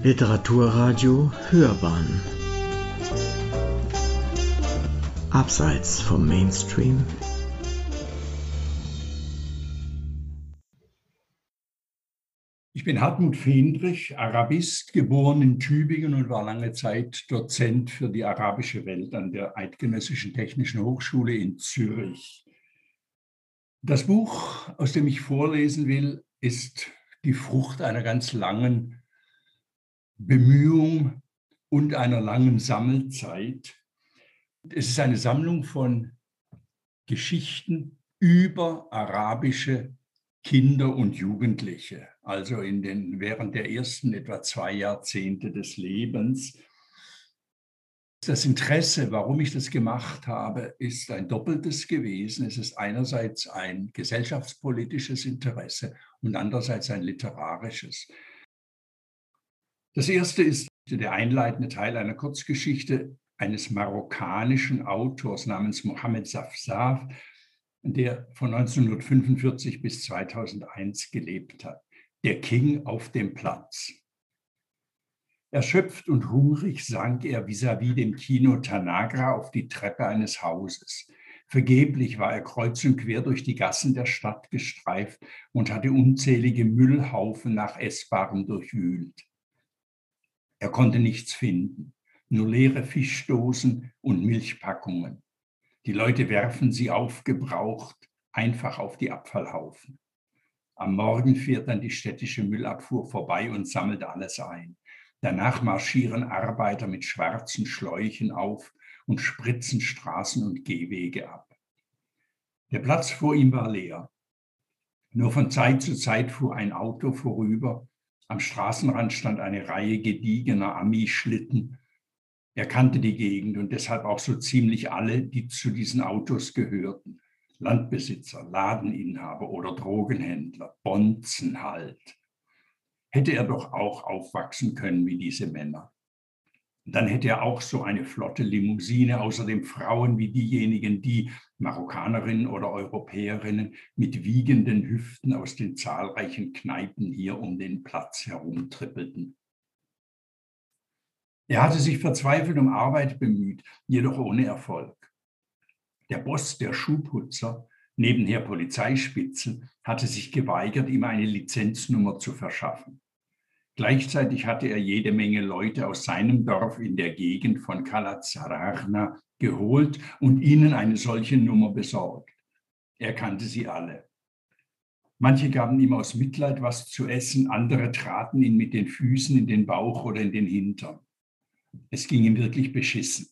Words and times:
Literaturradio 0.00 1.32
Hörbahn 1.50 2.20
Abseits 5.30 6.00
vom 6.00 6.24
Mainstream 6.28 7.04
Ich 12.72 12.84
bin 12.84 13.00
Hartmut 13.00 13.36
Fendrich, 13.36 14.16
Arabist, 14.16 14.92
geboren 14.92 15.42
in 15.42 15.58
Tübingen 15.58 16.14
und 16.14 16.28
war 16.28 16.44
lange 16.44 16.70
Zeit 16.70 17.24
Dozent 17.28 17.90
für 17.90 18.08
die 18.08 18.24
arabische 18.24 18.86
Welt 18.86 19.12
an 19.14 19.32
der 19.32 19.58
Eidgenössischen 19.58 20.32
Technischen 20.32 20.80
Hochschule 20.80 21.34
in 21.34 21.58
Zürich. 21.58 22.46
Das 23.82 24.06
Buch, 24.06 24.68
aus 24.78 24.92
dem 24.92 25.08
ich 25.08 25.20
vorlesen 25.20 25.88
will, 25.88 26.22
ist 26.40 26.88
die 27.24 27.32
Frucht 27.32 27.82
einer 27.82 28.04
ganz 28.04 28.32
langen 28.32 28.97
Bemühung 30.18 31.22
und 31.68 31.94
einer 31.94 32.20
langen 32.20 32.58
Sammelzeit. 32.58 33.76
Es 34.68 34.88
ist 34.88 35.00
eine 35.00 35.16
Sammlung 35.16 35.64
von 35.64 36.12
Geschichten 37.06 37.98
über 38.20 38.88
arabische 38.90 39.94
Kinder 40.42 40.94
und 40.94 41.14
Jugendliche, 41.14 42.08
also 42.22 42.60
in 42.60 42.82
den, 42.82 43.20
während 43.20 43.54
der 43.54 43.70
ersten 43.70 44.12
etwa 44.12 44.42
zwei 44.42 44.72
Jahrzehnte 44.72 45.52
des 45.52 45.76
Lebens. 45.76 46.58
Das 48.26 48.44
Interesse, 48.44 49.10
warum 49.12 49.40
ich 49.40 49.52
das 49.52 49.70
gemacht 49.70 50.26
habe, 50.26 50.74
ist 50.78 51.10
ein 51.10 51.28
doppeltes 51.28 51.86
gewesen. 51.86 52.46
Es 52.46 52.58
ist 52.58 52.76
einerseits 52.76 53.46
ein 53.46 53.90
gesellschaftspolitisches 53.92 55.24
Interesse 55.24 55.94
und 56.20 56.34
andererseits 56.34 56.90
ein 56.90 57.02
literarisches. 57.02 58.08
Das 59.94 60.08
erste 60.08 60.42
ist 60.42 60.68
der 60.90 61.12
einleitende 61.12 61.68
Teil 61.68 61.96
einer 61.96 62.14
Kurzgeschichte 62.14 63.16
eines 63.36 63.70
marokkanischen 63.70 64.86
Autors 64.86 65.46
namens 65.46 65.84
Mohammed 65.84 66.26
Safsaf, 66.26 67.02
der 67.82 68.28
von 68.34 68.52
1945 68.52 69.80
bis 69.80 70.02
2001 70.04 71.10
gelebt 71.10 71.64
hat. 71.64 71.80
Der 72.24 72.40
King 72.40 72.84
auf 72.84 73.10
dem 73.10 73.34
Platz. 73.34 73.92
Erschöpft 75.50 76.08
und 76.08 76.30
hungrig 76.30 76.84
sank 76.84 77.24
er 77.24 77.46
vis-à-vis 77.46 77.92
-vis 77.92 77.94
dem 77.94 78.14
Kino 78.16 78.56
Tanagra 78.58 79.32
auf 79.32 79.50
die 79.50 79.68
Treppe 79.68 80.06
eines 80.06 80.42
Hauses. 80.42 81.08
Vergeblich 81.46 82.18
war 82.18 82.34
er 82.34 82.42
kreuz 82.42 82.84
und 82.84 82.98
quer 82.98 83.22
durch 83.22 83.44
die 83.44 83.54
Gassen 83.54 83.94
der 83.94 84.04
Stadt 84.04 84.50
gestreift 84.50 85.18
und 85.52 85.72
hatte 85.72 85.90
unzählige 85.90 86.66
Müllhaufen 86.66 87.54
nach 87.54 87.78
Essbarem 87.78 88.46
durchwühlt. 88.46 89.27
Er 90.58 90.70
konnte 90.70 90.98
nichts 90.98 91.34
finden, 91.34 91.92
nur 92.28 92.48
leere 92.48 92.82
Fischdosen 92.82 93.92
und 94.00 94.24
Milchpackungen. 94.24 95.22
Die 95.86 95.92
Leute 95.92 96.28
werfen 96.28 96.72
sie 96.72 96.90
aufgebraucht 96.90 98.08
einfach 98.32 98.78
auf 98.78 98.96
die 98.96 99.10
Abfallhaufen. 99.10 99.98
Am 100.76 100.94
Morgen 100.94 101.34
fährt 101.34 101.66
dann 101.66 101.80
die 101.80 101.90
städtische 101.90 102.44
Müllabfuhr 102.44 103.10
vorbei 103.10 103.50
und 103.50 103.68
sammelt 103.68 104.04
alles 104.04 104.38
ein. 104.38 104.76
Danach 105.20 105.62
marschieren 105.62 106.22
Arbeiter 106.22 106.86
mit 106.86 107.04
schwarzen 107.04 107.66
Schläuchen 107.66 108.30
auf 108.30 108.72
und 109.06 109.20
spritzen 109.20 109.80
Straßen 109.80 110.46
und 110.46 110.64
Gehwege 110.64 111.28
ab. 111.28 111.52
Der 112.70 112.78
Platz 112.78 113.10
vor 113.10 113.34
ihm 113.34 113.50
war 113.50 113.68
leer. 113.68 114.08
Nur 115.10 115.32
von 115.32 115.50
Zeit 115.50 115.82
zu 115.82 115.96
Zeit 115.96 116.30
fuhr 116.30 116.54
ein 116.54 116.72
Auto 116.72 117.12
vorüber. 117.12 117.88
Am 118.28 118.40
Straßenrand 118.40 119.12
stand 119.12 119.40
eine 119.40 119.68
Reihe 119.68 120.00
gediegener 120.00 120.76
Ami-Schlitten. 120.76 121.78
Er 122.54 122.66
kannte 122.66 123.00
die 123.00 123.16
Gegend 123.16 123.56
und 123.56 123.72
deshalb 123.72 124.04
auch 124.04 124.18
so 124.18 124.36
ziemlich 124.36 124.92
alle, 124.92 125.22
die 125.22 125.48
zu 125.48 125.70
diesen 125.70 126.02
Autos 126.02 126.54
gehörten. 126.54 127.20
Landbesitzer, 127.58 128.44
Ladeninhaber 128.44 129.48
oder 129.48 129.74
Drogenhändler, 129.74 130.76
Bonzen 130.82 131.62
halt 131.62 132.18
hätte 133.10 133.32
er 133.32 133.44
doch 133.44 133.72
auch 133.72 134.04
aufwachsen 134.04 134.74
können 134.74 135.06
wie 135.06 135.18
diese 135.18 135.46
Männer. 135.46 135.92
Dann 136.90 137.06
hätte 137.06 137.28
er 137.28 137.42
auch 137.42 137.60
so 137.60 137.82
eine 137.82 138.04
flotte 138.04 138.42
Limousine, 138.42 139.20
außerdem 139.20 139.64
Frauen 139.64 140.16
wie 140.16 140.28
diejenigen, 140.30 141.02
die 141.02 141.30
Marokkanerinnen 141.58 142.46
oder 142.46 142.70
Europäerinnen 142.70 143.74
mit 143.94 144.24
wiegenden 144.24 144.84
Hüften 144.84 145.34
aus 145.34 145.54
den 145.54 145.76
zahlreichen 145.76 146.54
Kneipen 146.54 147.12
hier 147.12 147.38
um 147.38 147.58
den 147.58 147.82
Platz 147.82 148.26
herumtrippelten. 148.26 149.36
Er 151.46 151.62
hatte 151.62 151.78
sich 151.78 151.98
verzweifelt 151.98 152.56
um 152.56 152.68
Arbeit 152.68 153.18
bemüht, 153.18 153.62
jedoch 153.86 154.18
ohne 154.18 154.46
Erfolg. 154.46 154.96
Der 156.08 156.18
Boss 156.18 156.56
der 156.56 156.72
Schuhputzer, 156.72 157.68
nebenher 157.96 158.40
Polizeispitzel, 158.40 159.68
hatte 159.84 160.06
sich 160.06 160.32
geweigert, 160.32 160.88
ihm 160.88 161.04
eine 161.04 161.26
Lizenznummer 161.26 162.18
zu 162.18 162.32
verschaffen. 162.32 163.00
Gleichzeitig 163.78 164.44
hatte 164.44 164.66
er 164.66 164.78
jede 164.78 165.12
Menge 165.12 165.40
Leute 165.40 165.86
aus 165.86 166.02
seinem 166.02 166.44
Dorf 166.44 166.80
in 166.80 166.96
der 166.96 167.14
Gegend 167.14 167.60
von 167.60 167.84
Kalazarachna 167.84 169.20
geholt 169.38 170.00
und 170.18 170.42
ihnen 170.42 170.72
eine 170.72 170.96
solche 170.96 171.36
Nummer 171.36 171.70
besorgt. 171.70 172.32
Er 172.98 173.14
kannte 173.14 173.44
sie 173.44 173.68
alle. 173.68 174.08
Manche 175.20 175.48
gaben 175.48 175.78
ihm 175.78 175.92
aus 175.92 176.16
Mitleid 176.16 176.60
was 176.60 176.88
zu 176.88 177.06
essen, 177.06 177.52
andere 177.52 177.92
traten 177.92 178.42
ihn 178.42 178.56
mit 178.56 178.74
den 178.74 178.88
Füßen 178.88 179.38
in 179.38 179.46
den 179.46 179.64
Bauch 179.64 180.04
oder 180.04 180.22
in 180.22 180.32
den 180.32 180.48
Hintern. 180.48 180.98
Es 181.88 182.08
ging 182.08 182.24
ihm 182.24 182.36
wirklich 182.36 182.72
beschissen. 182.72 183.28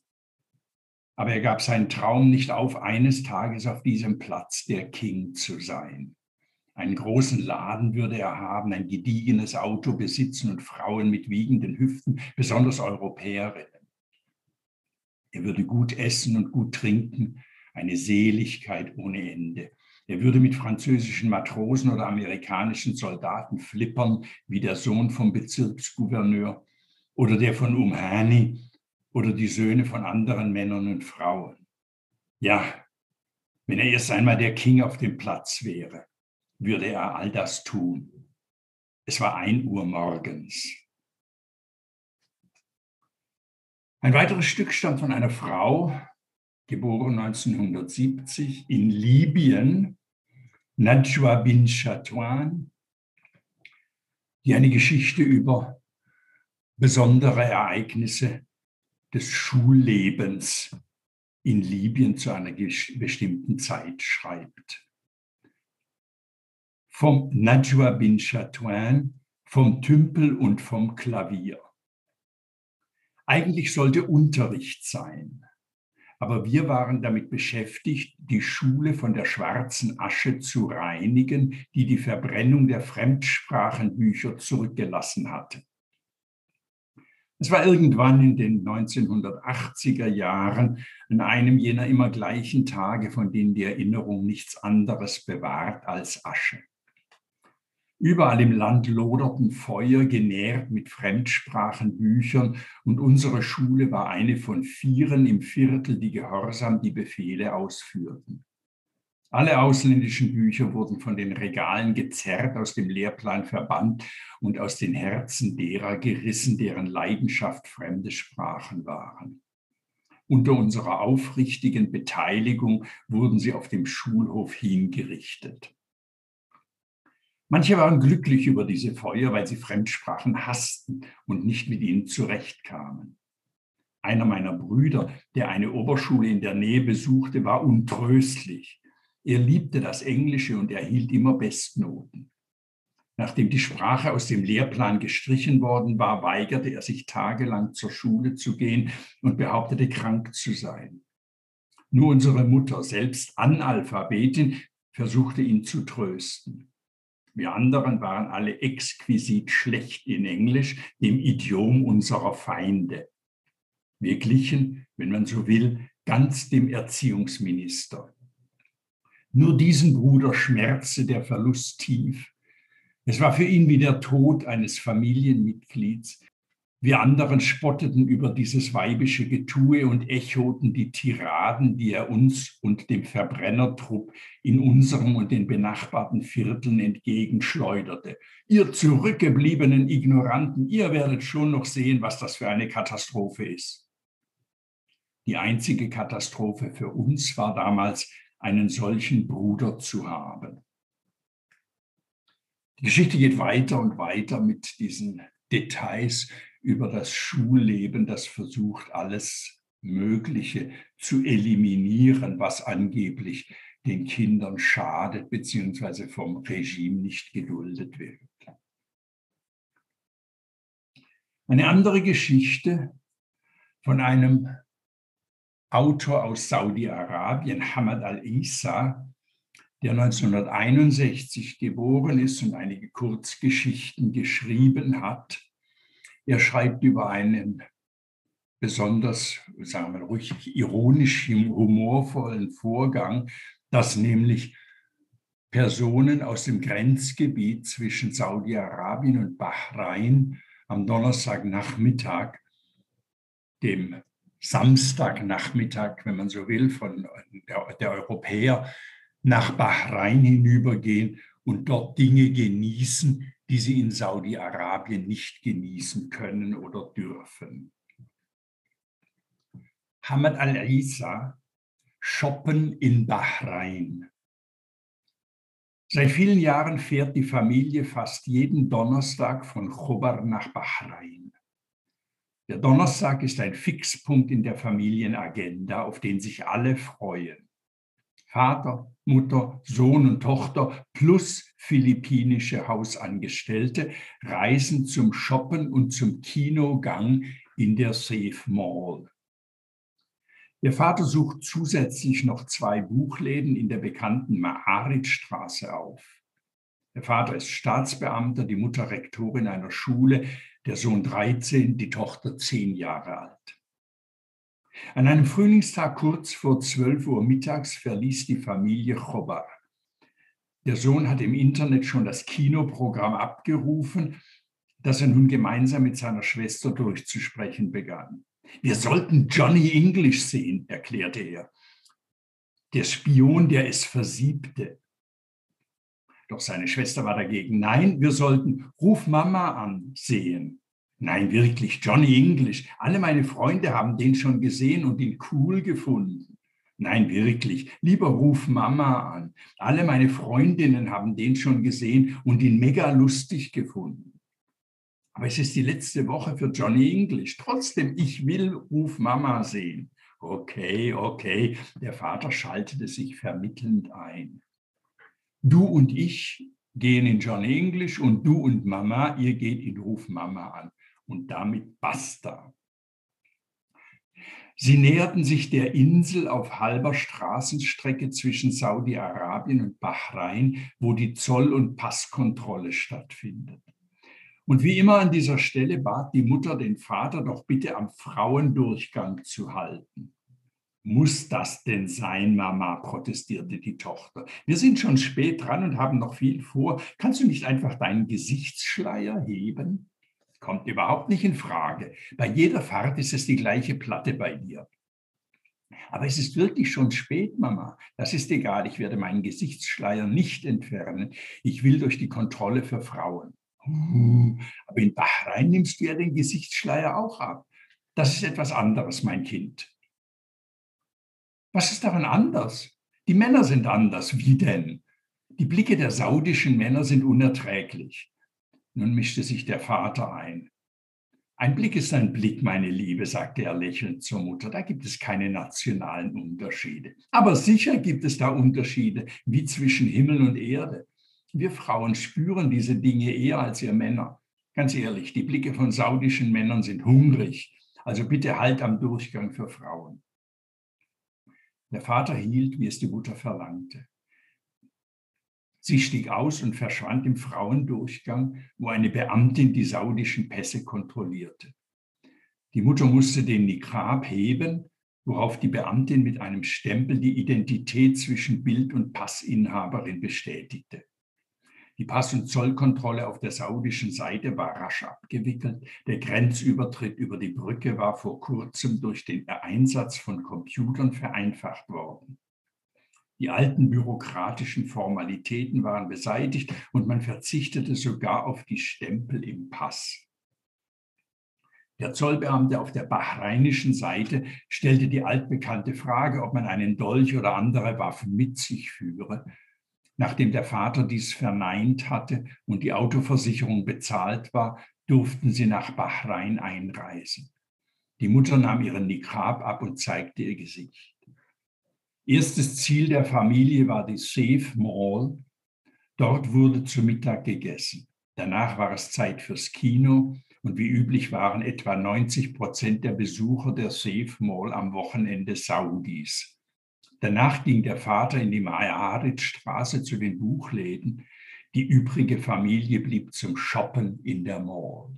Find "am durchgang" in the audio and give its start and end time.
448.61-449.33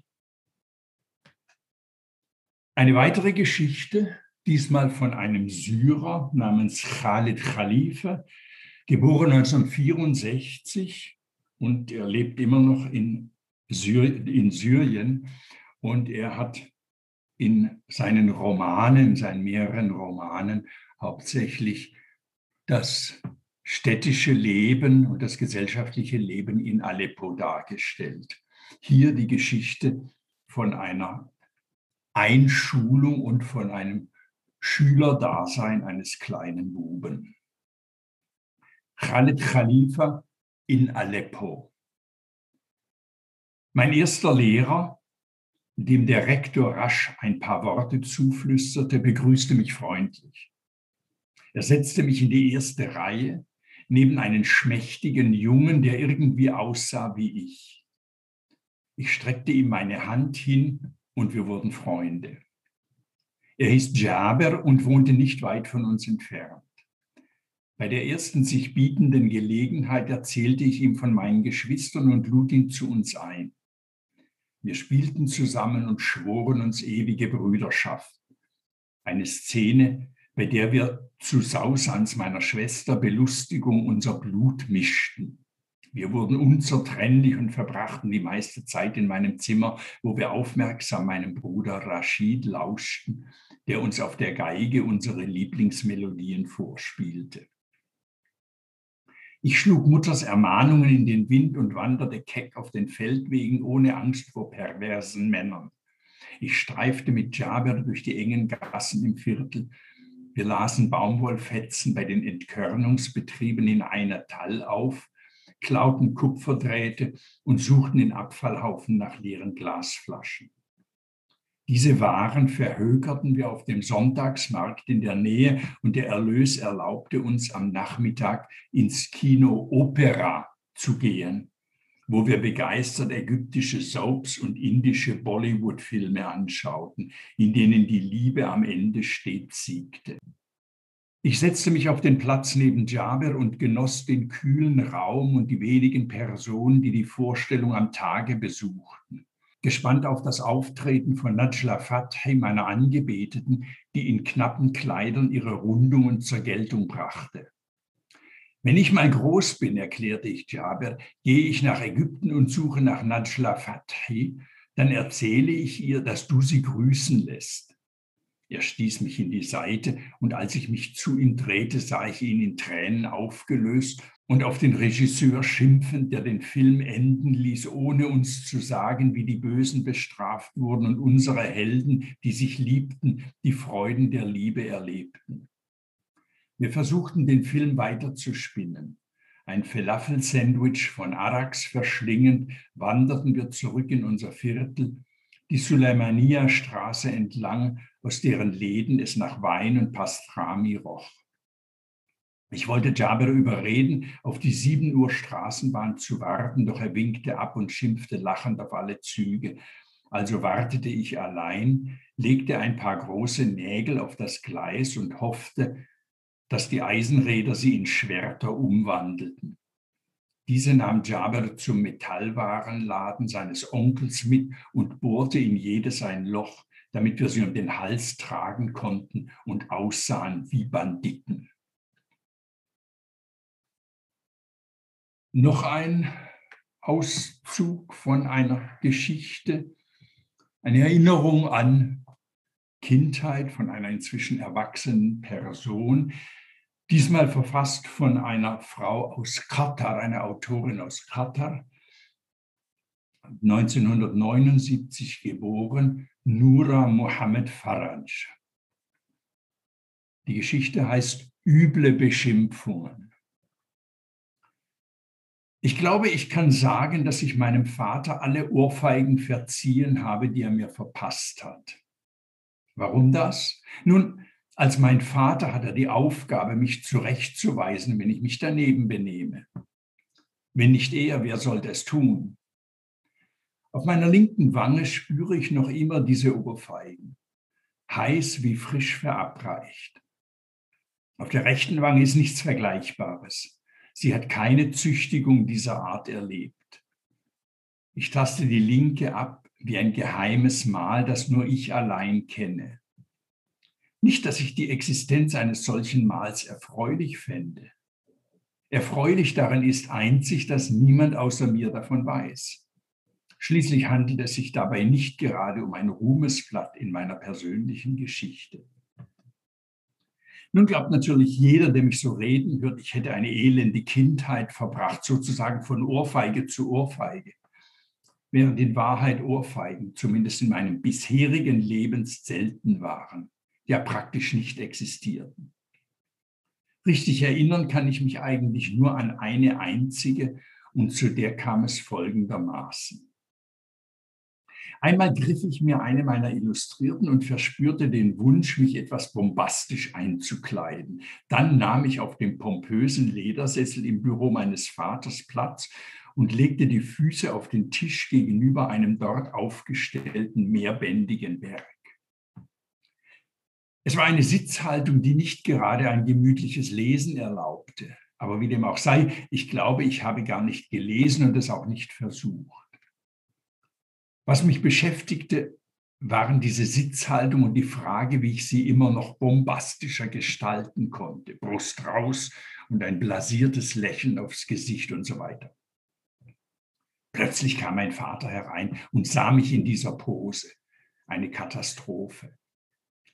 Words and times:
Eine 2.75 2.95
weitere 2.95 3.33
Geschichte 3.33 4.19
diesmal 4.49 4.89
von 4.89 5.13
einem 5.13 5.51
Syrer 5.51 6.31
namens 6.33 6.83
Khalid 6.83 7.39
Khalifa, 7.39 8.25
geboren 8.87 9.33
1964 9.33 11.19
und 11.59 11.93
er 11.93 12.09
lebt 12.09 12.41
immer 12.41 12.59
noch 12.59 12.91
in, 12.91 13.33
Syr 13.69 14.05
in 14.05 14.51
Syrien 14.51 15.29
und 15.81 16.09
er 16.09 16.39
hat 16.39 16.67
in 17.37 17.83
seinen 17.89 18.31
Romanen, 18.31 19.09
in 19.09 19.17
seinen 19.17 19.43
mehreren 19.43 19.91
Romanen 19.91 20.67
hauptsächlich 20.99 21.95
das 22.65 23.21
städtische 23.63 24.33
Leben 24.33 25.09
und 25.09 25.21
das 25.21 25.37
gesellschaftliche 25.37 26.17
Leben 26.17 26.59
in 26.59 26.81
Aleppo 26.81 27.35
dargestellt. 27.35 28.43
Hier 28.81 29.15
die 29.15 29.27
Geschichte 29.27 30.07
von 30.47 30.73
einer 30.73 31.31
Einschulung 32.15 33.23
und 33.23 33.45
von 33.45 33.71
einem 33.71 34.09
Schülerdasein 34.61 35.85
eines 35.85 36.19
kleinen 36.19 36.73
Buben. 36.73 37.35
Khaled 38.97 39.41
Khalifa 39.41 40.25
in 40.67 40.91
Aleppo. 40.91 41.73
Mein 43.73 43.93
erster 43.93 44.35
Lehrer, 44.35 45.01
dem 45.77 46.07
der 46.07 46.27
Rektor 46.27 46.75
rasch 46.75 47.15
ein 47.19 47.39
paar 47.39 47.63
Worte 47.65 48.01
zuflüsterte, 48.01 48.99
begrüßte 48.99 49.55
mich 49.55 49.73
freundlich. 49.73 50.53
Er 51.53 51.63
setzte 51.63 52.03
mich 52.03 52.23
in 52.23 52.31
die 52.31 52.53
erste 52.53 52.95
Reihe 52.95 53.47
neben 53.89 54.19
einen 54.19 54.45
schmächtigen 54.45 55.33
Jungen, 55.33 55.83
der 55.83 55.99
irgendwie 55.99 56.51
aussah 56.51 57.17
wie 57.17 57.45
ich. 57.45 57.85
Ich 58.97 59.13
streckte 59.13 59.53
ihm 59.53 59.69
meine 59.69 60.07
Hand 60.07 60.37
hin 60.37 60.97
und 61.15 61.35
wir 61.35 61.47
wurden 61.47 61.73
Freunde. 61.73 62.41
Er 63.61 63.71
hieß 63.71 64.01
Jaber 64.01 64.65
und 64.65 64.85
wohnte 64.85 65.13
nicht 65.13 65.43
weit 65.43 65.67
von 65.67 65.85
uns 65.85 66.07
entfernt. 66.07 66.63
Bei 67.77 67.89
der 67.89 68.07
ersten 68.07 68.45
sich 68.45 68.73
bietenden 68.73 69.29
Gelegenheit 69.29 70.11
erzählte 70.11 70.63
ich 70.63 70.81
ihm 70.81 70.95
von 70.95 71.13
meinen 71.13 71.43
Geschwistern 71.43 72.13
und 72.13 72.29
lud 72.29 72.53
ihn 72.53 72.71
zu 72.71 72.89
uns 72.89 73.17
ein. 73.17 73.53
Wir 74.63 74.77
spielten 74.77 75.27
zusammen 75.27 75.89
und 75.89 76.01
schworen 76.01 76.61
uns 76.61 76.85
ewige 76.85 77.29
Brüderschaft. 77.29 78.15
Eine 79.03 79.27
Szene, 79.27 80.09
bei 80.37 80.47
der 80.47 80.71
wir 80.71 81.11
zu 81.19 81.41
Sausans 81.41 82.15
meiner 82.15 82.41
Schwester 82.41 82.95
Belustigung 82.95 83.89
unser 83.89 84.21
Blut 84.21 84.69
mischten. 84.69 85.45
Wir 85.93 86.13
wurden 86.13 86.37
unzertrennlich 86.37 87.37
und 87.37 87.51
verbrachten 87.51 88.13
die 88.13 88.21
meiste 88.21 88.65
Zeit 88.65 88.97
in 88.97 89.09
meinem 89.09 89.41
Zimmer, 89.41 89.81
wo 90.03 90.17
wir 90.17 90.31
aufmerksam 90.31 91.07
meinem 91.07 91.35
Bruder 91.35 91.79
Rashid 91.79 92.45
lauschten 92.45 93.27
der 93.69 93.83
uns 93.83 94.01
auf 94.01 94.17
der 94.17 94.35
Geige 94.35 94.83
unsere 94.83 95.23
Lieblingsmelodien 95.23 96.47
vorspielte. 96.47 97.47
Ich 99.43 99.61
schlug 99.61 99.87
Mutters 99.87 100.25
Ermahnungen 100.25 100.89
in 100.89 101.07
den 101.07 101.29
Wind 101.29 101.57
und 101.57 101.75
wanderte 101.75 102.23
keck 102.23 102.57
auf 102.57 102.73
den 102.73 102.89
Feldwegen 102.89 103.63
ohne 103.63 103.97
Angst 103.97 104.31
vor 104.31 104.51
perversen 104.51 105.29
Männern. 105.29 105.71
Ich 106.41 106.59
streifte 106.59 107.13
mit 107.13 107.37
Jaber 107.37 107.75
durch 107.75 108.03
die 108.03 108.19
engen 108.19 108.49
Gassen 108.49 109.05
im 109.05 109.17
Viertel. 109.17 109.69
Wir 110.35 110.45
lasen 110.45 110.91
Baumwollfetzen 110.91 111.95
bei 111.95 112.05
den 112.05 112.27
Entkörnungsbetrieben 112.27 113.69
in 113.69 113.83
einer 113.83 114.27
Tall 114.27 114.65
auf, 114.65 115.09
klauten 115.61 116.15
Kupferdrähte 116.15 117.15
und 117.45 117.59
suchten 117.59 117.99
in 118.01 118.13
Abfallhaufen 118.13 118.97
nach 118.97 119.21
leeren 119.21 119.55
Glasflaschen. 119.55 120.51
Diese 121.71 122.01
Waren 122.01 122.49
verhökerten 122.49 123.37
wir 123.37 123.53
auf 123.53 123.67
dem 123.67 123.83
Sonntagsmarkt 123.83 124.89
in 124.89 125.03
der 125.03 125.15
Nähe 125.15 125.61
und 125.83 125.97
der 125.97 126.07
Erlös 126.07 126.57
erlaubte 126.57 127.21
uns 127.21 127.51
am 127.51 127.73
Nachmittag 127.73 128.49
ins 128.73 129.11
Kino 129.11 129.69
Opera 129.71 130.49
zu 130.75 130.97
gehen, 130.97 131.51
wo 132.07 132.27
wir 132.27 132.41
begeistert 132.41 133.13
ägyptische 133.13 133.83
Soaps 133.83 134.39
und 134.39 134.57
indische 134.57 135.23
Bollywood-Filme 135.23 136.27
anschauten, 136.27 137.13
in 137.37 137.53
denen 137.53 137.87
die 137.87 138.01
Liebe 138.01 138.49
am 138.49 138.65
Ende 138.65 139.03
stets 139.03 139.67
siegte. 139.67 140.17
Ich 141.21 141.39
setzte 141.39 141.71
mich 141.71 141.91
auf 141.91 142.01
den 142.01 142.17
Platz 142.17 142.57
neben 142.57 142.87
Jaber 142.87 143.37
und 143.37 143.59
genoss 143.59 144.07
den 144.07 144.29
kühlen 144.29 144.81
Raum 144.81 145.37
und 145.37 145.51
die 145.51 145.61
wenigen 145.61 146.09
Personen, 146.09 146.81
die 146.81 146.93
die 146.93 147.05
Vorstellung 147.05 147.75
am 147.75 147.93
Tage 147.93 148.37
besuchten 148.37 149.27
gespannt 149.63 150.07
auf 150.07 150.23
das 150.23 150.41
Auftreten 150.41 151.17
von 151.17 151.35
Najla 151.35 151.79
Fathi, 151.79 152.35
meiner 152.35 152.67
Angebeteten, 152.67 153.65
die 153.95 154.09
in 154.09 154.25
knappen 154.25 154.73
Kleidern 154.73 155.31
ihre 155.31 155.53
Rundungen 155.53 156.21
zur 156.21 156.41
Geltung 156.41 156.87
brachte. 156.87 157.49
Wenn 158.63 158.77
ich 158.77 158.93
mal 158.93 159.11
groß 159.11 159.59
bin, 159.59 159.77
erklärte 159.77 160.29
ich 160.29 160.51
Jaber, 160.51 160.99
gehe 161.25 161.49
ich 161.49 161.63
nach 161.63 161.81
Ägypten 161.81 162.33
und 162.33 162.51
suche 162.51 162.81
nach 162.81 163.03
Najla 163.03 163.55
Fathi, 163.55 164.41
dann 164.75 164.89
erzähle 164.89 165.53
ich 165.53 165.83
ihr, 165.83 166.03
dass 166.03 166.29
du 166.29 166.41
sie 166.41 166.63
grüßen 166.63 167.25
lässt. 167.25 167.77
Er 168.49 168.63
stieß 168.63 169.03
mich 169.03 169.21
in 169.21 169.31
die 169.31 169.43
Seite 169.43 169.99
und 170.21 170.35
als 170.35 170.55
ich 170.55 170.69
mich 170.69 170.95
zu 170.95 171.19
ihm 171.19 171.37
drehte, 171.37 171.81
sah 171.81 172.07
ich 172.07 172.23
ihn 172.23 172.41
in 172.41 172.57
Tränen 172.57 173.05
aufgelöst 173.05 174.03
und 174.29 174.45
auf 174.45 174.59
den 174.59 174.75
Regisseur 174.75 175.43
schimpfend, 175.43 176.13
der 176.13 176.21
den 176.21 176.43
Film 176.43 176.83
enden 176.83 177.33
ließ, 177.33 177.67
ohne 177.69 178.09
uns 178.09 178.47
zu 178.47 178.61
sagen, 178.61 179.15
wie 179.15 179.25
die 179.25 179.37
Bösen 179.37 179.85
bestraft 179.85 180.53
wurden 180.55 180.87
und 180.87 180.99
unsere 180.99 181.43
Helden, 181.43 182.15
die 182.23 182.33
sich 182.33 182.59
liebten, 182.59 183.25
die 183.43 183.53
Freuden 183.53 184.11
der 184.11 184.27
Liebe 184.27 184.69
erlebten. 184.69 185.49
Wir 186.59 186.71
versuchten 186.71 187.27
den 187.27 187.43
Film 187.43 187.79
weiter 187.79 188.15
zu 188.15 188.35
spinnen. 188.35 188.99
Ein 189.47 189.65
Falafel-Sandwich 189.65 190.91
von 190.91 191.15
Arax 191.15 191.65
verschlingend 191.65 192.53
wanderten 192.75 193.35
wir 193.35 193.51
zurück 193.51 193.91
in 193.91 194.05
unser 194.05 194.33
Viertel, 194.33 194.99
die 195.51 195.57
Suleimania-Straße 195.57 197.11
entlang, 197.11 197.81
aus 198.03 198.21
deren 198.21 198.53
Läden 198.53 199.01
es 199.01 199.17
nach 199.17 199.41
Wein 199.41 199.79
und 199.79 199.93
Pastrami 199.93 200.77
roch. 200.77 201.11
Ich 202.51 202.67
wollte 202.67 202.95
Jaber 202.95 203.27
überreden, 203.27 204.15
auf 204.23 204.39
die 204.39 204.53
7 204.53 204.95
Uhr 204.95 205.11
Straßenbahn 205.11 205.99
zu 205.99 206.21
warten, 206.21 206.65
doch 206.65 206.81
er 206.81 206.95
winkte 206.95 207.39
ab 207.39 207.57
und 207.57 207.71
schimpfte 207.71 208.17
lachend 208.17 208.61
auf 208.61 208.73
alle 208.73 209.01
Züge. 209.01 209.59
Also 210.11 210.41
wartete 210.41 210.89
ich 210.89 211.21
allein, 211.21 212.01
legte 212.17 212.59
ein 212.59 212.77
paar 212.77 212.97
große 212.97 213.45
Nägel 213.45 213.99
auf 213.99 214.17
das 214.17 214.41
Gleis 214.41 214.97
und 214.97 215.21
hoffte, 215.21 215.85
dass 216.49 216.71
die 216.71 216.81
Eisenräder 216.81 217.55
sie 217.55 217.77
in 217.77 217.85
Schwerter 217.85 218.57
umwandelten. 218.57 219.59
Diese 220.49 220.73
nahm 220.73 221.03
Jaber 221.03 221.59
zum 221.59 221.83
Metallwarenladen 221.83 223.29
seines 223.29 223.71
Onkels 223.71 224.25
mit 224.25 224.55
und 224.73 225.01
bohrte 225.01 225.39
in 225.39 225.57
jedes 225.57 226.03
ein 226.03 226.25
Loch, 226.25 226.65
damit 226.93 227.21
wir 227.21 227.29
sie 227.29 227.43
um 227.43 227.53
den 227.53 227.79
Hals 227.79 228.17
tragen 228.17 228.73
konnten 228.73 229.31
und 229.45 229.71
aussahen 229.71 230.51
wie 230.51 230.65
Banditen. 230.65 231.51
Noch 235.33 235.63
ein 235.63 236.13
Auszug 236.81 237.93
von 237.93 238.27
einer 238.27 238.79
Geschichte, 238.81 239.75
eine 240.63 240.81
Erinnerung 240.81 241.49
an 241.49 242.07
Kindheit 242.81 243.53
von 243.53 243.69
einer 243.69 243.91
inzwischen 243.91 244.41
erwachsenen 244.41 245.21
Person, 245.21 246.13
diesmal 246.91 247.29
verfasst 247.29 247.87
von 247.87 248.17
einer 248.17 248.61
Frau 248.61 249.13
aus 249.13 249.47
Katar, 249.49 249.99
einer 249.99 250.25
Autorin 250.25 250.81
aus 250.81 251.07
Katar, 251.07 251.69
1979 253.43 255.23
geboren, 255.23 256.09
Nura 256.25 256.87
Mohammed 256.87 257.51
Faraj. 257.51 258.29
Die 260.27 260.35
Geschichte 260.35 260.89
heißt 260.89 261.31
Üble 261.45 261.93
Beschimpfungen. 261.93 263.08
Ich 265.61 265.77
glaube, 265.77 266.09
ich 266.09 266.31
kann 266.31 266.53
sagen, 266.53 267.05
dass 267.05 267.23
ich 267.23 267.37
meinem 267.37 267.67
Vater 267.67 268.23
alle 268.23 268.51
Ohrfeigen 268.51 269.19
verziehen 269.19 270.05
habe, 270.05 270.29
die 270.29 270.43
er 270.43 270.51
mir 270.51 270.69
verpasst 270.69 271.43
hat. 271.43 271.77
Warum 272.77 273.11
das? 273.11 273.61
Nun, 273.85 274.25
als 274.55 274.79
mein 274.79 275.01
Vater 275.01 275.53
hat 275.53 275.65
er 275.65 275.73
die 275.73 275.89
Aufgabe, 275.89 276.55
mich 276.55 276.85
zurechtzuweisen, 276.85 277.99
wenn 277.99 278.11
ich 278.11 278.23
mich 278.23 278.39
daneben 278.39 278.87
benehme. 278.87 279.47
Wenn 280.55 280.73
nicht 280.73 280.95
er, 280.95 281.25
wer 281.25 281.39
sollte 281.39 281.69
es 281.71 281.85
tun? 281.85 282.37
Auf 283.73 283.85
meiner 283.85 284.09
linken 284.09 284.55
Wange 284.55 284.87
spüre 284.87 285.37
ich 285.37 285.51
noch 285.51 285.69
immer 285.69 286.01
diese 286.01 286.41
Ohrfeigen, 286.41 287.17
heiß 287.91 288.43
wie 288.45 288.55
frisch 288.55 288.97
verabreicht. 288.97 290.01
Auf 291.19 291.29
der 291.31 291.45
rechten 291.45 291.83
Wange 291.83 292.03
ist 292.03 292.15
nichts 292.15 292.43
Vergleichbares. 292.43 293.58
Sie 294.01 294.15
hat 294.15 294.29
keine 294.29 294.71
Züchtigung 294.71 295.49
dieser 295.49 295.83
Art 295.83 296.09
erlebt. 296.09 296.85
Ich 297.95 298.13
taste 298.13 298.47
die 298.47 298.61
linke 298.61 299.17
ab 299.17 299.51
wie 299.59 299.77
ein 299.77 299.93
geheimes 299.93 300.67
Mal, 300.67 301.05
das 301.05 301.29
nur 301.29 301.45
ich 301.47 301.75
allein 301.75 302.29
kenne. 302.29 302.79
Nicht, 304.01 304.25
dass 304.25 304.39
ich 304.39 304.55
die 304.55 304.71
Existenz 304.71 305.35
eines 305.35 305.65
solchen 305.65 306.07
Mals 306.07 306.45
erfreulich 306.45 307.19
fände. 307.19 307.73
Erfreulich 308.71 309.35
daran 309.35 309.69
ist 309.69 309.91
einzig, 309.91 310.47
dass 310.47 310.71
niemand 310.71 311.17
außer 311.17 311.49
mir 311.49 311.73
davon 311.73 312.07
weiß. 312.07 312.69
Schließlich 313.39 313.87
handelt 313.87 314.21
es 314.21 314.35
sich 314.35 314.53
dabei 314.53 314.85
nicht 314.85 315.19
gerade 315.19 315.65
um 315.65 315.75
ein 315.75 315.89
Ruhmesblatt 315.89 316.77
in 316.77 316.93
meiner 316.93 317.17
persönlichen 317.17 317.97
Geschichte. 317.97 318.65
Nun 320.53 320.67
glaubt 320.67 320.91
natürlich 320.91 321.39
jeder, 321.39 321.71
der 321.71 321.83
mich 321.83 322.01
so 322.01 322.13
reden 322.13 322.63
hört, 322.63 322.81
ich 322.81 322.95
hätte 322.95 323.13
eine 323.13 323.31
elende 323.31 323.83
Kindheit 323.83 324.53
verbracht, 324.53 325.05
sozusagen 325.05 325.63
von 325.63 325.83
Ohrfeige 325.83 326.47
zu 326.47 326.71
Ohrfeige. 326.71 327.35
Während 328.31 328.59
in 328.59 328.75
Wahrheit 328.75 329.23
Ohrfeigen, 329.23 329.95
zumindest 329.95 330.43
in 330.43 330.51
meinem 330.51 330.81
bisherigen 330.81 331.61
Leben, 331.61 332.05
selten 332.05 332.81
waren, 332.81 333.31
ja 333.67 333.79
praktisch 333.79 334.33
nicht 334.35 334.59
existierten. 334.59 335.53
Richtig 336.87 337.23
erinnern 337.23 337.69
kann 337.69 337.89
ich 337.89 338.01
mich 338.01 338.21
eigentlich 338.21 338.75
nur 338.75 338.97
an 338.97 339.19
eine 339.19 339.61
einzige 339.61 340.39
und 340.73 340.91
zu 340.91 341.11
der 341.11 341.37
kam 341.37 341.65
es 341.65 341.79
folgendermaßen. 341.79 343.08
Einmal 344.81 345.13
griff 345.13 345.43
ich 345.45 345.61
mir 345.61 345.81
eine 345.81 346.05
meiner 346.05 346.33
Illustrierten 346.33 347.09
und 347.09 347.25
verspürte 347.25 347.91
den 347.91 348.19
Wunsch, 348.19 348.59
mich 348.59 348.77
etwas 348.77 349.13
bombastisch 349.13 349.95
einzukleiden. 349.95 351.03
Dann 351.29 351.59
nahm 351.59 351.85
ich 351.85 352.01
auf 352.01 352.17
dem 352.17 352.39
pompösen 352.39 353.13
Ledersessel 353.13 353.85
im 353.85 354.03
Büro 354.03 354.31
meines 354.31 354.69
Vaters 354.69 355.27
Platz 355.27 355.71
und 356.15 356.33
legte 356.33 356.67
die 356.67 356.81
Füße 356.81 357.33
auf 357.33 357.49
den 357.49 357.71
Tisch 357.71 358.09
gegenüber 358.09 358.69
einem 358.69 358.99
dort 358.99 359.35
aufgestellten 359.35 360.51
mehrbändigen 360.51 361.41
Berg. 361.41 361.67
Es 363.85 363.97
war 363.97 364.05
eine 364.05 364.23
Sitzhaltung, 364.23 365.01
die 365.01 365.15
nicht 365.15 365.45
gerade 365.45 365.89
ein 365.89 366.05
gemütliches 366.05 366.71
Lesen 366.71 367.17
erlaubte. 367.17 367.97
Aber 368.19 368.41
wie 368.41 368.49
dem 368.49 368.65
auch 368.65 368.77
sei, 368.77 369.13
ich 369.31 369.49
glaube, 369.49 369.85
ich 369.85 370.03
habe 370.03 370.25
gar 370.25 370.43
nicht 370.43 370.71
gelesen 370.71 371.27
und 371.27 371.37
es 371.37 371.51
auch 371.51 371.67
nicht 371.67 371.93
versucht. 371.93 372.68
Was 374.29 374.43
mich 374.43 374.61
beschäftigte, 374.61 375.59
waren 376.01 376.39
diese 376.39 376.67
Sitzhaltung 376.67 377.45
und 377.45 377.55
die 377.55 377.63
Frage, 377.63 378.21
wie 378.21 378.33
ich 378.33 378.47
sie 378.47 378.69
immer 378.69 378.93
noch 378.93 379.17
bombastischer 379.17 380.07
gestalten 380.07 380.91
konnte. 380.91 381.37
Brust 381.37 381.83
raus 381.87 382.31
und 382.69 382.85
ein 382.85 382.99
blasiertes 382.99 383.75
Lächeln 383.75 384.19
aufs 384.19 384.47
Gesicht 384.47 384.93
und 384.93 385.05
so 385.05 385.19
weiter. 385.19 385.57
Plötzlich 387.15 387.57
kam 387.57 387.77
mein 387.77 387.91
Vater 387.91 388.29
herein 388.29 388.79
und 388.93 389.07
sah 389.07 389.31
mich 389.31 389.55
in 389.55 389.65
dieser 389.65 389.93
Pose. 389.93 390.53
Eine 391.07 391.31
Katastrophe. 391.31 392.37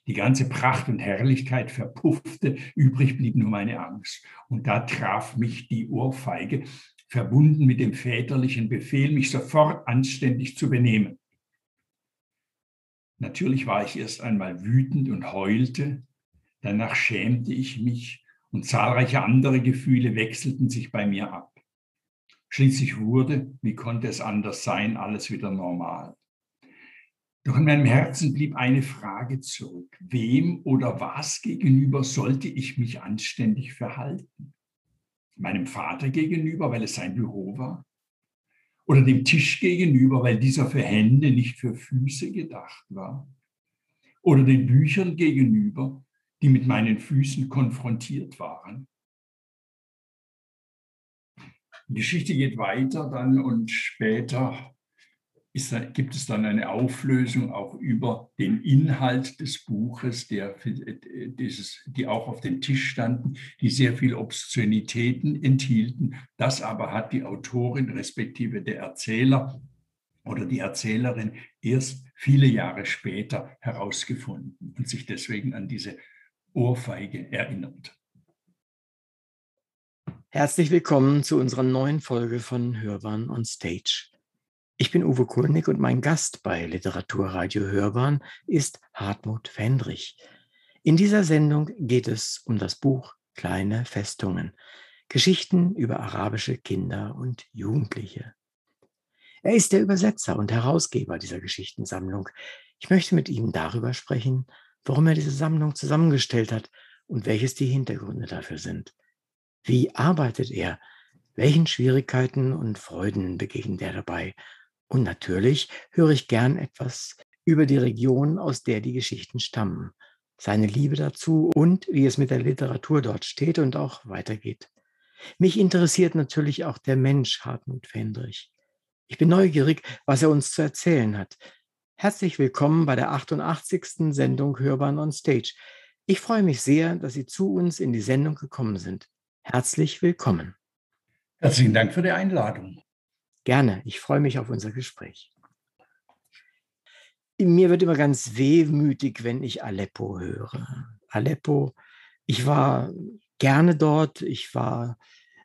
Die 0.08 0.14
ganze 0.14 0.48
Pracht 0.48 0.88
und 0.88 0.98
Herrlichkeit 0.98 1.70
verpuffte, 1.70 2.56
übrig 2.74 3.18
blieb 3.18 3.36
nur 3.36 3.50
meine 3.50 3.78
Angst. 3.86 4.26
Und 4.48 4.66
da 4.66 4.80
traf 4.80 5.36
mich 5.36 5.68
die 5.68 5.88
Ohrfeige, 5.88 6.64
verbunden 7.08 7.66
mit 7.66 7.80
dem 7.80 7.94
väterlichen 7.94 8.68
Befehl, 8.68 9.12
mich 9.12 9.30
sofort 9.30 9.86
anständig 9.86 10.56
zu 10.56 10.68
benehmen. 10.70 11.18
Natürlich 13.18 13.66
war 13.66 13.84
ich 13.84 13.96
erst 13.96 14.20
einmal 14.20 14.64
wütend 14.64 15.08
und 15.08 15.32
heulte, 15.32 16.02
danach 16.60 16.94
schämte 16.94 17.52
ich 17.52 17.80
mich 17.80 18.24
und 18.50 18.66
zahlreiche 18.66 19.22
andere 19.22 19.60
Gefühle 19.60 20.14
wechselten 20.14 20.68
sich 20.68 20.90
bei 20.92 21.06
mir 21.06 21.32
ab. 21.32 21.54
Schließlich 22.48 22.98
wurde, 23.00 23.52
wie 23.62 23.74
konnte 23.74 24.06
es 24.06 24.20
anders 24.20 24.62
sein, 24.62 24.96
alles 24.96 25.30
wieder 25.30 25.50
normal. 25.50 26.14
Doch 27.44 27.56
in 27.56 27.64
meinem 27.64 27.84
Herzen 27.84 28.32
blieb 28.32 28.56
eine 28.56 28.82
Frage 28.82 29.40
zurück. 29.40 29.98
Wem 30.00 30.62
oder 30.64 30.98
was 30.98 31.42
gegenüber 31.42 32.02
sollte 32.02 32.48
ich 32.48 32.78
mich 32.78 33.02
anständig 33.02 33.74
verhalten? 33.74 34.53
Meinem 35.36 35.66
Vater 35.66 36.10
gegenüber, 36.10 36.70
weil 36.70 36.82
es 36.82 36.94
sein 36.94 37.14
Büro 37.14 37.56
war, 37.58 37.84
oder 38.86 39.02
dem 39.02 39.24
Tisch 39.24 39.60
gegenüber, 39.60 40.22
weil 40.22 40.38
dieser 40.38 40.66
für 40.66 40.82
Hände, 40.82 41.30
nicht 41.30 41.58
für 41.58 41.74
Füße 41.74 42.32
gedacht 42.32 42.84
war, 42.90 43.28
oder 44.22 44.42
den 44.42 44.66
Büchern 44.66 45.16
gegenüber, 45.16 46.04
die 46.42 46.48
mit 46.48 46.66
meinen 46.66 46.98
Füßen 46.98 47.48
konfrontiert 47.48 48.38
waren. 48.38 48.86
Die 51.88 51.94
Geschichte 51.94 52.34
geht 52.34 52.56
weiter 52.56 53.10
dann 53.10 53.38
und 53.40 53.70
später 53.70 54.73
ist, 55.54 55.72
gibt 55.94 56.16
es 56.16 56.26
dann 56.26 56.44
eine 56.44 56.68
Auflösung 56.68 57.52
auch 57.52 57.74
über 57.74 58.30
den 58.38 58.62
Inhalt 58.62 59.38
des 59.38 59.64
Buches, 59.64 60.26
der, 60.26 60.56
dieses, 61.28 61.80
die 61.86 62.08
auch 62.08 62.26
auf 62.26 62.40
dem 62.40 62.60
Tisch 62.60 62.90
standen, 62.90 63.34
die 63.60 63.70
sehr 63.70 63.96
viel 63.96 64.14
Obszönitäten 64.14 65.42
enthielten. 65.42 66.16
Das 66.36 66.60
aber 66.60 66.92
hat 66.92 67.12
die 67.12 67.22
Autorin 67.22 67.88
respektive 67.90 68.62
der 68.62 68.80
Erzähler 68.80 69.62
oder 70.24 70.44
die 70.44 70.58
Erzählerin 70.58 71.34
erst 71.62 72.04
viele 72.16 72.46
Jahre 72.46 72.84
später 72.84 73.56
herausgefunden 73.60 74.74
und 74.76 74.88
sich 74.88 75.06
deswegen 75.06 75.54
an 75.54 75.68
diese 75.68 75.96
Ohrfeige 76.52 77.30
erinnert. 77.30 77.96
Herzlich 80.30 80.72
willkommen 80.72 81.22
zu 81.22 81.38
unserer 81.38 81.62
neuen 81.62 82.00
Folge 82.00 82.40
von 82.40 82.80
Hörbahn 82.80 83.30
on 83.30 83.44
Stage. 83.44 84.13
Ich 84.76 84.90
bin 84.90 85.04
Uwe 85.04 85.24
Kulnig 85.24 85.68
und 85.68 85.78
mein 85.78 86.00
Gast 86.00 86.42
bei 86.42 86.66
Literaturradio 86.66 87.62
Hörbahn 87.62 88.24
ist 88.48 88.80
Hartmut 88.92 89.46
Fendrich. 89.46 90.18
In 90.82 90.96
dieser 90.96 91.22
Sendung 91.22 91.70
geht 91.78 92.08
es 92.08 92.42
um 92.44 92.58
das 92.58 92.74
Buch 92.74 93.14
Kleine 93.36 93.84
Festungen, 93.84 94.52
Geschichten 95.08 95.76
über 95.76 96.00
arabische 96.00 96.58
Kinder 96.58 97.14
und 97.14 97.46
Jugendliche. 97.52 98.34
Er 99.44 99.54
ist 99.54 99.72
der 99.72 99.80
Übersetzer 99.80 100.36
und 100.36 100.50
Herausgeber 100.50 101.18
dieser 101.18 101.38
Geschichtensammlung. 101.38 102.28
Ich 102.80 102.90
möchte 102.90 103.14
mit 103.14 103.28
ihm 103.28 103.52
darüber 103.52 103.94
sprechen, 103.94 104.48
warum 104.84 105.06
er 105.06 105.14
diese 105.14 105.30
Sammlung 105.30 105.76
zusammengestellt 105.76 106.50
hat 106.50 106.68
und 107.06 107.26
welches 107.26 107.54
die 107.54 107.66
Hintergründe 107.66 108.26
dafür 108.26 108.58
sind. 108.58 108.92
Wie 109.62 109.94
arbeitet 109.94 110.50
er? 110.50 110.80
Welchen 111.36 111.68
Schwierigkeiten 111.68 112.52
und 112.52 112.76
Freuden 112.76 113.38
begegnet 113.38 113.80
er 113.82 113.92
dabei? 113.92 114.34
Und 114.94 115.02
natürlich 115.02 115.70
höre 115.90 116.10
ich 116.10 116.28
gern 116.28 116.56
etwas 116.56 117.16
über 117.44 117.66
die 117.66 117.78
Region, 117.78 118.38
aus 118.38 118.62
der 118.62 118.80
die 118.80 118.92
Geschichten 118.92 119.40
stammen, 119.40 119.90
seine 120.38 120.68
Liebe 120.68 120.94
dazu 120.94 121.50
und 121.52 121.88
wie 121.90 122.06
es 122.06 122.16
mit 122.16 122.30
der 122.30 122.38
Literatur 122.38 123.02
dort 123.02 123.24
steht 123.24 123.58
und 123.58 123.74
auch 123.74 124.06
weitergeht. 124.06 124.70
Mich 125.36 125.58
interessiert 125.58 126.14
natürlich 126.14 126.64
auch 126.64 126.78
der 126.78 126.94
Mensch 126.94 127.40
Hartmut 127.40 127.88
Fendrich. 127.88 128.52
Ich 129.08 129.18
bin 129.18 129.30
neugierig, 129.30 129.82
was 130.06 130.22
er 130.22 130.30
uns 130.30 130.52
zu 130.52 130.62
erzählen 130.62 131.18
hat. 131.18 131.38
Herzlich 131.96 132.38
willkommen 132.38 132.86
bei 132.86 132.94
der 132.94 133.10
88. 133.10 134.14
Sendung 134.14 134.60
Hörbahn 134.60 135.00
on 135.00 135.10
Stage. 135.10 135.54
Ich 136.06 136.20
freue 136.20 136.44
mich 136.44 136.62
sehr, 136.62 136.94
dass 136.94 137.14
Sie 137.14 137.26
zu 137.26 137.52
uns 137.52 137.80
in 137.80 137.92
die 137.92 138.00
Sendung 138.00 138.36
gekommen 138.36 138.76
sind. 138.76 139.08
Herzlich 139.42 140.02
willkommen. 140.02 140.54
Herzlichen 141.40 141.74
Dank 141.74 141.92
für 141.92 142.02
die 142.02 142.12
Einladung. 142.12 142.83
Gerne, 143.44 143.82
ich 143.84 144.00
freue 144.00 144.20
mich 144.20 144.38
auf 144.38 144.48
unser 144.48 144.72
Gespräch. 144.72 145.30
Mir 147.38 147.68
wird 147.68 147.82
immer 147.82 147.96
ganz 147.96 148.36
wehmütig, 148.36 149.22
wenn 149.22 149.42
ich 149.42 149.62
Aleppo 149.62 150.18
höre. 150.18 150.66
Aleppo, 151.08 151.74
ich 152.26 152.46
war 152.46 152.90
gerne 153.38 153.76
dort, 153.76 154.22
ich 154.22 154.54
war 154.54 154.98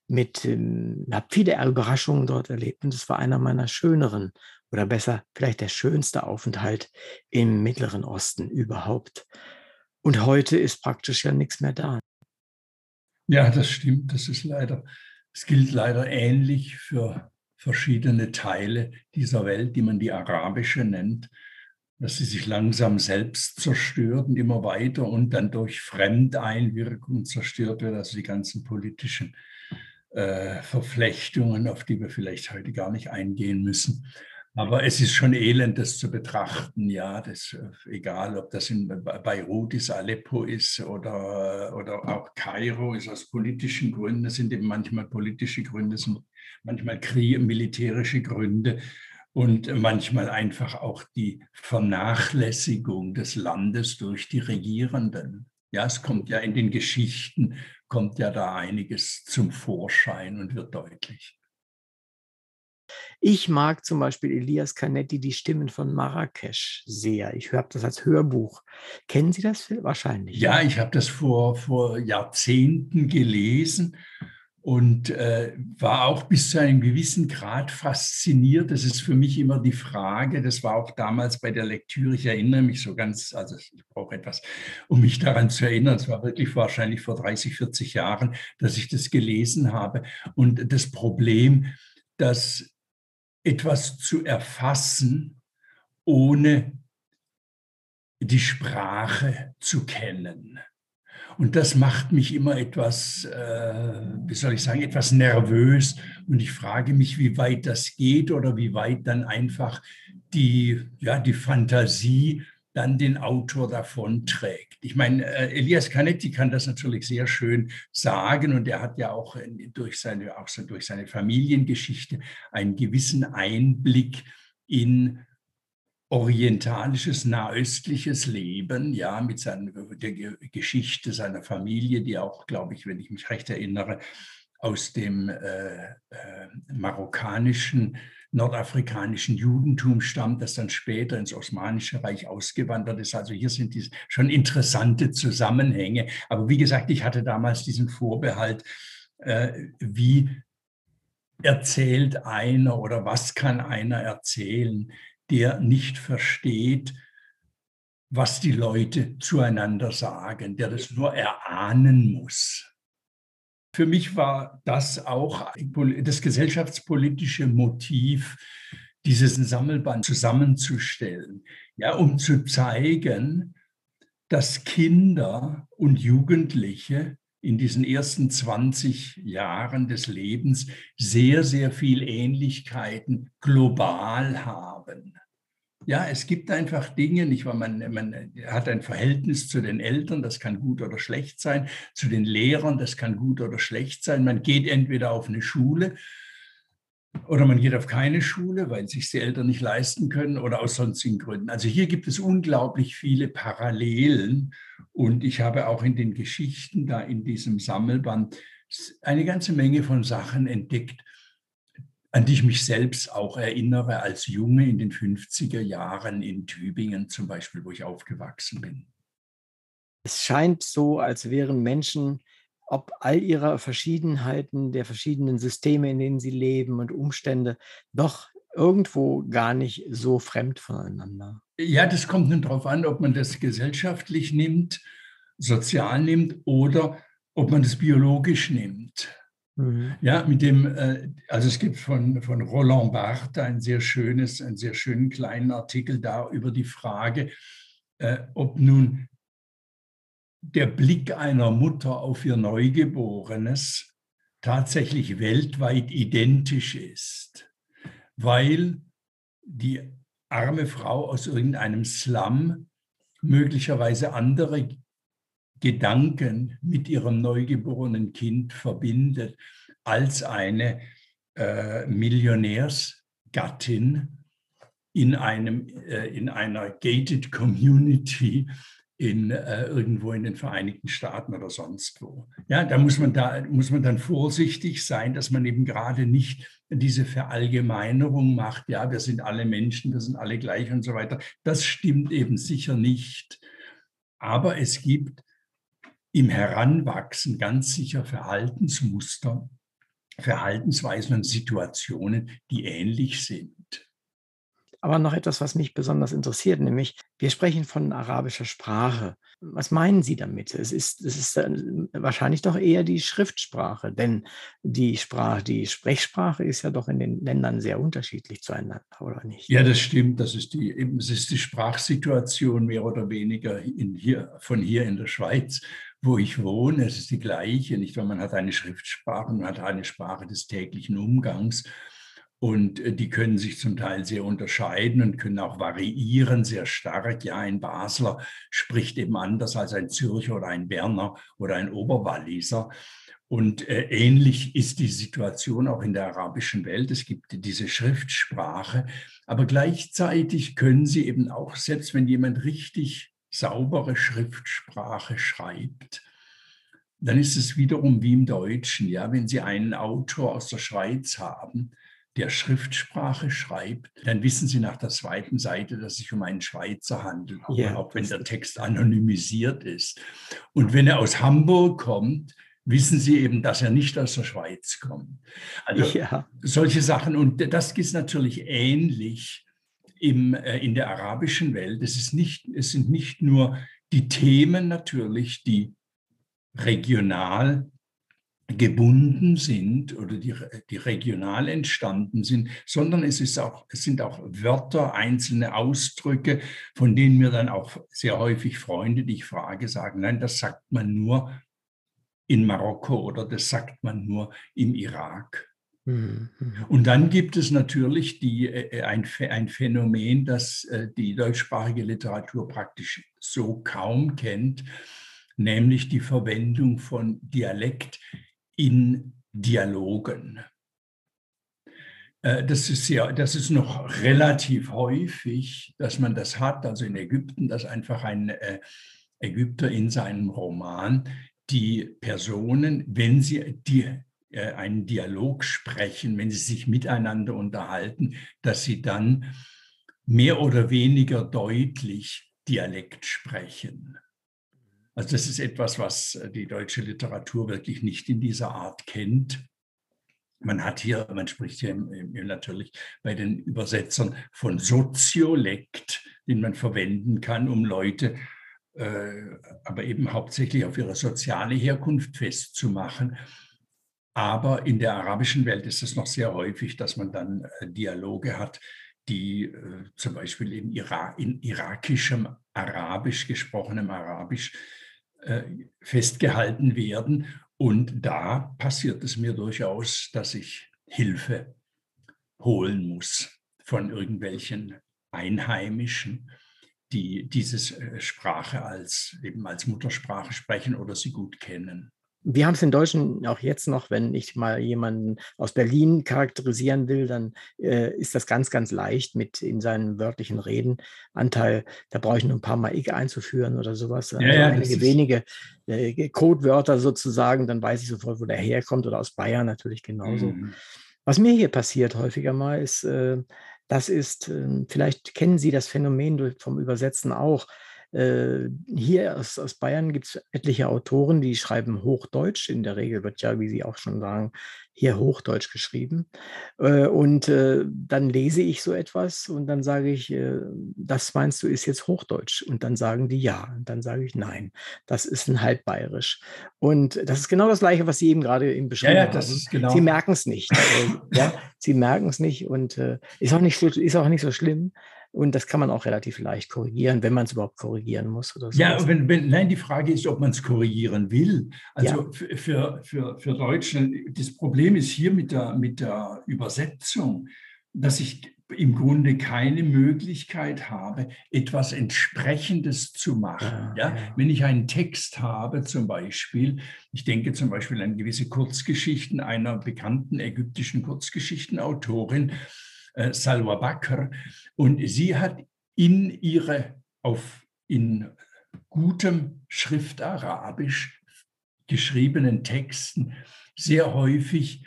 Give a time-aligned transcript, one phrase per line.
[0.07, 4.31] mit, ähm, habe viele Überraschungen dort erlebt und es war einer meiner schöneren
[4.71, 6.91] oder besser vielleicht der schönste Aufenthalt
[7.29, 9.25] im Mittleren Osten überhaupt.
[10.01, 11.99] Und heute ist praktisch ja nichts mehr da.
[13.27, 14.13] Ja, das stimmt.
[14.13, 14.83] Das ist leider,
[15.33, 21.29] es gilt leider ähnlich für verschiedene Teile dieser Welt, die man die arabische nennt,
[21.99, 27.93] dass sie sich langsam selbst zerstört und immer weiter und dann durch Fremdeinwirkung zerstört wird,
[27.95, 29.35] also die ganzen politischen
[30.11, 34.05] äh, Verflechtungen, auf die wir vielleicht heute gar nicht eingehen müssen.
[34.59, 36.89] Aber es ist schon elend, das zu betrachten.
[36.89, 42.93] Ja, das, äh, egal, ob das in Beirut ist, Aleppo ist oder, oder auch Kairo
[42.93, 44.23] ist aus politischen Gründen.
[44.23, 46.19] Das sind eben manchmal politische Gründe, sind
[46.63, 48.81] manchmal Krieg, militärische Gründe
[49.31, 55.45] und manchmal einfach auch die Vernachlässigung des Landes durch die Regierenden.
[55.71, 57.55] Ja, es kommt ja in den Geschichten,
[57.87, 61.38] kommt ja da einiges zum Vorschein und wird deutlich.
[63.21, 67.33] Ich mag zum Beispiel Elias Canetti, die Stimmen von Marrakesch, sehr.
[67.33, 68.63] Ich habe das als Hörbuch.
[69.07, 70.39] Kennen Sie das wahrscheinlich?
[70.39, 73.97] Ja, ich habe das vor, vor Jahrzehnten gelesen
[74.61, 78.71] und äh, war auch bis zu einem gewissen Grad fasziniert.
[78.71, 82.25] Das ist für mich immer die Frage, das war auch damals bei der Lektüre, ich
[82.25, 84.41] erinnere mich so ganz, also ich brauche etwas,
[84.87, 88.89] um mich daran zu erinnern, es war wirklich wahrscheinlich vor 30, 40 Jahren, dass ich
[88.89, 90.03] das gelesen habe.
[90.35, 91.65] Und das Problem,
[92.17, 92.69] dass
[93.43, 95.41] etwas zu erfassen,
[96.05, 96.77] ohne
[98.19, 100.59] die Sprache zu kennen.
[101.37, 105.95] Und das macht mich immer etwas, äh, wie soll ich sagen, etwas nervös.
[106.27, 109.81] Und ich frage mich, wie weit das geht oder wie weit dann einfach
[110.33, 112.43] die, ja, die Fantasie
[112.79, 114.77] dann den Autor davon trägt.
[114.79, 119.11] Ich meine, äh, Elias Canetti kann das natürlich sehr schön sagen und er hat ja
[119.11, 119.35] auch
[119.73, 122.19] durch seine, auch durch seine Familiengeschichte
[122.53, 124.23] einen gewissen Einblick
[124.65, 125.19] in
[126.07, 130.13] orientalisches, nahöstliches Leben, ja, mit seiner, der
[130.53, 133.99] Geschichte seiner Familie, die auch, glaube ich, wenn ich mich recht erinnere,
[134.59, 137.97] aus dem äh, äh, marokkanischen
[138.31, 143.15] nordafrikanischen Judentum stammt, das dann später ins Osmanische Reich ausgewandert ist.
[143.15, 146.07] Also hier sind diese schon interessante Zusammenhänge.
[146.29, 148.63] Aber wie gesagt, ich hatte damals diesen Vorbehalt,
[149.17, 150.29] äh, wie
[151.41, 154.91] erzählt einer oder was kann einer erzählen,
[155.29, 156.93] der nicht versteht,
[158.09, 162.68] was die Leute zueinander sagen, der das nur erahnen muss.
[163.73, 165.53] Für mich war das auch
[166.01, 168.37] das gesellschaftspolitische Motiv,
[169.05, 171.43] dieses Sammelband zusammenzustellen,
[171.77, 173.53] ja, um zu zeigen,
[174.27, 183.31] dass Kinder und Jugendliche in diesen ersten 20 Jahren des Lebens sehr, sehr viel Ähnlichkeiten
[183.39, 185.13] global haben.
[185.85, 187.53] Ja, es gibt einfach Dinge, nicht wahr?
[187.53, 192.09] Man, man hat ein Verhältnis zu den Eltern, das kann gut oder schlecht sein, zu
[192.09, 194.25] den Lehrern, das kann gut oder schlecht sein.
[194.25, 195.95] Man geht entweder auf eine Schule
[197.27, 200.75] oder man geht auf keine Schule, weil sich die Eltern nicht leisten können oder aus
[200.75, 201.49] sonstigen Gründen.
[201.49, 204.53] Also hier gibt es unglaublich viele Parallelen
[204.91, 208.37] und ich habe auch in den Geschichten da in diesem Sammelband
[209.01, 211.01] eine ganze Menge von Sachen entdeckt,
[212.11, 217.09] an die ich mich selbst auch erinnere als Junge in den 50er Jahren in Tübingen
[217.09, 218.87] zum Beispiel, wo ich aufgewachsen bin.
[220.03, 222.21] Es scheint so, als wären Menschen,
[222.65, 227.57] ob all ihrer Verschiedenheiten, der verschiedenen Systeme, in denen sie leben und Umstände,
[227.93, 231.41] doch irgendwo gar nicht so fremd voneinander.
[231.59, 234.81] Ja, das kommt nun darauf an, ob man das gesellschaftlich nimmt,
[235.37, 236.97] sozial nimmt oder
[237.33, 239.18] ob man das biologisch nimmt.
[239.59, 239.97] Mhm.
[239.99, 244.55] Ja, mit dem, äh, also es gibt von, von Roland Barthes ein sehr schönes, einen
[244.55, 247.29] sehr schönen kleinen Artikel da über die Frage,
[247.97, 249.09] äh, ob nun
[250.41, 253.93] der Blick einer Mutter auf ihr Neugeborenes
[254.39, 257.51] tatsächlich weltweit identisch ist,
[258.15, 258.81] weil
[259.43, 259.91] die
[260.29, 262.69] arme Frau aus irgendeinem Slum
[263.21, 264.69] möglicherweise andere
[265.59, 269.35] Gedanken mit ihrem neugeborenen Kind verbindet
[269.83, 270.79] als eine
[271.35, 274.19] äh, Millionärsgattin
[274.93, 278.47] in, einem, äh, in einer gated Community
[278.97, 282.27] in, äh, irgendwo in den Vereinigten Staaten oder sonst wo.
[282.49, 286.61] Ja, da muss man da muss man dann vorsichtig sein, dass man eben gerade nicht
[286.69, 288.67] diese Verallgemeinerung macht.
[288.67, 291.19] Ja, wir sind alle Menschen, wir sind alle gleich und so weiter.
[291.43, 293.39] Das stimmt eben sicher nicht.
[294.19, 295.23] Aber es gibt
[296.11, 299.49] im Heranwachsen ganz sicher Verhaltensmuster,
[300.19, 303.89] Verhaltensweisen und Situationen, die ähnlich sind.
[304.81, 309.15] Aber noch etwas, was mich besonders interessiert, nämlich wir sprechen von arabischer Sprache.
[309.41, 310.53] Was meinen Sie damit?
[310.53, 311.35] Es ist, es ist
[311.93, 314.25] wahrscheinlich doch eher die Schriftsprache, denn
[314.63, 319.49] die Sprache, die Sprechsprache ist ja doch in den Ländern sehr unterschiedlich zueinander, oder nicht?
[319.49, 320.19] Ja, das stimmt.
[320.19, 324.95] Das ist die, es ist die Sprachsituation mehr oder weniger in hier, von hier in
[324.95, 325.61] der Schweiz
[326.01, 327.97] wo ich wohne, es ist die gleiche, nicht?
[327.97, 331.63] Weil man hat eine Schriftsprache, man hat eine Sprache des täglichen Umgangs.
[332.41, 337.23] Und äh, die können sich zum Teil sehr unterscheiden und können auch variieren, sehr stark.
[337.25, 342.69] Ja, ein Basler spricht eben anders als ein Zürcher oder ein Berner oder ein Oberwalliser.
[343.27, 346.89] Und äh, ähnlich ist die Situation auch in der arabischen Welt.
[346.91, 348.87] Es gibt diese Schriftsprache,
[349.27, 356.03] aber gleichzeitig können sie eben auch, selbst wenn jemand richtig saubere Schriftsprache schreibt,
[356.99, 358.87] dann ist es wiederum wie im Deutschen.
[358.87, 361.71] Ja, wenn Sie einen Autor aus der Schweiz haben,
[362.17, 366.41] der Schriftsprache schreibt, dann wissen Sie nach der zweiten Seite, dass es sich um einen
[366.41, 370.01] Schweizer handelt, auch, ja, auch wenn der Text anonymisiert ist.
[370.53, 374.79] Und wenn er aus Hamburg kommt, wissen Sie eben, dass er nicht aus der Schweiz
[374.79, 375.19] kommt.
[375.65, 376.27] Also ja.
[376.41, 377.15] solche Sachen.
[377.15, 379.45] Und das ist natürlich ähnlich
[379.99, 381.81] im, äh, in der arabischen Welt.
[381.81, 383.57] Es, ist nicht, es sind nicht nur
[383.91, 385.73] die Themen natürlich, die
[386.55, 387.69] regional
[388.57, 390.33] gebunden sind oder die,
[390.69, 396.41] die regional entstanden sind, sondern es, ist auch, es sind auch Wörter, einzelne Ausdrücke,
[396.75, 400.63] von denen mir dann auch sehr häufig Freunde, die ich frage, sagen, nein, das sagt
[400.71, 401.31] man nur
[402.27, 405.48] in Marokko oder das sagt man nur im Irak.
[405.85, 406.29] Mhm.
[406.67, 412.47] Und dann gibt es natürlich die, äh, ein, ein Phänomen, das äh, die deutschsprachige Literatur
[412.47, 414.63] praktisch so kaum kennt,
[415.37, 417.99] nämlich die Verwendung von Dialekt
[418.55, 420.39] in Dialogen.
[422.21, 426.95] Äh, das ist, ja, das ist noch relativ häufig, dass man das hat, also in
[426.95, 428.59] Ägypten, dass einfach ein äh,
[429.19, 431.09] Ägypter in seinem Roman
[431.49, 438.63] die Personen, wenn sie die, äh, einen Dialog sprechen, wenn sie sich miteinander unterhalten, dass
[438.63, 439.33] sie dann
[440.05, 443.97] mehr oder weniger deutlich Dialekt sprechen.
[444.95, 449.41] Also das ist etwas, was äh, die deutsche Literatur wirklich nicht in dieser Art kennt.
[450.41, 457.21] Man hat hier, man spricht hier natürlich bei den Übersetzern von Soziolekt, den man verwenden
[457.21, 458.15] kann, um Leute,
[458.73, 459.11] äh,
[459.63, 463.17] aber eben hauptsächlich auf ihre soziale Herkunft festzumachen.
[464.19, 468.37] Aber in der arabischen Welt ist es noch sehr häufig, dass man dann äh, Dialoge
[468.37, 468.59] hat,
[469.07, 469.49] die
[469.95, 474.51] zum Beispiel in, Ira in irakischem Arabisch, gesprochenem Arabisch,
[475.21, 475.43] äh,
[475.81, 477.27] festgehalten werden.
[477.55, 481.55] Und da passiert es mir durchaus, dass ich Hilfe
[482.41, 486.29] holen muss von irgendwelchen Einheimischen,
[486.91, 491.93] die diese äh, Sprache als eben als Muttersprache sprechen oder sie gut kennen.
[492.31, 496.87] Wir haben es in Deutschen auch jetzt noch, wenn ich mal jemanden aus Berlin charakterisieren
[496.87, 501.65] will, dann äh, ist das ganz, ganz leicht mit in seinen wörtlichen Redenanteil.
[501.89, 504.13] Da brauche ich nur ein paar Mal ich einzuführen oder sowas.
[504.13, 505.23] Also ja, einige wenige
[505.65, 510.27] äh, Codewörter sozusagen, dann weiß ich sofort, wo der herkommt oder aus Bayern natürlich genauso.
[510.27, 510.53] Mhm.
[511.05, 513.17] Was mir hier passiert häufiger mal ist, äh,
[513.67, 517.47] das ist, äh, vielleicht kennen Sie das Phänomen vom Übersetzen auch,
[517.91, 522.49] hier aus, aus Bayern gibt es etliche Autoren, die schreiben Hochdeutsch.
[522.49, 524.31] In der Regel wird ja, wie Sie auch schon sagen,
[524.79, 526.09] hier Hochdeutsch geschrieben.
[526.57, 530.39] Äh, und äh, dann lese ich so etwas und dann sage ich, äh,
[530.77, 532.43] das meinst du ist jetzt Hochdeutsch?
[532.43, 533.53] Und dann sagen die ja.
[533.57, 534.53] Und dann sage ich nein,
[534.85, 536.21] das ist ein Halbbayerisch.
[536.59, 539.41] Und das ist genau das Gleiche, was Sie eben gerade eben beschrieben ja, ja, haben.
[539.51, 539.69] Genau.
[539.69, 540.49] Sie merken es nicht.
[540.51, 544.31] Also, ja, Sie merken es nicht und äh, ist, auch nicht, ist auch nicht so
[544.31, 544.71] schlimm.
[545.11, 548.35] Und das kann man auch relativ leicht korrigieren, wenn man es überhaupt korrigieren muss.
[548.35, 548.59] Oder so.
[548.59, 551.49] Ja, wenn, wenn, nein, die Frage ist, ob man es korrigieren will.
[551.73, 552.11] Also ja.
[552.11, 557.27] für, für, für, Deutschland, das Problem ist hier mit der, mit der Übersetzung,
[557.73, 558.21] dass ich
[558.55, 563.73] im Grunde keine Möglichkeit habe, etwas Entsprechendes zu machen.
[563.75, 563.95] Ja, ja?
[563.95, 566.57] ja, Wenn ich einen Text habe, zum Beispiel,
[566.91, 572.31] ich denke zum Beispiel an gewisse Kurzgeschichten einer bekannten ägyptischen Kurzgeschichtenautorin,
[572.99, 574.11] äh, Salwa Bakr.
[574.55, 575.43] Und sie hat
[575.75, 578.09] in ihre, auf, in
[578.69, 581.01] gutem Schriftarabisch
[581.67, 583.13] geschriebenen Texten
[583.55, 584.65] sehr häufig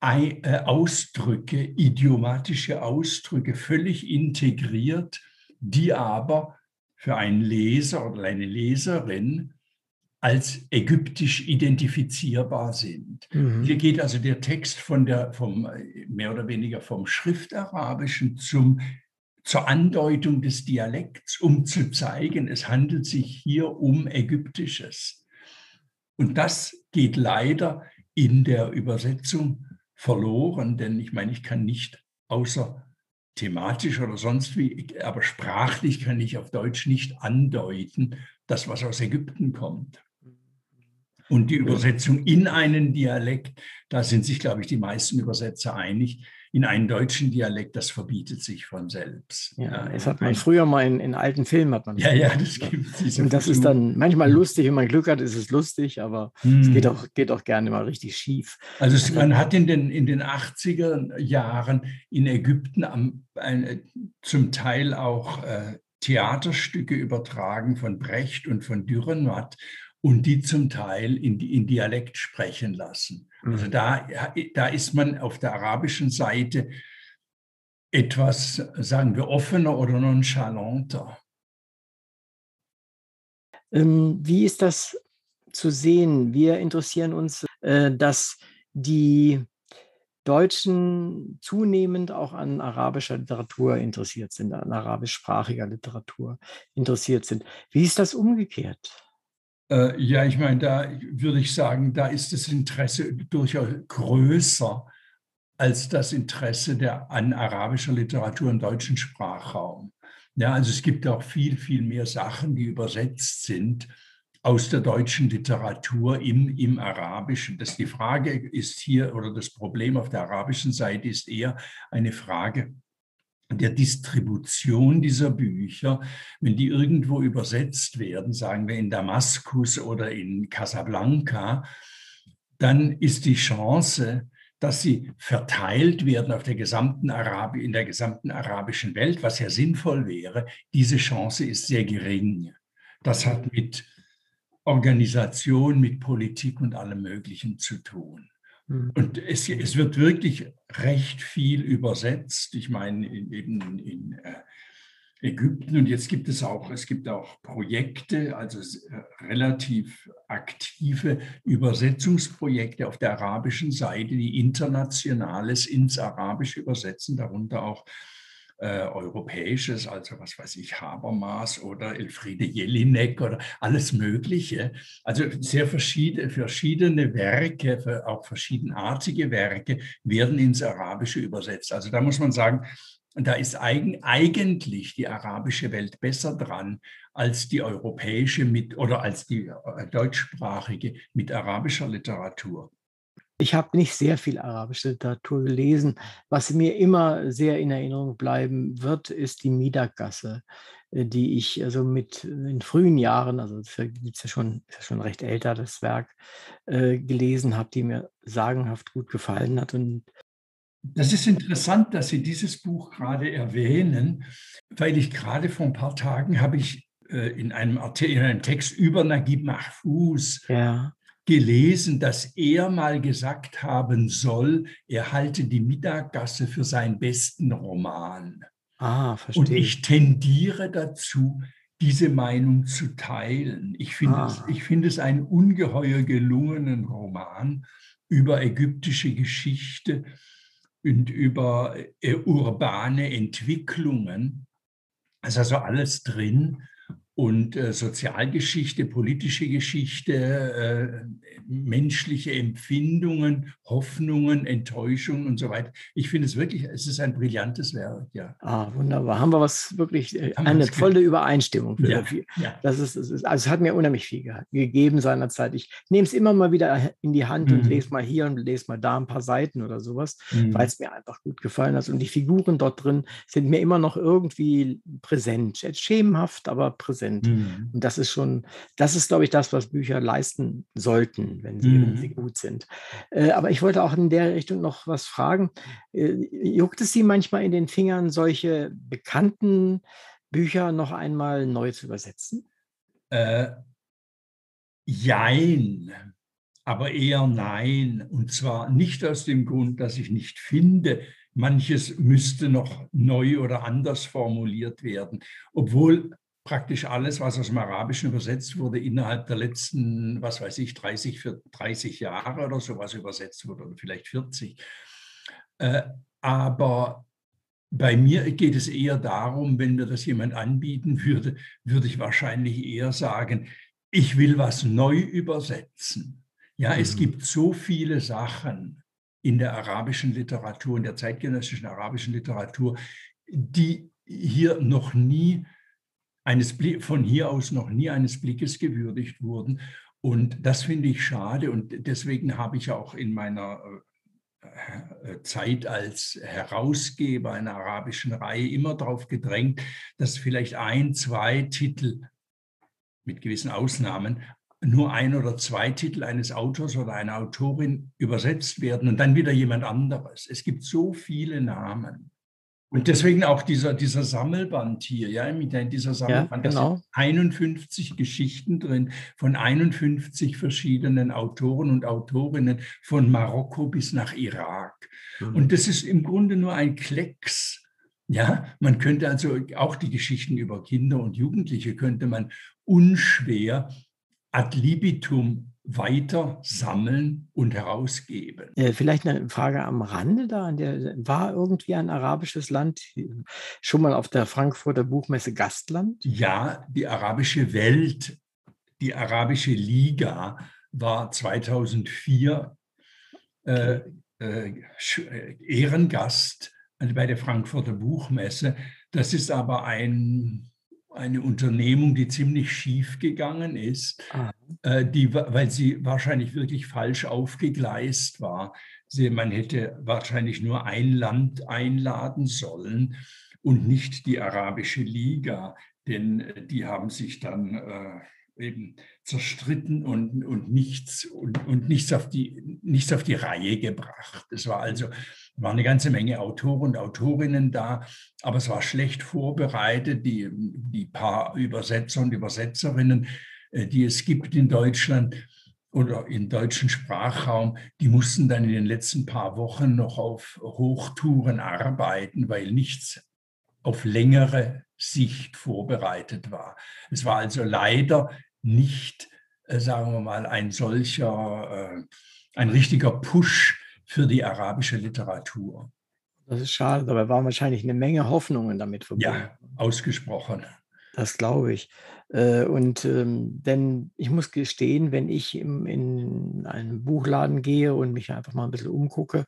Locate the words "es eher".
318.54-318.98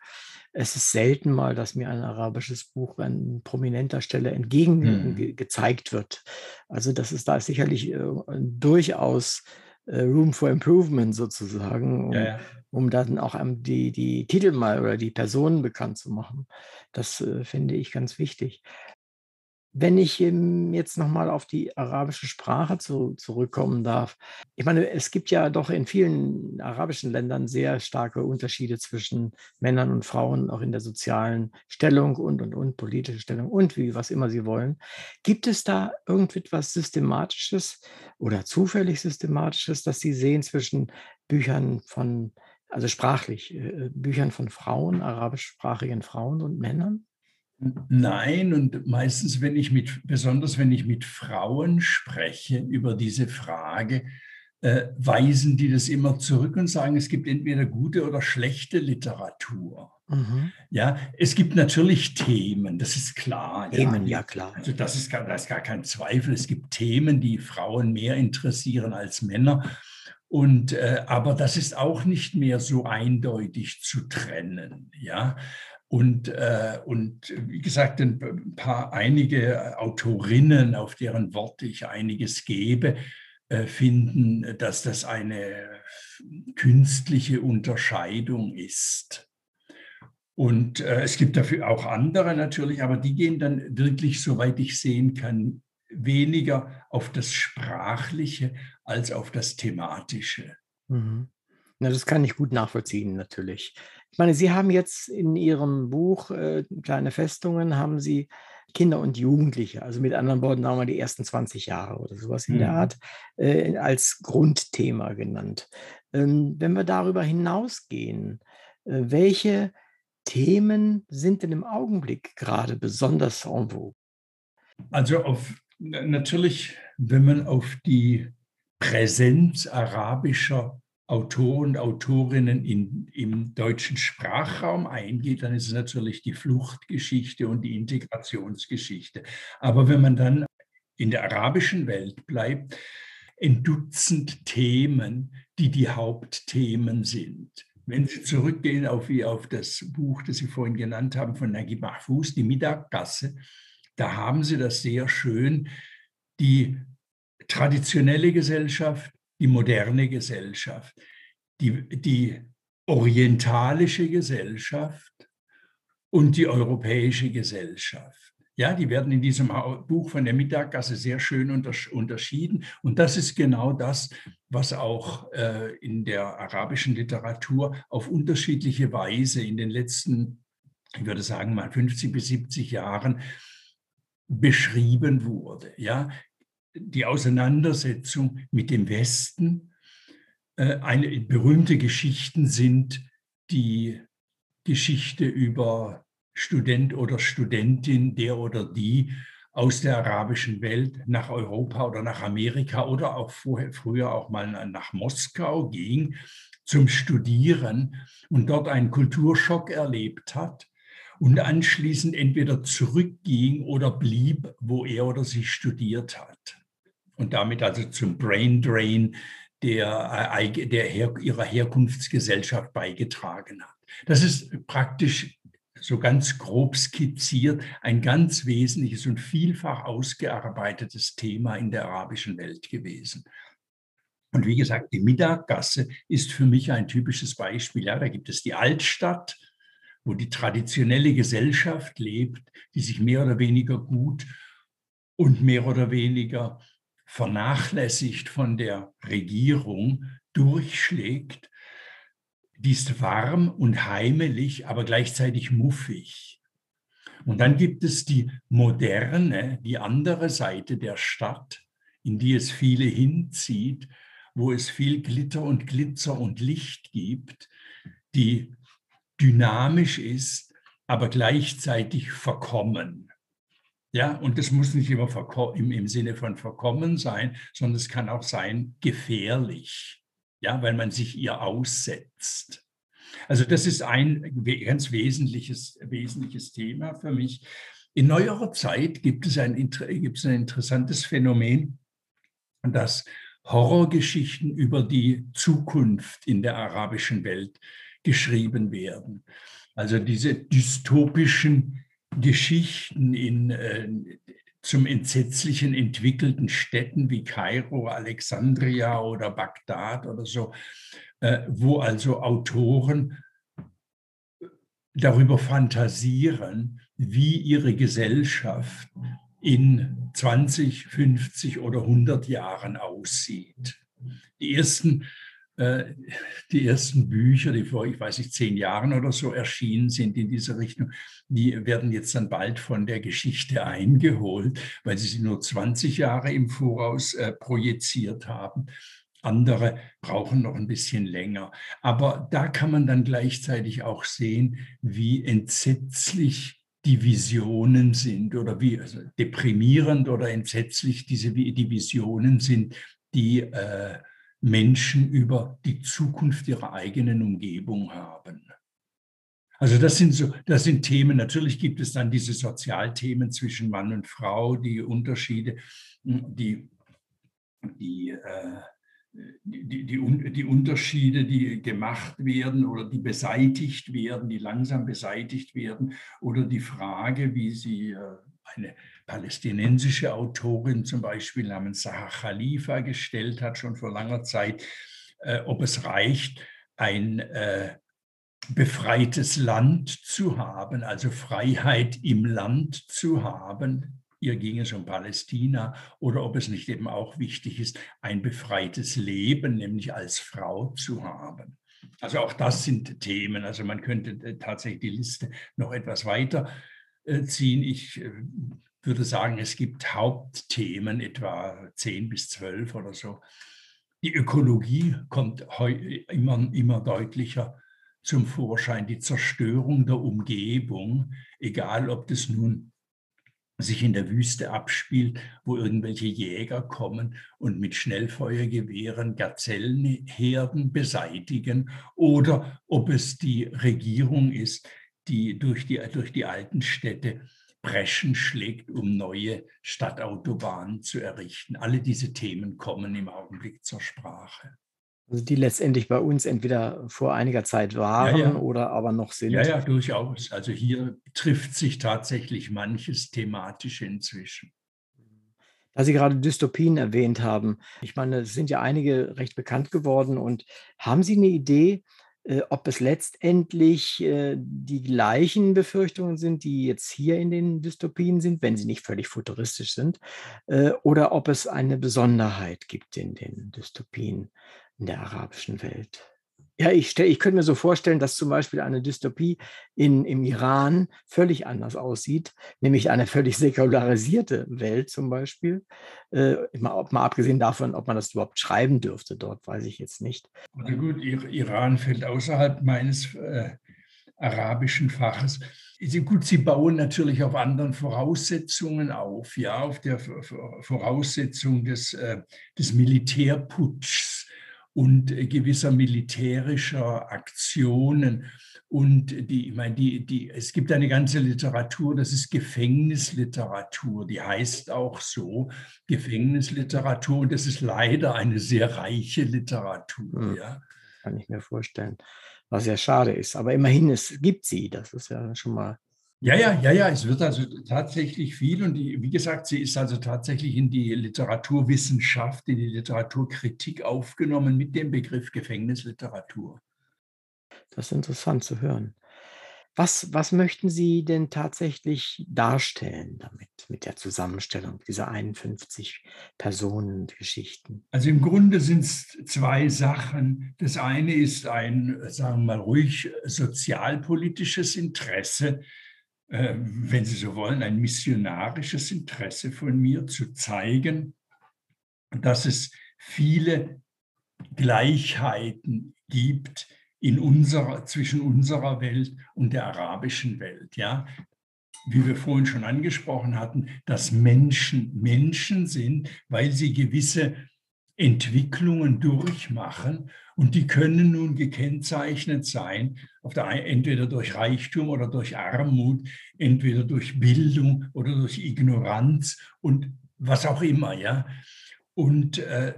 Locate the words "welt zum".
484.48-485.10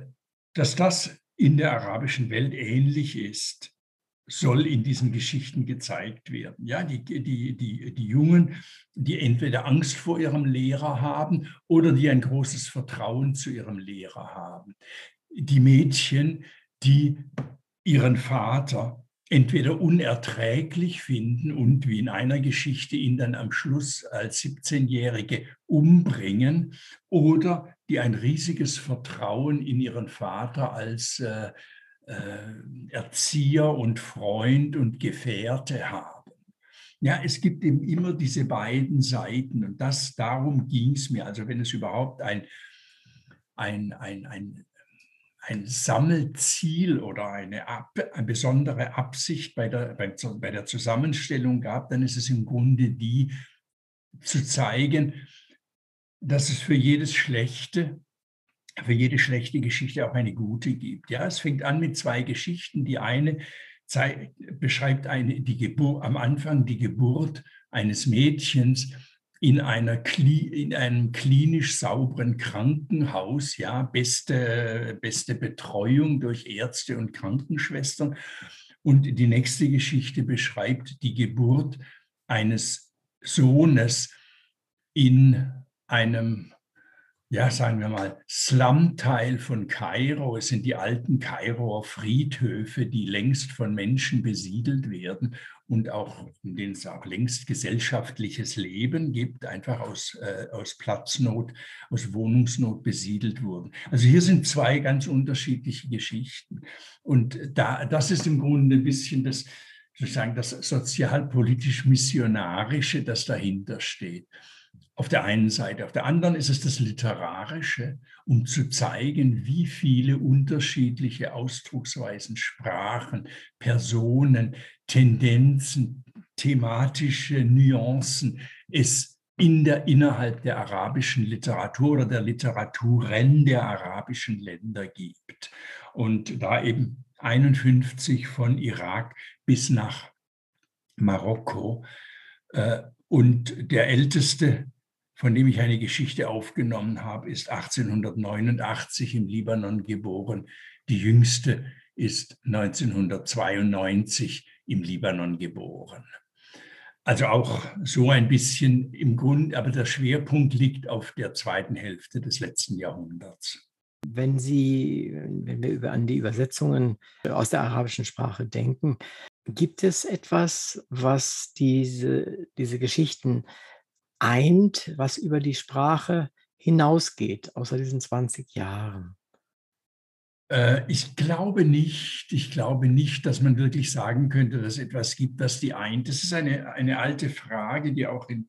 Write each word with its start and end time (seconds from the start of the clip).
dass 0.54 0.76
das 0.76 1.20
in 1.36 1.56
der 1.56 1.72
arabischen 1.72 2.30
Welt 2.30 2.54
ähnlich 2.54 3.18
ist, 3.18 3.72
soll 4.28 4.66
in 4.66 4.84
diesen 4.84 5.10
Geschichten 5.10 5.66
gezeigt 5.66 6.30
werden. 6.30 6.66
Ja, 6.66 6.84
die, 6.84 7.02
die, 7.04 7.56
die, 7.56 7.94
die 7.94 8.06
Jungen, 8.06 8.56
die 8.94 9.18
entweder 9.18 9.66
Angst 9.66 9.96
vor 9.96 10.20
ihrem 10.20 10.44
Lehrer 10.44 11.00
haben 11.00 11.48
oder 11.66 11.92
die 11.92 12.10
ein 12.10 12.20
großes 12.20 12.68
Vertrauen 12.68 13.34
zu 13.34 13.50
ihrem 13.50 13.78
Lehrer 13.78 14.34
haben. 14.34 14.74
Die 15.30 15.60
Mädchen, 15.60 16.44
die 16.82 17.18
ihren 17.84 18.16
Vater 18.16 19.04
entweder 19.30 19.80
unerträglich 19.80 21.02
finden 21.02 21.52
und 21.52 21.86
wie 21.86 21.98
in 21.98 22.08
einer 22.08 22.40
Geschichte 22.40 22.96
ihn 22.96 23.18
dann 23.18 23.34
am 23.34 23.52
Schluss 23.52 24.04
als 24.04 24.40
17-Jährige 24.40 25.46
umbringen 25.66 26.74
oder 27.10 27.74
die 27.88 28.00
ein 28.00 28.14
riesiges 28.14 28.78
Vertrauen 28.78 29.60
in 29.60 29.80
ihren 29.80 30.08
Vater 30.08 30.72
als 30.72 31.20
äh, 31.20 31.52
äh, 32.06 32.90
Erzieher 32.90 33.68
und 33.68 34.00
Freund 34.00 34.76
und 34.76 34.98
Gefährte 34.98 35.90
haben. 35.90 36.32
Ja, 37.00 37.20
es 37.22 37.40
gibt 37.40 37.62
eben 37.64 37.84
immer 37.84 38.12
diese 38.12 38.44
beiden 38.46 39.02
Seiten 39.02 39.64
und 39.64 39.80
das, 39.80 40.14
darum 40.14 40.66
ging 40.68 40.92
es 40.92 41.10
mir. 41.10 41.26
Also 41.26 41.46
wenn 41.46 41.60
es 41.60 41.72
überhaupt 41.72 42.22
ein, 42.22 42.46
ein, 43.56 43.92
ein, 43.92 44.26
ein 44.26 44.64
ein 45.48 45.66
Sammelziel 45.66 47.00
oder 47.00 47.32
eine, 47.32 47.66
eine, 47.68 48.26
besondere 48.26 48.94
Absicht 48.96 49.54
bei 49.54 49.68
der, 49.68 49.94
bei, 49.94 50.14
bei 50.40 50.50
der 50.50 50.66
Zusammenstellung 50.66 51.62
gab, 51.62 51.88
dann 51.88 52.02
ist 52.02 52.16
es 52.16 52.28
im 52.28 52.44
Grunde 52.44 52.90
die 52.90 53.32
zu 54.20 54.44
zeigen, 54.44 55.14
dass 56.20 56.50
es 56.50 56.60
für 56.60 56.74
jedes 56.74 57.14
Schlechte, 57.14 58.00
für 58.84 58.92
jede 58.92 59.18
schlechte 59.18 59.60
Geschichte 59.60 60.08
auch 60.08 60.14
eine 60.14 60.34
gute 60.34 60.74
gibt. 60.74 61.10
Ja, 61.10 61.26
es 61.26 61.38
fängt 61.38 61.62
an 61.62 61.80
mit 61.80 61.96
zwei 61.96 62.22
Geschichten. 62.22 62.84
Die 62.84 62.98
eine 62.98 63.38
beschreibt 64.60 65.06
eine, 65.06 65.40
die 65.40 65.76
am 65.78 66.18
Anfang 66.18 66.66
die 66.66 66.76
Geburt 66.76 67.42
eines 67.70 68.06
Mädchens, 68.06 68.92
in, 69.40 69.60
einer, 69.60 70.02
in 70.18 70.74
einem 70.74 71.12
klinisch 71.12 71.78
sauberen 71.78 72.36
Krankenhaus, 72.36 73.56
ja, 73.56 73.82
beste, 73.82 74.98
beste 75.00 75.34
Betreuung 75.34 76.20
durch 76.20 76.46
Ärzte 76.46 76.98
und 76.98 77.12
Krankenschwestern. 77.12 78.16
Und 78.82 79.02
die 79.18 79.26
nächste 79.26 79.68
Geschichte 79.68 80.22
beschreibt 80.22 81.02
die 81.02 81.14
Geburt 81.14 81.78
eines 82.26 82.94
Sohnes 83.20 84.12
in 84.94 85.52
einem 85.86 86.52
ja, 87.30 87.50
sagen 87.50 87.78
wir 87.80 87.90
mal, 87.90 88.22
Slum-Teil 88.26 89.38
von 89.38 89.66
Kairo. 89.66 90.38
Es 90.38 90.48
sind 90.48 90.64
die 90.64 90.74
alten 90.74 91.18
Kairoer 91.18 91.84
Friedhöfe, 91.84 92.86
die 92.86 93.04
längst 93.04 93.52
von 93.52 93.74
Menschen 93.74 94.22
besiedelt 94.22 94.88
werden 94.88 95.36
und 95.68 95.90
auch 95.90 96.26
in 96.42 96.56
denen 96.56 96.72
es 96.72 96.86
auch 96.86 97.04
längst 97.04 97.46
gesellschaftliches 97.46 98.56
Leben 98.56 99.12
gibt, 99.12 99.44
einfach 99.44 99.80
aus, 99.80 100.16
äh, 100.20 100.46
aus 100.50 100.78
Platznot, 100.78 101.52
aus 101.90 102.14
Wohnungsnot 102.14 102.82
besiedelt 102.82 103.42
wurden. 103.42 103.72
Also 103.90 104.06
hier 104.06 104.22
sind 104.22 104.46
zwei 104.46 104.78
ganz 104.78 105.06
unterschiedliche 105.06 105.88
Geschichten. 105.88 106.62
Und 107.02 107.38
da, 107.52 107.84
das 107.84 108.10
ist 108.10 108.26
im 108.26 108.40
Grunde 108.40 108.76
ein 108.76 108.84
bisschen 108.84 109.24
das, 109.24 109.44
sozusagen 109.94 110.34
das 110.34 110.48
sozialpolitisch-missionarische, 110.50 113.02
das 113.02 113.26
dahinter 113.26 113.80
steht 113.80 114.26
auf 114.94 115.08
der 115.08 115.24
einen 115.24 115.50
Seite. 115.50 115.84
Auf 115.84 115.92
der 115.92 116.04
anderen 116.04 116.34
ist 116.34 116.48
es 116.48 116.60
das 116.60 116.80
Literarische, 116.80 117.98
um 118.26 118.46
zu 118.46 118.68
zeigen, 118.68 119.44
wie 119.46 119.66
viele 119.66 120.18
unterschiedliche 120.18 121.34
Ausdrucksweisen, 121.34 122.36
Sprachen, 122.36 123.28
Personen, 123.58 124.56
Tendenzen, 124.86 126.04
thematische 126.36 127.44
Nuancen 127.44 128.40
es 128.70 129.18
in 129.38 129.64
der, 129.64 129.86
innerhalb 129.86 130.42
der 130.42 130.58
arabischen 130.58 131.24
Literatur 131.24 131.92
oder 131.92 132.06
der 132.06 132.22
Literaturen 132.22 133.44
der 133.44 133.62
arabischen 133.62 134.40
Länder 134.40 134.88
gibt. 134.88 135.50
Und 135.94 136.42
da 136.42 136.62
eben 136.62 137.04
51 137.18 138.26
von 138.26 138.58
Irak 138.58 139.14
bis 139.46 139.70
nach 139.70 140.10
Marokko. 140.96 141.84
Äh, 142.52 142.82
und 143.08 143.72
der 143.72 143.88
älteste 143.88 144.66
von 145.18 145.34
dem 145.34 145.48
ich 145.48 145.60
eine 145.60 145.80
Geschichte 145.80 146.28
aufgenommen 146.28 147.02
habe, 147.02 147.28
ist 147.28 147.50
1889 147.50 149.16
im 149.16 149.26
Libanon 149.26 149.84
geboren. 149.84 150.48
Die 150.88 150.98
jüngste 150.98 151.66
ist 151.96 152.38
1992 152.44 154.48
im 154.66 154.84
Libanon 154.84 155.36
geboren. 155.36 156.04
Also 157.02 157.26
auch 157.26 157.66
so 157.82 158.10
ein 158.10 158.28
bisschen 158.28 158.94
im 158.94 159.16
Grund, 159.16 159.56
aber 159.56 159.72
der 159.72 159.86
Schwerpunkt 159.86 160.54
liegt 160.54 160.88
auf 160.88 161.10
der 161.10 161.34
zweiten 161.34 161.74
Hälfte 161.74 162.20
des 162.20 162.38
letzten 162.38 162.78
Jahrhunderts. 162.78 163.67
Wenn 164.06 164.38
Sie, 164.38 165.12
wenn 165.12 165.62
wir 165.62 165.70
über, 165.70 165.92
an 165.92 166.06
die 166.06 166.16
Übersetzungen 166.16 166.98
aus 167.28 167.50
der 167.50 167.62
arabischen 167.62 168.04
Sprache 168.04 168.46
denken, 168.46 168.98
gibt 169.46 169.82
es 169.82 170.04
etwas, 170.04 170.86
was 170.88 171.52
diese, 171.56 172.46
diese 172.58 172.78
Geschichten 172.78 173.44
eint, 174.18 174.92
was 174.96 175.18
über 175.18 175.40
die 175.40 175.54
Sprache 175.54 176.30
hinausgeht, 176.56 177.56
außer 177.56 177.76
diesen 177.78 178.00
20 178.00 178.54
Jahren? 178.54 179.16
Äh, 180.50 180.82
ich 180.88 181.16
glaube 181.16 181.64
nicht, 181.64 182.32
ich 182.32 182.50
glaube 182.50 182.88
nicht, 182.88 183.26
dass 183.26 183.40
man 183.40 183.56
wirklich 183.56 183.92
sagen 183.92 184.28
könnte, 184.28 184.60
dass 184.60 184.74
es 184.74 184.78
etwas 184.78 185.16
gibt, 185.16 185.40
das 185.40 185.60
die 185.60 185.74
eint. 185.74 186.08
Das 186.08 186.24
ist 186.24 186.32
eine, 186.32 186.72
eine 186.72 186.98
alte 186.98 187.30
Frage, 187.30 187.92
die 187.92 188.06
auch 188.06 188.28
in, 188.28 188.48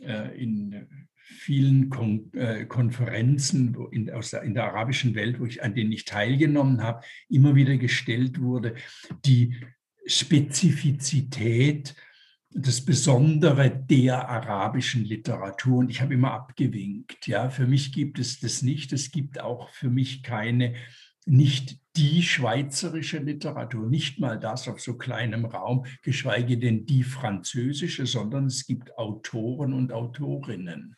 äh, 0.00 0.36
in 0.40 1.08
vielen 1.24 1.88
Kon 1.90 2.32
äh, 2.34 2.66
Konferenzen 2.66 3.76
in, 3.90 4.10
aus 4.10 4.30
der, 4.30 4.42
in 4.42 4.54
der 4.54 4.64
arabischen 4.64 5.14
Welt, 5.14 5.40
wo 5.40 5.46
ich, 5.46 5.62
an 5.62 5.74
denen 5.74 5.92
ich 5.92 6.04
teilgenommen 6.04 6.82
habe, 6.82 7.02
immer 7.28 7.54
wieder 7.54 7.76
gestellt 7.76 8.40
wurde. 8.40 8.74
Die 9.24 9.56
Spezifizität 10.06 11.94
das 12.56 12.84
Besondere 12.84 13.68
der 13.68 14.28
arabischen 14.28 15.04
Literatur. 15.04 15.78
Und 15.78 15.90
ich 15.90 16.00
habe 16.00 16.14
immer 16.14 16.32
abgewinkt. 16.32 17.26
Ja, 17.26 17.50
für 17.50 17.66
mich 17.66 17.92
gibt 17.92 18.20
es 18.20 18.38
das 18.38 18.62
nicht. 18.62 18.92
Es 18.92 19.10
gibt 19.10 19.40
auch 19.40 19.70
für 19.70 19.90
mich 19.90 20.22
keine, 20.22 20.74
nicht 21.26 21.78
die 21.96 22.22
schweizerische 22.22 23.18
Literatur, 23.18 23.88
nicht 23.88 24.20
mal 24.20 24.38
das 24.38 24.68
auf 24.68 24.80
so 24.80 24.96
kleinem 24.96 25.44
Raum, 25.44 25.86
geschweige 26.02 26.58
denn 26.58 26.86
die 26.86 27.02
französische, 27.02 28.06
sondern 28.06 28.46
es 28.46 28.66
gibt 28.66 28.96
Autoren 28.98 29.72
und 29.72 29.92
Autorinnen 29.92 30.96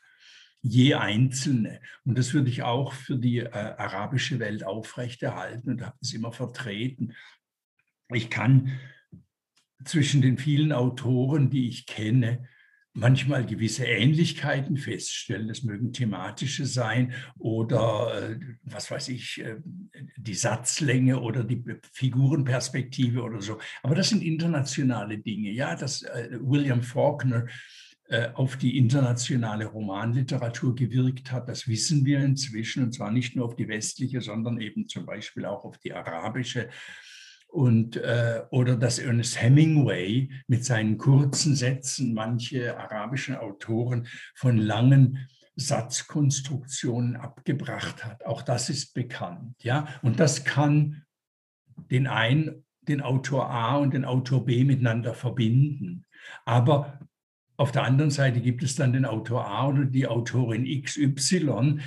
je 0.69 0.95
einzelne. 0.95 1.81
Und 2.05 2.19
das 2.19 2.35
würde 2.35 2.51
ich 2.51 2.63
auch 2.63 2.93
für 2.93 3.17
die 3.17 3.39
äh, 3.39 3.51
arabische 3.51 4.39
Welt 4.39 4.65
aufrechterhalten 4.65 5.71
und 5.71 5.83
habe 5.83 5.97
es 6.01 6.13
immer 6.13 6.33
vertreten. 6.33 7.15
Ich 8.13 8.31
kann 8.31 8.73
zwischen 9.85 10.23
den 10.23 10.39
vielen 10.39 10.73
Autoren, 10.73 11.51
die 11.51 11.69
ich 11.69 11.87
kenne, 11.87 12.49
manchmal 12.97 13.45
gewisse 13.45 13.85
Ähnlichkeiten 13.85 14.77
feststellen. 14.77 15.49
Das 15.49 15.63
mögen 15.63 15.93
thematische 15.93 16.65
sein 16.67 17.13
oder, 17.39 18.31
äh, 18.31 18.41
was 18.63 18.91
weiß 18.91 19.09
ich, 19.11 19.41
äh, 19.43 19.57
die 20.17 20.35
Satzlänge 20.35 21.21
oder 21.21 21.45
die 21.45 21.63
Figurenperspektive 21.93 23.23
oder 23.23 23.43
so. 23.43 23.59
Aber 23.83 23.95
das 23.95 24.09
sind 24.09 24.23
internationale 24.23 25.19
Dinge. 25.19 25.51
Ja, 25.51 25.77
dass 25.77 26.03
äh, 26.03 26.39
William 26.41 26.83
Faulkner 26.83 27.47
auf 28.35 28.57
die 28.57 28.79
internationale 28.79 29.67
Romanliteratur 29.67 30.77
gewirkt 30.77 31.33
hat, 31.33 31.49
das 31.49 31.67
wissen 31.67 32.05
wir 32.05 32.21
inzwischen, 32.21 32.85
und 32.85 32.93
zwar 32.93 33.11
nicht 33.11 33.35
nur 33.35 33.47
auf 33.47 33.57
die 33.57 33.67
westliche, 33.67 34.21
sondern 34.21 34.61
eben 34.61 34.87
zum 34.87 35.07
Beispiel 35.07 35.45
auch 35.45 35.65
auf 35.65 35.79
die 35.79 35.93
arabische 35.93 36.69
und, 37.49 37.97
äh, 37.97 38.43
oder 38.51 38.77
dass 38.77 38.99
Ernest 38.99 39.41
Hemingway 39.41 40.31
mit 40.47 40.65
seinen 40.65 40.99
kurzen 40.99 41.55
Sätzen 41.55 42.13
manche 42.13 42.79
arabischen 42.79 43.37
Autoren 43.37 44.07
von 44.35 44.59
langen 44.59 45.29
Satzkonstruktionen 45.57 47.17
abgebracht 47.17 48.05
hat. 48.05 48.27
Auch 48.27 48.43
das 48.43 48.69
ist 48.69 48.93
bekannt. 48.93 49.55
Ja? 49.63 49.89
Und 50.03 50.21
das 50.21 50.45
kann 50.45 51.03
den 51.77 52.07
einen, 52.07 52.65
den 52.83 53.01
Autor 53.01 53.51
A 53.51 53.77
und 53.77 53.95
den 53.95 54.05
Autor 54.05 54.45
B 54.45 54.65
miteinander 54.65 55.15
verbinden. 55.15 56.05
Aber 56.45 57.01
auf 57.57 57.73
der 57.73 57.85
anderen 57.85 58.11
Seite 58.11 58.41
gibt 58.41 58.63
es 58.63 58.77
dann 58.77 58.93
den 58.93 59.05
Autor 59.05 59.47
A 59.47 59.69
oder 59.69 59.85
die 59.85 60.07
Autorin 60.07 60.65
XY, 60.83 61.81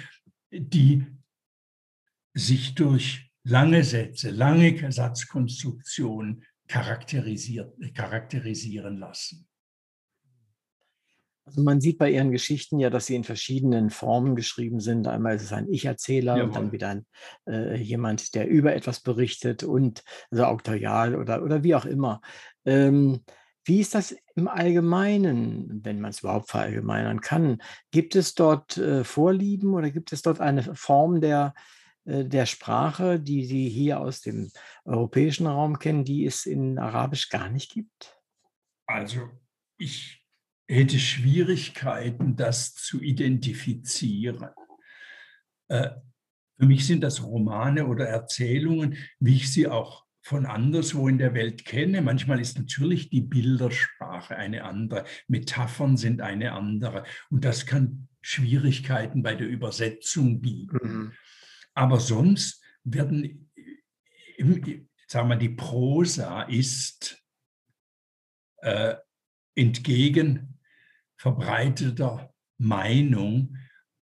die 0.51 1.05
sich 2.33 2.75
durch 2.75 3.31
lange 3.43 3.83
Sätze, 3.83 4.31
lange 4.31 4.91
Satzkonstruktionen 4.91 6.43
charakterisieren 6.67 8.97
lassen. 8.97 9.45
Also 11.45 11.63
man 11.63 11.81
sieht 11.81 11.97
bei 11.97 12.11
Ihren 12.11 12.31
Geschichten 12.31 12.79
ja, 12.79 12.91
dass 12.91 13.07
sie 13.07 13.15
in 13.15 13.23
verschiedenen 13.23 13.89
Formen 13.89 14.35
geschrieben 14.35 14.79
sind. 14.79 15.07
Einmal 15.07 15.35
ist 15.35 15.41
es 15.41 15.51
ein 15.51 15.67
Ich-Erzähler 15.67 16.37
Jawohl. 16.37 16.49
und 16.49 16.55
dann 16.55 16.71
wieder 16.71 16.89
ein, 16.89 17.07
äh, 17.47 17.75
jemand, 17.75 18.35
der 18.35 18.47
über 18.47 18.75
etwas 18.75 18.99
berichtet 18.99 19.63
und 19.63 20.03
also 20.29 20.45
auktorial 20.45 21.15
oder, 21.15 21.41
oder 21.41 21.63
wie 21.63 21.73
auch 21.73 21.85
immer. 21.85 22.21
Ähm, 22.65 23.23
wie 23.69 23.79
ist 23.79 23.95
das 23.95 24.15
im 24.35 24.47
Allgemeinen, 24.47 25.85
wenn 25.85 26.01
man 26.01 26.09
es 26.09 26.21
überhaupt 26.21 26.49
verallgemeinern 26.49 27.21
kann? 27.21 27.61
Gibt 27.91 28.15
es 28.15 28.33
dort 28.33 28.77
äh, 28.77 29.03
Vorlieben 29.03 29.73
oder 29.73 29.91
gibt 29.91 30.11
es 30.11 30.23
dort 30.23 30.41
eine 30.41 30.75
Form 30.75 31.21
der 31.21 31.53
äh, 32.05 32.25
der 32.25 32.45
Sprache, 32.45 33.19
die 33.19 33.45
Sie 33.45 33.69
hier 33.69 33.99
aus 33.99 34.21
dem 34.21 34.51
europäischen 34.85 35.47
Raum 35.47 35.79
kennen, 35.79 36.03
die 36.03 36.25
es 36.25 36.45
in 36.45 36.79
Arabisch 36.79 37.29
gar 37.29 37.49
nicht 37.49 37.71
gibt? 37.71 38.17
Also 38.87 39.29
ich 39.77 40.25
hätte 40.67 40.99
Schwierigkeiten, 40.99 42.35
das 42.35 42.73
zu 42.73 43.01
identifizieren. 43.01 44.49
Äh, 45.67 45.91
für 46.57 46.65
mich 46.65 46.87
sind 46.87 47.01
das 47.01 47.23
Romane 47.23 47.85
oder 47.85 48.07
Erzählungen, 48.07 48.97
wie 49.19 49.35
ich 49.35 49.51
sie 49.51 49.67
auch 49.67 50.08
von 50.21 50.45
anderswo 50.45 51.07
in 51.07 51.17
der 51.17 51.33
Welt 51.33 51.65
kenne. 51.65 52.01
Manchmal 52.01 52.39
ist 52.39 52.57
natürlich 52.57 53.09
die 53.09 53.21
Bildersprache 53.21 54.35
eine 54.35 54.63
andere, 54.63 55.05
Metaphern 55.27 55.97
sind 55.97 56.21
eine 56.21 56.53
andere 56.53 57.03
und 57.29 57.45
das 57.45 57.65
kann 57.65 58.07
Schwierigkeiten 58.21 59.23
bei 59.23 59.35
der 59.35 59.47
Übersetzung 59.47 60.41
bieten. 60.41 60.77
Mhm. 60.81 61.11
Aber 61.73 61.99
sonst 61.99 62.63
werden, 62.83 63.49
sagen 65.07 65.29
wir, 65.29 65.35
die 65.37 65.49
Prosa 65.49 66.43
ist 66.43 67.23
äh, 68.57 68.95
entgegen 69.55 70.59
verbreiteter 71.17 72.33
Meinung 72.57 73.57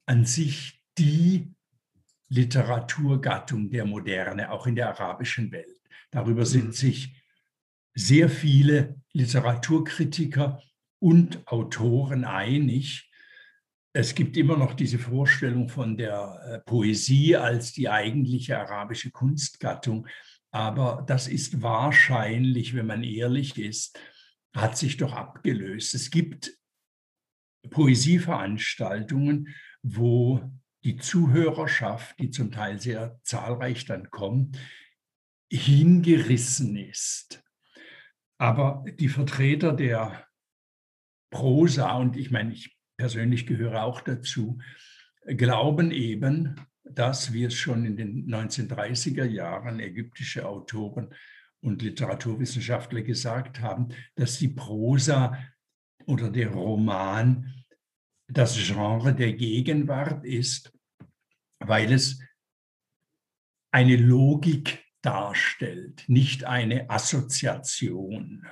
an 0.05 0.25
sich 0.25 0.83
die 0.97 1.53
Literaturgattung 2.29 3.69
der 3.69 3.85
Moderne, 3.85 4.51
auch 4.51 4.67
in 4.67 4.75
der 4.75 4.89
arabischen 4.89 5.51
Welt. 5.51 5.74
Darüber 6.15 6.45
sind 6.45 6.73
sich 6.73 7.21
sehr 7.93 8.29
viele 8.29 8.95
Literaturkritiker 9.11 10.61
und 10.99 11.45
Autoren 11.45 12.23
einig. 12.23 13.11
Es 13.91 14.15
gibt 14.15 14.37
immer 14.37 14.55
noch 14.55 14.75
diese 14.75 14.97
Vorstellung 14.97 15.67
von 15.67 15.97
der 15.97 16.39
äh, 16.47 16.59
Poesie 16.59 17.35
als 17.35 17.73
die 17.73 17.89
eigentliche 17.89 18.57
arabische 18.57 19.11
Kunstgattung. 19.11 20.07
Aber 20.51 21.03
das 21.05 21.27
ist 21.27 21.61
wahrscheinlich, 21.61 22.73
wenn 22.75 22.85
man 22.87 23.03
ehrlich 23.03 23.57
ist, 23.57 23.99
hat 24.55 24.77
sich 24.77 24.95
doch 24.95 25.11
abgelöst. 25.11 25.95
Es 25.95 26.11
gibt 26.11 26.57
Poesieveranstaltungen, 27.69 29.53
wo 29.83 30.49
die 30.85 30.95
Zuhörerschaft, 30.95 32.17
die 32.19 32.29
zum 32.29 32.51
Teil 32.51 32.79
sehr 32.79 33.19
zahlreich 33.23 33.83
dann 33.83 34.09
kommt, 34.11 34.57
hingerissen 35.51 36.75
ist. 36.75 37.43
Aber 38.37 38.83
die 38.99 39.09
Vertreter 39.09 39.73
der 39.73 40.27
Prosa, 41.31 41.95
und 41.97 42.17
ich 42.17 42.31
meine, 42.31 42.53
ich 42.53 42.77
persönlich 42.97 43.45
gehöre 43.45 43.83
auch 43.83 44.01
dazu, 44.01 44.59
glauben 45.25 45.91
eben, 45.91 46.55
dass, 46.83 47.33
wie 47.33 47.45
es 47.45 47.55
schon 47.55 47.85
in 47.85 47.97
den 47.97 48.27
1930er 48.27 49.25
Jahren 49.25 49.79
ägyptische 49.79 50.47
Autoren 50.47 51.13
und 51.61 51.81
Literaturwissenschaftler 51.81 53.01
gesagt 53.01 53.59
haben, 53.59 53.89
dass 54.15 54.37
die 54.37 54.49
Prosa 54.49 55.37
oder 56.05 56.29
der 56.29 56.49
Roman 56.49 57.53
das 58.27 58.55
Genre 58.55 59.13
der 59.13 59.33
Gegenwart 59.33 60.25
ist 60.25 60.75
weil 61.59 61.91
es 61.91 62.19
eine 63.71 63.95
Logik 63.97 64.84
darstellt, 65.05 66.03
nicht 66.07 66.45
eine 66.45 66.89
Assoziation. 66.89 68.47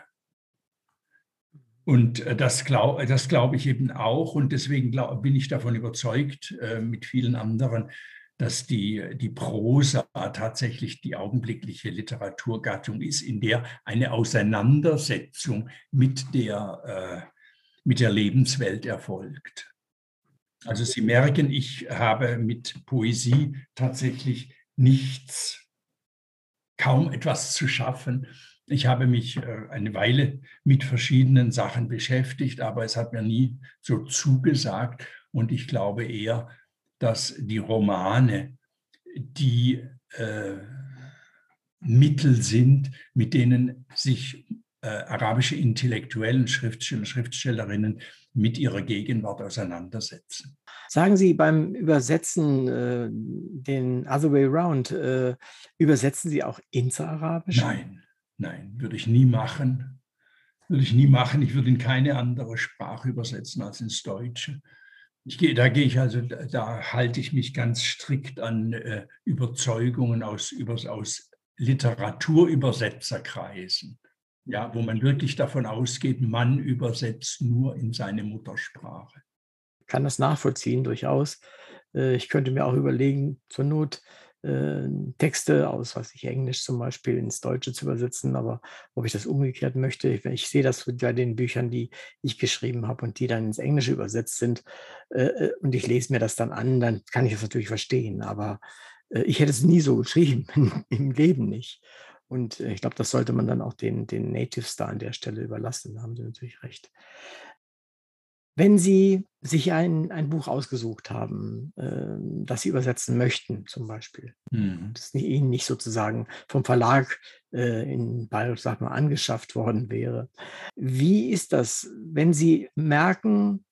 Und 1.85 2.21
äh, 2.21 2.35
das 2.35 2.65
glaube 2.65 3.05
das 3.05 3.27
glaub 3.27 3.53
ich 3.53 3.67
eben 3.67 3.91
auch 3.91 4.35
und 4.35 4.51
deswegen 4.51 4.91
glaub, 4.91 5.21
bin 5.21 5.35
ich 5.35 5.47
davon 5.47 5.75
überzeugt, 5.75 6.55
äh, 6.61 6.79
mit 6.79 7.05
vielen 7.05 7.35
anderen, 7.35 7.89
dass 8.37 8.65
die, 8.65 9.15
die 9.15 9.29
Prosa 9.29 10.07
tatsächlich 10.13 11.01
die 11.01 11.15
augenblickliche 11.15 11.89
Literaturgattung 11.89 13.01
ist, 13.01 13.21
in 13.21 13.39
der 13.39 13.63
eine 13.85 14.11
Auseinandersetzung 14.11 15.69
mit 15.91 16.33
der, 16.33 16.81
äh, 16.85 17.39
mit 17.83 17.99
der 17.99 18.11
Lebenswelt 18.11 18.85
erfolgt. 18.85 19.71
Also 20.65 20.83
Sie 20.83 21.01
merken, 21.01 21.51
ich 21.51 21.87
habe 21.89 22.37
mit 22.37 22.85
Poesie 22.85 23.55
tatsächlich 23.75 24.55
nichts, 24.75 25.62
kaum 26.83 27.13
etwas 27.13 27.53
zu 27.53 27.67
schaffen. 27.67 28.27
Ich 28.65 28.87
habe 28.87 29.07
mich 29.07 29.37
äh, 29.37 29.67
eine 29.69 29.93
Weile 29.93 30.41
mit 30.65 30.83
verschiedenen 30.83 31.51
Sachen 31.51 31.87
beschäftigt, 31.87 32.59
aber 32.59 32.83
es 32.83 32.97
hat 32.97 33.13
mir 33.13 33.21
nie 33.21 33.57
so 33.81 34.03
zugesagt. 34.03 35.07
Und 35.31 35.53
ich 35.53 35.67
glaube 35.69 36.03
eher, 36.03 36.49
dass 36.99 37.35
die 37.37 37.57
Romane 37.57 38.57
die 39.15 39.81
äh, 40.17 40.57
Mittel 41.79 42.41
sind, 42.41 42.91
mit 43.13 43.33
denen 43.33 43.85
sich 43.95 44.45
äh, 44.81 44.87
arabische 44.87 45.55
Intellektuellen, 45.55 46.47
Schriftsteller, 46.47 47.05
Schriftstellerinnen 47.05 48.01
mit 48.33 48.57
ihrer 48.57 48.81
Gegenwart 48.81 49.41
auseinandersetzen. 49.41 50.57
Sagen 50.89 51.17
Sie 51.17 51.33
beim 51.33 51.75
Übersetzen 51.75 52.67
äh, 52.67 53.09
den 53.11 54.07
Other 54.07 54.31
Way 54.31 54.45
Round, 54.45 54.91
äh, 54.91 55.35
übersetzen 55.77 56.31
Sie 56.31 56.43
auch 56.43 56.59
ins 56.71 56.99
Arabische? 56.99 57.61
Nein, 57.61 58.03
nein, 58.37 58.73
würde 58.77 58.95
ich 58.95 59.07
nie 59.07 59.25
machen. 59.25 59.99
Würde 60.67 60.83
ich 60.83 60.93
nie 60.93 61.07
machen. 61.07 61.41
Ich 61.41 61.53
würde 61.53 61.69
in 61.69 61.77
keine 61.77 62.17
andere 62.17 62.57
Sprache 62.57 63.09
übersetzen 63.09 63.61
als 63.61 63.81
ins 63.81 64.01
Deutsche. 64.01 64.61
Gehe, 65.25 65.53
da 65.53 65.69
gehe 65.69 65.85
ich 65.85 65.99
also, 65.99 66.21
da 66.21 66.91
halte 66.91 67.19
ich 67.19 67.33
mich 67.33 67.53
ganz 67.53 67.83
strikt 67.83 68.39
an 68.39 68.73
äh, 68.73 69.05
Überzeugungen 69.23 70.23
aus, 70.23 70.55
aus 70.87 71.29
Literaturübersetzerkreisen 71.57 73.99
ja, 74.45 74.73
wo 74.73 74.81
man 74.81 75.01
wirklich 75.01 75.35
davon 75.35 75.65
ausgeht, 75.65 76.21
man 76.21 76.59
übersetzt 76.59 77.41
nur 77.41 77.75
in 77.75 77.93
seine 77.93 78.23
Muttersprache. 78.23 79.21
Ich 79.79 79.87
kann 79.87 80.03
das 80.03 80.19
nachvollziehen 80.19 80.83
durchaus. 80.83 81.39
Äh, 81.93 82.15
ich 82.15 82.29
könnte 82.29 82.51
mir 82.51 82.65
auch 82.65 82.73
überlegen, 82.73 83.41
zur 83.49 83.65
Not 83.65 84.01
äh, 84.41 84.87
Texte 85.17 85.69
aus, 85.69 85.95
was 85.95 86.13
ich 86.13 86.25
Englisch 86.25 86.63
zum 86.63 86.77
Beispiel 86.77 87.17
ins 87.17 87.39
Deutsche 87.39 87.71
zu 87.71 87.85
übersetzen, 87.85 88.35
aber 88.35 88.61
ob 88.95 89.05
ich 89.05 89.13
das 89.13 89.25
umgekehrt 89.25 89.75
möchte, 89.75 90.09
ich, 90.09 90.25
ich 90.25 90.49
sehe 90.49 90.63
das 90.63 90.85
bei 90.85 91.13
den 91.13 91.37
Büchern, 91.37 91.69
die 91.69 91.89
ich 92.21 92.37
geschrieben 92.37 92.87
habe 92.87 93.05
und 93.05 93.19
die 93.19 93.27
dann 93.27 93.45
ins 93.45 93.59
Englische 93.59 93.93
übersetzt 93.93 94.37
sind 94.39 94.63
äh, 95.09 95.51
und 95.61 95.73
ich 95.73 95.87
lese 95.87 96.11
mir 96.11 96.19
das 96.19 96.35
dann 96.35 96.51
an, 96.51 96.81
dann 96.81 97.03
kann 97.11 97.25
ich 97.25 97.33
das 97.33 97.41
natürlich 97.41 97.69
verstehen, 97.69 98.21
aber 98.21 98.59
ich 99.25 99.39
hätte 99.39 99.51
es 99.51 99.61
nie 99.61 99.79
so 99.79 99.97
geschrieben, 99.97 100.47
im 100.89 101.11
Leben 101.11 101.47
nicht. 101.47 101.83
Und 102.33 102.59
äh, 102.59 102.73
ich 102.73 102.81
glaube, 102.81 102.95
das 102.95 103.11
sollte 103.11 103.31
man 103.31 103.45
dann 103.45 103.61
auch 103.61 103.73
den, 103.73 104.07
den 104.07 104.31
Natives 104.31 104.75
da 104.75 104.87
an 104.87 104.97
der 104.97 105.13
Stelle 105.13 105.43
überlassen. 105.43 105.93
Da 105.93 106.01
haben 106.01 106.15
Sie 106.15 106.23
natürlich 106.23 106.63
recht. 106.63 106.91
Wenn 108.55 108.79
Sie 108.79 109.27
sich 109.41 109.71
ein, 109.71 110.11
ein 110.11 110.31
Buch 110.31 110.47
ausgesucht 110.47 111.11
haben, 111.11 111.73
äh, 111.75 112.17
das 112.45 112.63
Sie 112.63 112.69
übersetzen 112.69 113.19
möchten, 113.19 113.67
zum 113.67 113.85
Beispiel, 113.85 114.33
mhm. 114.49 114.91
das 114.95 115.13
Ihnen 115.13 115.51
nicht 115.51 115.67
sozusagen 115.67 116.27
vom 116.47 116.65
Verlag 116.65 117.19
äh, 117.51 117.91
in 117.91 118.27
Bayreuth, 118.29 118.61
sag 118.61 118.81
mal, 118.81 118.87
angeschafft 118.87 119.55
worden 119.55 119.91
wäre, 119.91 120.27
wie 120.75 121.29
ist 121.29 121.53
das, 121.53 121.87
wenn 122.03 122.33
Sie 122.33 122.67
merken, 122.73 123.63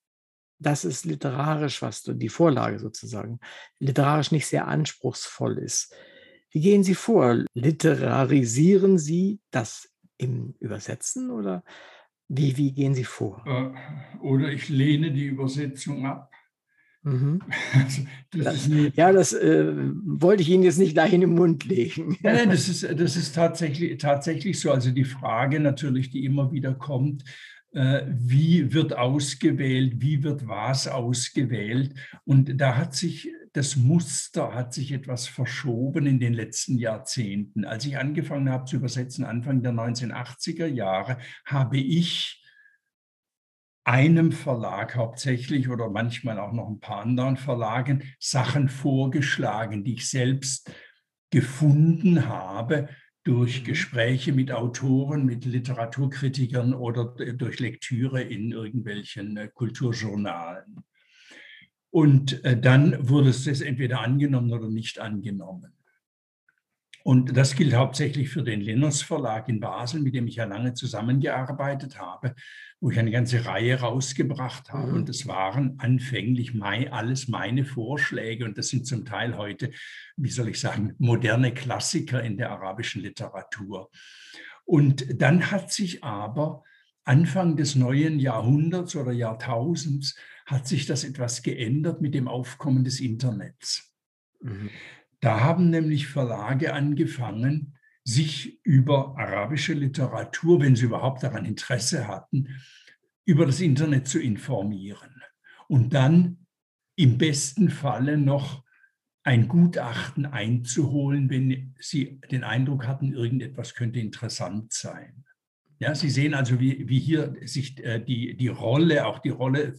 dass 0.60 0.84
es 0.84 1.04
literarisch, 1.04 1.82
was 1.82 2.04
die 2.04 2.30
Vorlage 2.30 2.78
sozusagen, 2.78 3.40
literarisch 3.80 4.32
nicht 4.32 4.46
sehr 4.46 4.68
anspruchsvoll 4.68 5.58
ist? 5.58 5.96
Wie 6.52 6.62
gehen 6.62 6.84
Sie 6.84 6.96
vor? 6.96 7.46
Literarisieren 7.54 8.98
Sie 8.98 9.40
das 9.52 9.90
im 10.18 10.54
Übersetzen 10.60 11.32
oder 11.32 11.64
wie, 12.28 12.58
wie 12.58 12.74
gehen 12.74 12.94
Sie 12.94 13.04
vor? 13.04 13.44
Äh, 13.46 14.20
oder 14.20 14.52
ich 14.52 14.70
lehne 14.70 15.12
die 15.12 15.26
Übersetzung 15.26 16.06
ab. 16.06 16.32
Mhm. 17.04 17.42
Also, 17.74 18.04
das 18.32 18.68
das, 18.68 18.70
ja, 18.96 19.12
das 19.12 19.34
äh, 19.34 19.74
wollte 20.04 20.44
ich 20.44 20.50
Ihnen 20.50 20.64
jetzt 20.64 20.78
nicht 20.78 20.96
dahin 20.96 21.24
im 21.24 21.34
Mund 21.36 21.66
legen. 21.66 22.18
Nein, 22.22 22.50
das 22.50 22.70
ist, 22.70 22.84
das 22.84 23.16
ist 23.16 23.34
tatsächlich, 23.34 23.98
tatsächlich 23.98 24.60
so. 24.60 24.72
Also 24.72 24.92
die 24.92 25.06
Frage 25.06 25.60
natürlich, 25.60 26.10
die 26.12 26.26
immer 26.26 26.52
wieder 26.52 26.74
kommt, 26.74 27.24
äh, 27.74 28.04
wie 28.08 28.74
wird 28.74 28.96
ausgewählt, 28.96 29.96
wie 29.98 30.24
wird 30.24 30.48
was 30.48 30.88
ausgewählt. 30.88 31.96
Und 32.24 32.60
da 32.60 32.76
hat 32.78 32.94
sich 32.94 33.32
das 33.54 33.76
Muster 33.76 34.54
hat 34.54 34.74
sich 34.74 34.92
etwas 34.92 35.28
verschoben 35.28 36.06
in 36.06 36.20
den 36.20 36.34
letzten 36.34 36.78
Jahrzehnten. 36.78 37.66
Als 37.66 37.86
ich 37.86 37.98
angefangen 37.98 38.50
habe 38.50 38.66
zu 38.66 38.78
übersetzen, 38.78 39.26
Anfang 39.26 39.62
der 39.62 39.74
1980er 39.74 40.68
Jahre, 40.68 41.18
habe 41.46 41.78
ich 41.78 42.42
einem 43.84 44.32
Verlag 44.32 44.96
hauptsächlich 44.96 45.70
oder 45.70 45.90
manchmal 45.90 46.40
auch 46.40 46.54
noch 46.54 46.70
ein 46.70 46.80
paar 46.80 47.02
anderen 47.02 47.36
Verlagen 47.36 48.04
Sachen 48.20 48.70
vorgeschlagen, 48.70 49.84
die 49.84 49.96
ich 49.96 50.08
selbst 50.08 50.72
gefunden 51.32 52.28
habe 52.28 52.90
durch 53.24 53.62
mhm. 53.62 53.66
Gespräche 53.66 54.34
mit 54.34 54.52
Autoren, 54.52 55.26
mit 55.26 55.46
Literaturkritikern 55.46 56.74
oder 56.74 57.06
durch 57.06 57.60
Lektüre 57.60 58.22
in 58.22 58.52
irgendwelchen 58.52 59.38
äh, 59.38 59.50
Kulturjournalen. 59.54 60.84
Und 61.92 62.44
äh, 62.46 62.60
dann 62.60 63.10
wurde 63.10 63.30
es 63.30 63.46
entweder 63.62 64.02
angenommen 64.02 64.52
oder 64.52 64.70
nicht 64.70 65.00
angenommen. 65.00 65.74
Und 67.04 67.36
das 67.36 67.56
gilt 67.56 67.74
hauptsächlich 67.74 68.30
für 68.30 68.44
den 68.44 68.62
Linus 68.62 69.02
Verlag 69.02 69.50
in 69.50 69.60
Basel, 69.60 70.02
mit 70.02 70.14
dem 70.14 70.28
ich 70.28 70.36
ja 70.36 70.46
lange 70.46 70.74
zusammengearbeitet 70.74 72.00
habe, 72.00 72.36
wo 72.80 72.92
ich 72.92 73.00
eine 73.00 73.12
ganze 73.12 73.46
Reihe 73.46 73.80
rausgebracht 73.80 74.72
habe. 74.72 74.90
Mhm. 74.90 74.96
Und 74.98 75.10
das 75.10 75.28
waren 75.28 75.80
anfänglich 75.80 76.54
mein, 76.54 76.92
alles 76.94 77.28
meine 77.28 77.66
Vorschläge. 77.66 78.46
Und 78.46 78.58
das 78.58 78.70
sind 78.70 78.86
zum 78.86 79.04
Teil 79.04 79.36
heute, 79.36 79.72
wie 80.16 80.30
soll 80.30 80.50
ich 80.50 80.60
sagen, 80.60 80.94
moderne 81.00 81.54
Klassiker 81.54 82.24
in 82.24 82.38
der 82.38 82.52
arabischen 82.52 83.02
Literatur. 83.02 83.90
Und 84.64 85.22
dann 85.22 85.50
hat 85.50 85.72
sich 85.72 86.04
aber 86.04 86.64
Anfang 87.04 87.58
des 87.58 87.76
neuen 87.76 88.20
Jahrhunderts 88.20 88.96
oder 88.96 89.12
Jahrtausends 89.12 90.16
hat 90.52 90.68
sich 90.68 90.86
das 90.86 91.04
etwas 91.04 91.42
geändert 91.42 92.02
mit 92.02 92.14
dem 92.14 92.28
Aufkommen 92.28 92.84
des 92.84 93.00
Internets. 93.00 93.96
Mhm. 94.42 94.70
Da 95.22 95.40
haben 95.40 95.70
nämlich 95.70 96.08
Verlage 96.08 96.74
angefangen, 96.74 97.78
sich 98.04 98.60
über 98.64 99.18
arabische 99.18 99.74
Literatur, 99.74 100.60
wenn 100.62 100.76
sie 100.76 100.86
überhaupt 100.86 101.24
daran 101.24 101.46
Interesse 101.46 102.08
hatten, 102.08 102.50
über 103.26 103.46
das 103.46 103.62
Internet 103.62 104.08
zu 104.08 104.20
informieren 104.20 105.22
und 105.68 105.94
dann 105.94 106.48
im 106.96 107.18
besten 107.18 107.70
Falle 107.70 108.18
noch 108.18 108.64
ein 109.24 109.48
Gutachten 109.48 110.26
einzuholen, 110.26 111.30
wenn 111.30 111.76
sie 111.80 112.20
den 112.32 112.44
Eindruck 112.44 112.88
hatten, 112.88 113.14
irgendetwas 113.14 113.76
könnte 113.76 114.00
interessant 114.00 114.74
sein. 114.74 115.24
Ja, 115.82 115.96
Sie 115.96 116.10
sehen 116.10 116.34
also, 116.34 116.60
wie, 116.60 116.88
wie 116.90 117.00
hier 117.00 117.36
sich 117.44 117.84
äh, 117.84 118.00
die, 118.00 118.36
die 118.36 118.50
Rolle, 118.50 119.08
auch 119.08 119.20
die 119.20 119.30
Rolle, 119.30 119.76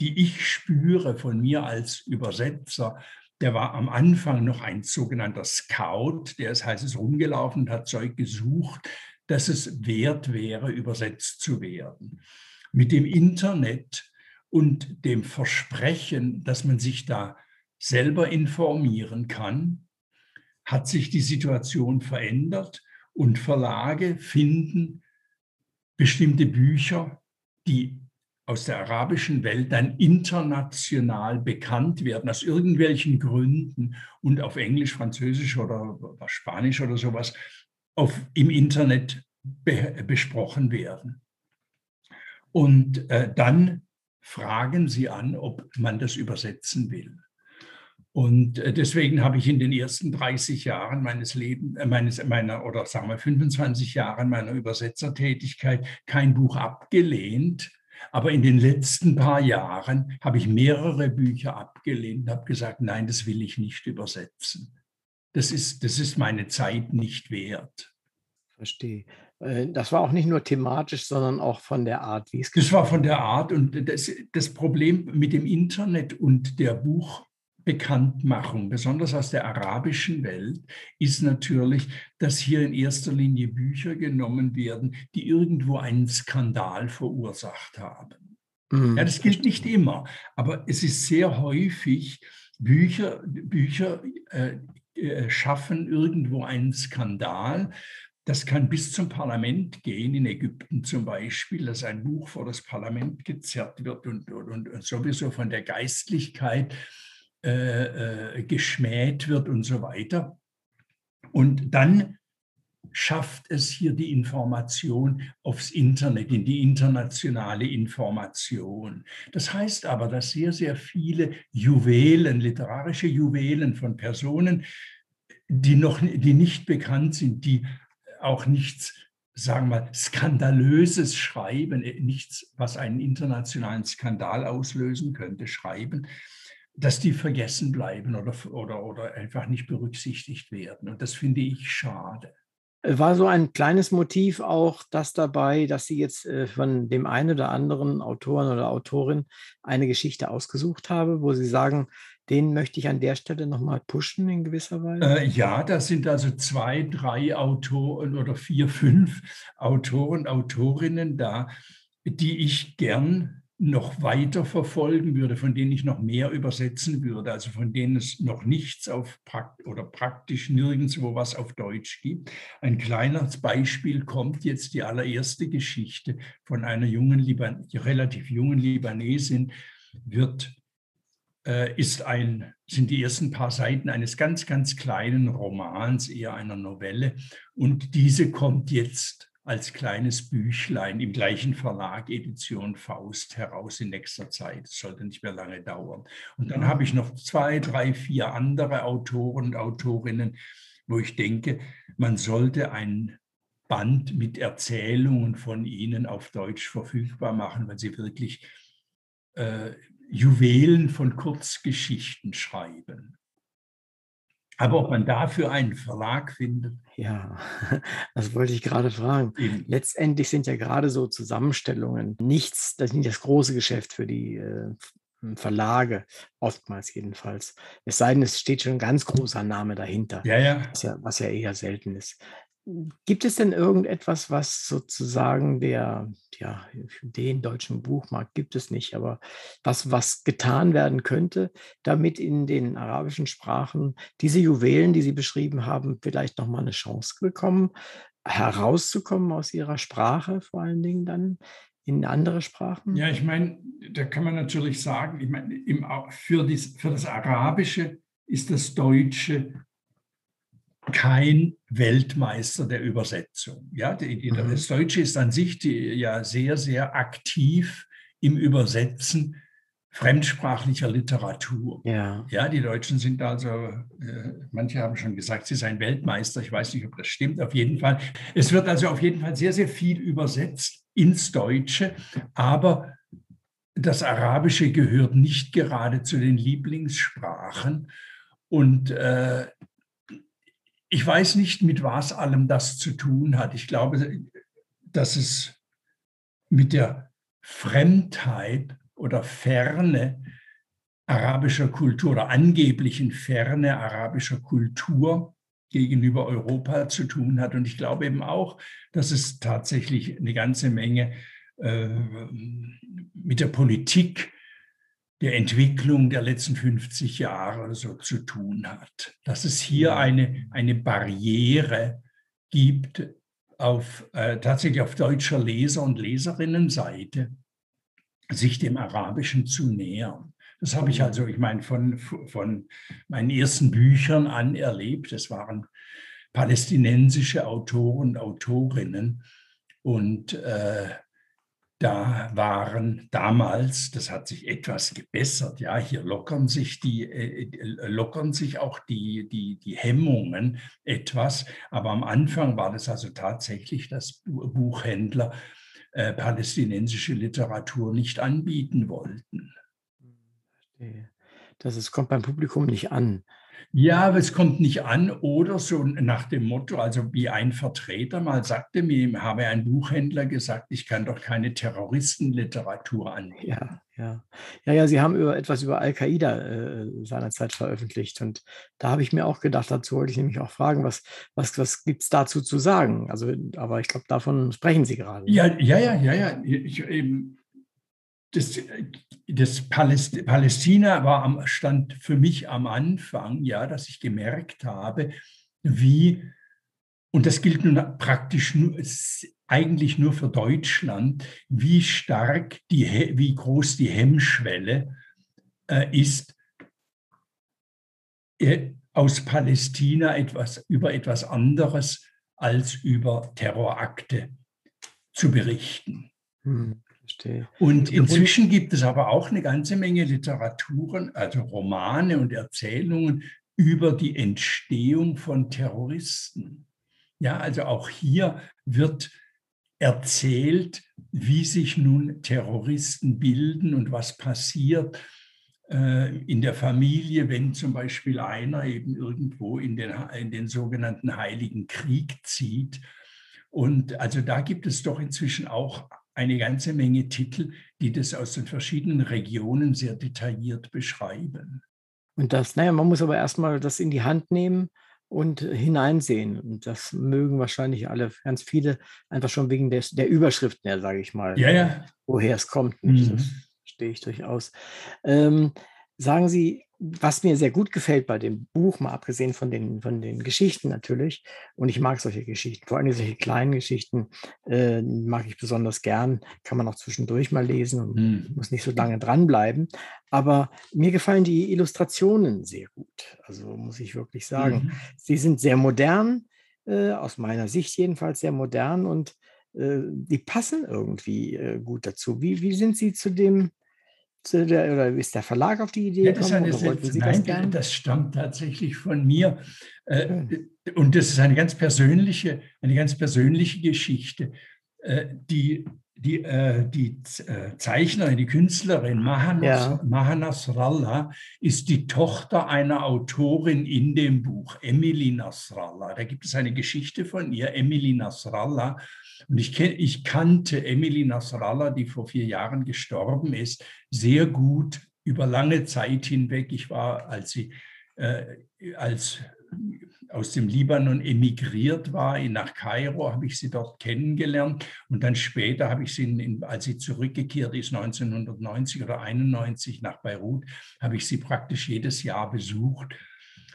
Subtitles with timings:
[0.00, 3.02] die ich spüre von mir als Übersetzer,
[3.40, 8.16] der war am Anfang noch ein sogenannter Scout, der ist heißes rumgelaufen und hat Zeug
[8.16, 8.88] gesucht,
[9.26, 12.20] dass es wert wäre, übersetzt zu werden.
[12.72, 14.10] Mit dem Internet
[14.50, 17.36] und dem Versprechen, dass man sich da
[17.78, 19.88] selber informieren kann,
[20.64, 22.82] hat sich die Situation verändert
[23.12, 25.02] und Verlage finden
[25.96, 27.22] bestimmte Bücher,
[27.66, 28.03] die
[28.46, 35.56] aus der arabischen Welt dann international bekannt werden, aus irgendwelchen Gründen und auf Englisch, Französisch
[35.56, 37.32] oder Spanisch oder sowas
[37.94, 41.22] auf, im Internet be, besprochen werden.
[42.52, 43.82] Und äh, dann
[44.20, 47.18] fragen sie an, ob man das übersetzen will.
[48.12, 52.64] Und äh, deswegen habe ich in den ersten 30 Jahren meines Lebens, äh, meines, meiner,
[52.64, 57.72] oder sagen wir 25 Jahren meiner Übersetzertätigkeit kein Buch abgelehnt,
[58.12, 63.06] aber in den letzten paar Jahren habe ich mehrere Bücher abgelehnt und habe gesagt, nein,
[63.06, 64.74] das will ich nicht übersetzen.
[65.32, 67.94] Das ist, das ist meine Zeit nicht wert.
[68.56, 69.04] Verstehe.
[69.40, 72.72] Äh, das war auch nicht nur thematisch, sondern auch von der Art, wie es Das
[72.72, 77.26] war von der Art und das, das Problem mit dem Internet und der Buch,
[77.64, 80.60] Bekanntmachung, besonders aus der arabischen Welt,
[80.98, 81.88] ist natürlich,
[82.18, 88.36] dass hier in erster Linie Bücher genommen werden, die irgendwo einen Skandal verursacht haben.
[88.70, 88.96] Mhm.
[88.96, 90.04] Ja, das gilt nicht immer,
[90.36, 92.20] aber es ist sehr häufig,
[92.58, 94.58] Bücher, Bücher äh,
[94.94, 97.70] äh, schaffen irgendwo einen Skandal.
[98.24, 102.62] Das kann bis zum Parlament gehen, in Ägypten zum Beispiel, dass ein Buch vor das
[102.62, 106.74] Parlament gezerrt wird und, und, und sowieso von der Geistlichkeit
[107.44, 110.38] äh, äh, geschmäht wird und so weiter.
[111.30, 112.16] Und dann
[112.90, 119.04] schafft es hier die Information aufs Internet, in die internationale Information.
[119.32, 124.64] Das heißt aber, dass sehr, sehr viele Juwelen, literarische Juwelen von Personen,
[125.48, 127.66] die noch die nicht bekannt sind, die
[128.20, 128.94] auch nichts,
[129.34, 136.06] sagen wir mal, skandalöses schreiben, äh, nichts, was einen internationalen Skandal auslösen könnte, schreiben,
[136.76, 140.88] dass die vergessen bleiben oder, oder, oder einfach nicht berücksichtigt werden.
[140.88, 142.34] Und das finde ich schade.
[142.86, 147.30] War so ein kleines Motiv auch das dabei, dass Sie jetzt äh, von dem einen
[147.30, 149.24] oder anderen Autoren oder Autorin
[149.62, 151.88] eine Geschichte ausgesucht haben, wo Sie sagen,
[152.28, 155.20] den möchte ich an der Stelle nochmal pushen in gewisser Weise?
[155.20, 159.22] Äh, ja, da sind also zwei, drei Autoren oder vier, fünf
[159.56, 161.48] Autoren, Autorinnen da,
[162.04, 167.50] die ich gern noch weiter verfolgen würde, von denen ich noch mehr übersetzen würde, also
[167.50, 172.32] von denen es noch nichts auf Prakt oder praktisch nirgendwo was auf Deutsch gibt.
[172.60, 179.52] Ein kleines Beispiel kommt jetzt die allererste Geschichte von einer jungen Liban relativ jungen Libanesin
[180.04, 180.52] wird
[181.46, 186.56] äh, ist ein, sind die ersten paar Seiten eines ganz, ganz kleinen Romans, eher einer
[186.56, 187.16] Novelle.
[187.54, 194.30] Und diese kommt jetzt als kleines Büchlein im gleichen Verlag Edition Faust heraus in nächster
[194.30, 194.64] Zeit.
[194.64, 196.04] Das sollte nicht mehr lange dauern.
[196.36, 200.38] Und dann habe ich noch zwei, drei, vier andere Autoren und Autorinnen,
[200.86, 201.60] wo ich denke,
[201.96, 203.18] man sollte ein
[203.68, 208.46] Band mit Erzählungen von ihnen auf Deutsch verfügbar machen, weil sie wirklich
[209.34, 209.72] äh,
[210.10, 213.16] Juwelen von Kurzgeschichten schreiben.
[214.58, 216.74] Aber ob man dafür einen Verlag findet?
[216.96, 217.36] Ja,
[218.14, 219.32] das wollte ich gerade fragen.
[219.36, 219.64] Eben.
[219.66, 224.36] Letztendlich sind ja gerade so Zusammenstellungen nichts, das ist nicht das große Geschäft für die
[224.36, 224.70] äh,
[225.36, 226.04] Verlage,
[226.40, 227.54] oftmals jedenfalls.
[227.84, 230.62] Es sei denn, es steht schon ein ganz großer Name dahinter, ja, ja.
[230.70, 232.20] Was, ja, was ja eher selten ist.
[233.04, 236.66] Gibt es denn irgendetwas, was sozusagen der, ja,
[237.02, 239.20] den deutschen Buchmarkt gibt es nicht, aber
[239.62, 241.52] was, was getan werden könnte,
[241.82, 247.16] damit in den arabischen Sprachen diese Juwelen, die Sie beschrieben haben, vielleicht nochmal eine Chance
[247.20, 247.70] bekommen,
[248.26, 251.38] herauszukommen aus ihrer Sprache, vor allen Dingen dann
[251.84, 252.96] in andere Sprachen?
[252.96, 253.58] Ja, ich meine,
[253.92, 258.74] da kann man natürlich sagen, ich meine, im, für, dies, für das Arabische ist das
[258.74, 259.64] Deutsche
[260.92, 263.70] kein Weltmeister der Übersetzung.
[263.72, 264.50] Ja, die, die, mhm.
[264.50, 267.86] das Deutsche ist an sich die, ja sehr, sehr aktiv
[268.20, 269.36] im Übersetzen
[269.94, 271.80] fremdsprachlicher Literatur.
[271.84, 272.26] Ja.
[272.28, 276.40] ja, die Deutschen sind also, äh, manche haben schon gesagt, sie seien Weltmeister.
[276.40, 277.40] Ich weiß nicht, ob das stimmt.
[277.40, 277.98] Auf jeden Fall.
[278.34, 281.94] Es wird also auf jeden Fall sehr, sehr viel übersetzt ins Deutsche,
[282.34, 282.92] aber
[283.76, 287.90] das Arabische gehört nicht gerade zu den Lieblingssprachen.
[288.48, 289.46] Und äh,
[290.94, 293.52] ich weiß nicht, mit was allem das zu tun hat.
[293.52, 294.20] Ich glaube,
[294.80, 295.60] dass es
[296.50, 297.10] mit der
[297.42, 300.22] Fremdheit oder Ferne
[301.06, 305.34] arabischer Kultur oder angeblichen Ferne arabischer Kultur
[305.68, 307.56] gegenüber Europa zu tun hat.
[307.56, 308.60] Und ich glaube eben auch,
[308.92, 311.12] dass es tatsächlich eine ganze Menge
[311.56, 311.88] äh,
[313.14, 314.32] mit der Politik
[315.24, 319.16] der Entwicklung der letzten 50 Jahre so zu tun hat.
[319.24, 322.02] Dass es hier eine, eine Barriere
[322.50, 323.08] gibt
[323.56, 327.30] auf, äh, tatsächlich auf deutscher Leser- und Leserinnenseite,
[328.30, 330.34] sich dem Arabischen zu nähern.
[330.60, 332.68] Das habe ich also, ich meine, von, von
[333.08, 335.10] meinen ersten Büchern an erlebt.
[335.12, 335.66] Es waren
[336.34, 339.22] palästinensische Autoren und Autorinnen.
[339.80, 340.90] Und äh,
[341.78, 347.48] da waren damals, das hat sich etwas gebessert, ja, hier lockern sich die, äh,
[347.86, 351.46] lockern sich auch die, die, die Hemmungen etwas.
[351.70, 355.32] Aber am Anfang war das also tatsächlich, dass Buchhändler
[355.92, 359.52] äh, palästinensische Literatur nicht anbieten wollten.
[361.58, 363.24] Das ist, kommt beim Publikum nicht an.
[363.72, 368.20] Ja, aber es kommt nicht an oder so nach dem Motto, also wie ein Vertreter
[368.20, 373.46] mal sagte mir, habe ein Buchhändler gesagt, ich kann doch keine Terroristenliteratur anbieten.
[373.46, 374.24] Ja, ja.
[374.66, 378.42] Ja, ja, Sie haben über, etwas über Al-Qaida äh, seinerzeit veröffentlicht und
[378.78, 381.02] da habe ich mir auch gedacht, dazu wollte ich nämlich auch fragen, was,
[381.34, 383.10] was, was gibt es dazu zu sagen?
[383.10, 385.30] Also, aber ich glaube, davon sprechen Sie gerade.
[385.30, 386.42] Ja, ja, ja, ja, ja.
[386.44, 387.38] Ich, eben,
[388.34, 388.60] das,
[389.28, 395.12] das Paläst Palästina war am, stand für mich am Anfang, ja, dass ich gemerkt habe,
[395.62, 396.24] wie,
[397.12, 398.76] und das gilt nun praktisch nur,
[399.46, 404.96] eigentlich nur für Deutschland, wie stark, die, wie groß die Hemmschwelle
[405.70, 406.34] äh, ist,
[408.38, 414.30] äh, aus Palästina etwas, über etwas anderes als über Terrorakte
[415.12, 416.10] zu berichten.
[416.44, 416.83] Hm.
[417.04, 417.48] Verstehe.
[417.58, 423.24] Und inzwischen gibt es aber auch eine ganze Menge Literaturen, also Romane und Erzählungen
[423.56, 426.66] über die Entstehung von Terroristen.
[427.20, 429.10] Ja, also auch hier wird
[429.78, 430.82] erzählt,
[431.12, 434.98] wie sich nun Terroristen bilden und was passiert
[435.70, 441.16] äh, in der Familie, wenn zum Beispiel einer eben irgendwo in den, in den sogenannten
[441.16, 442.80] Heiligen Krieg zieht.
[443.50, 448.34] Und also da gibt es doch inzwischen auch eine ganze Menge Titel, die das aus
[448.34, 451.62] den verschiedenen Regionen sehr detailliert beschreiben.
[452.16, 454.70] Und das, naja, man muss aber erstmal das in die Hand nehmen
[455.08, 456.38] und hineinsehen.
[456.38, 461.00] Und das mögen wahrscheinlich alle, ganz viele, einfach schon wegen des, der Überschriften her, sage
[461.00, 461.38] ich mal.
[461.38, 461.86] Ja, ja.
[462.06, 462.82] Woher es kommt.
[462.82, 463.10] Mhm.
[463.10, 463.30] Das
[463.64, 464.52] verstehe ich durchaus.
[465.02, 465.52] Ähm,
[465.96, 470.02] sagen Sie, was mir sehr gut gefällt bei dem Buch, mal abgesehen von den, von
[470.02, 471.24] den Geschichten natürlich,
[471.56, 474.08] und ich mag solche Geschichten, vor allem solche kleinen Geschichten
[474.46, 478.32] äh, mag ich besonders gern, kann man auch zwischendurch mal lesen und mhm.
[478.34, 479.68] muss nicht so lange dranbleiben.
[480.10, 484.64] Aber mir gefallen die Illustrationen sehr gut, also muss ich wirklich sagen.
[484.64, 484.72] Mhm.
[484.96, 486.26] Sie sind sehr modern,
[486.66, 489.14] äh, aus meiner Sicht jedenfalls sehr modern und
[489.54, 492.20] äh, die passen irgendwie äh, gut dazu.
[492.20, 493.52] Wie, wie sind Sie zu dem
[494.32, 496.50] der, oder ist der Verlag auf die Idee gekommen?
[496.50, 499.38] Das, eine, nein, das, das, stammt tatsächlich von mir.
[499.86, 500.24] Äh,
[500.74, 504.32] und das ist eine ganz persönliche, eine ganz persönliche Geschichte.
[504.78, 505.64] Äh, die,
[505.96, 509.80] die, äh, die Zeichnerin, die Künstlerin Mahanas, ja.
[509.84, 515.94] Maha ist die Tochter einer Autorin in dem Buch, Emily Nasrallah.
[515.94, 518.76] Da gibt es eine Geschichte von ihr, Emily Nasrallah.
[519.28, 525.26] Und ich, ich kannte Emily Nasrallah, die vor vier Jahren gestorben ist, sehr gut über
[525.26, 526.52] lange Zeit hinweg.
[526.52, 527.52] Ich war, als sie
[527.96, 528.24] äh,
[528.76, 529.20] als
[530.08, 535.68] aus dem Libanon emigriert war nach Kairo, habe ich sie dort kennengelernt und dann später
[535.68, 540.44] habe ich sie, in, als sie zurückgekehrt ist, 1990 oder 91 nach Beirut,
[540.80, 542.94] habe ich sie praktisch jedes Jahr besucht.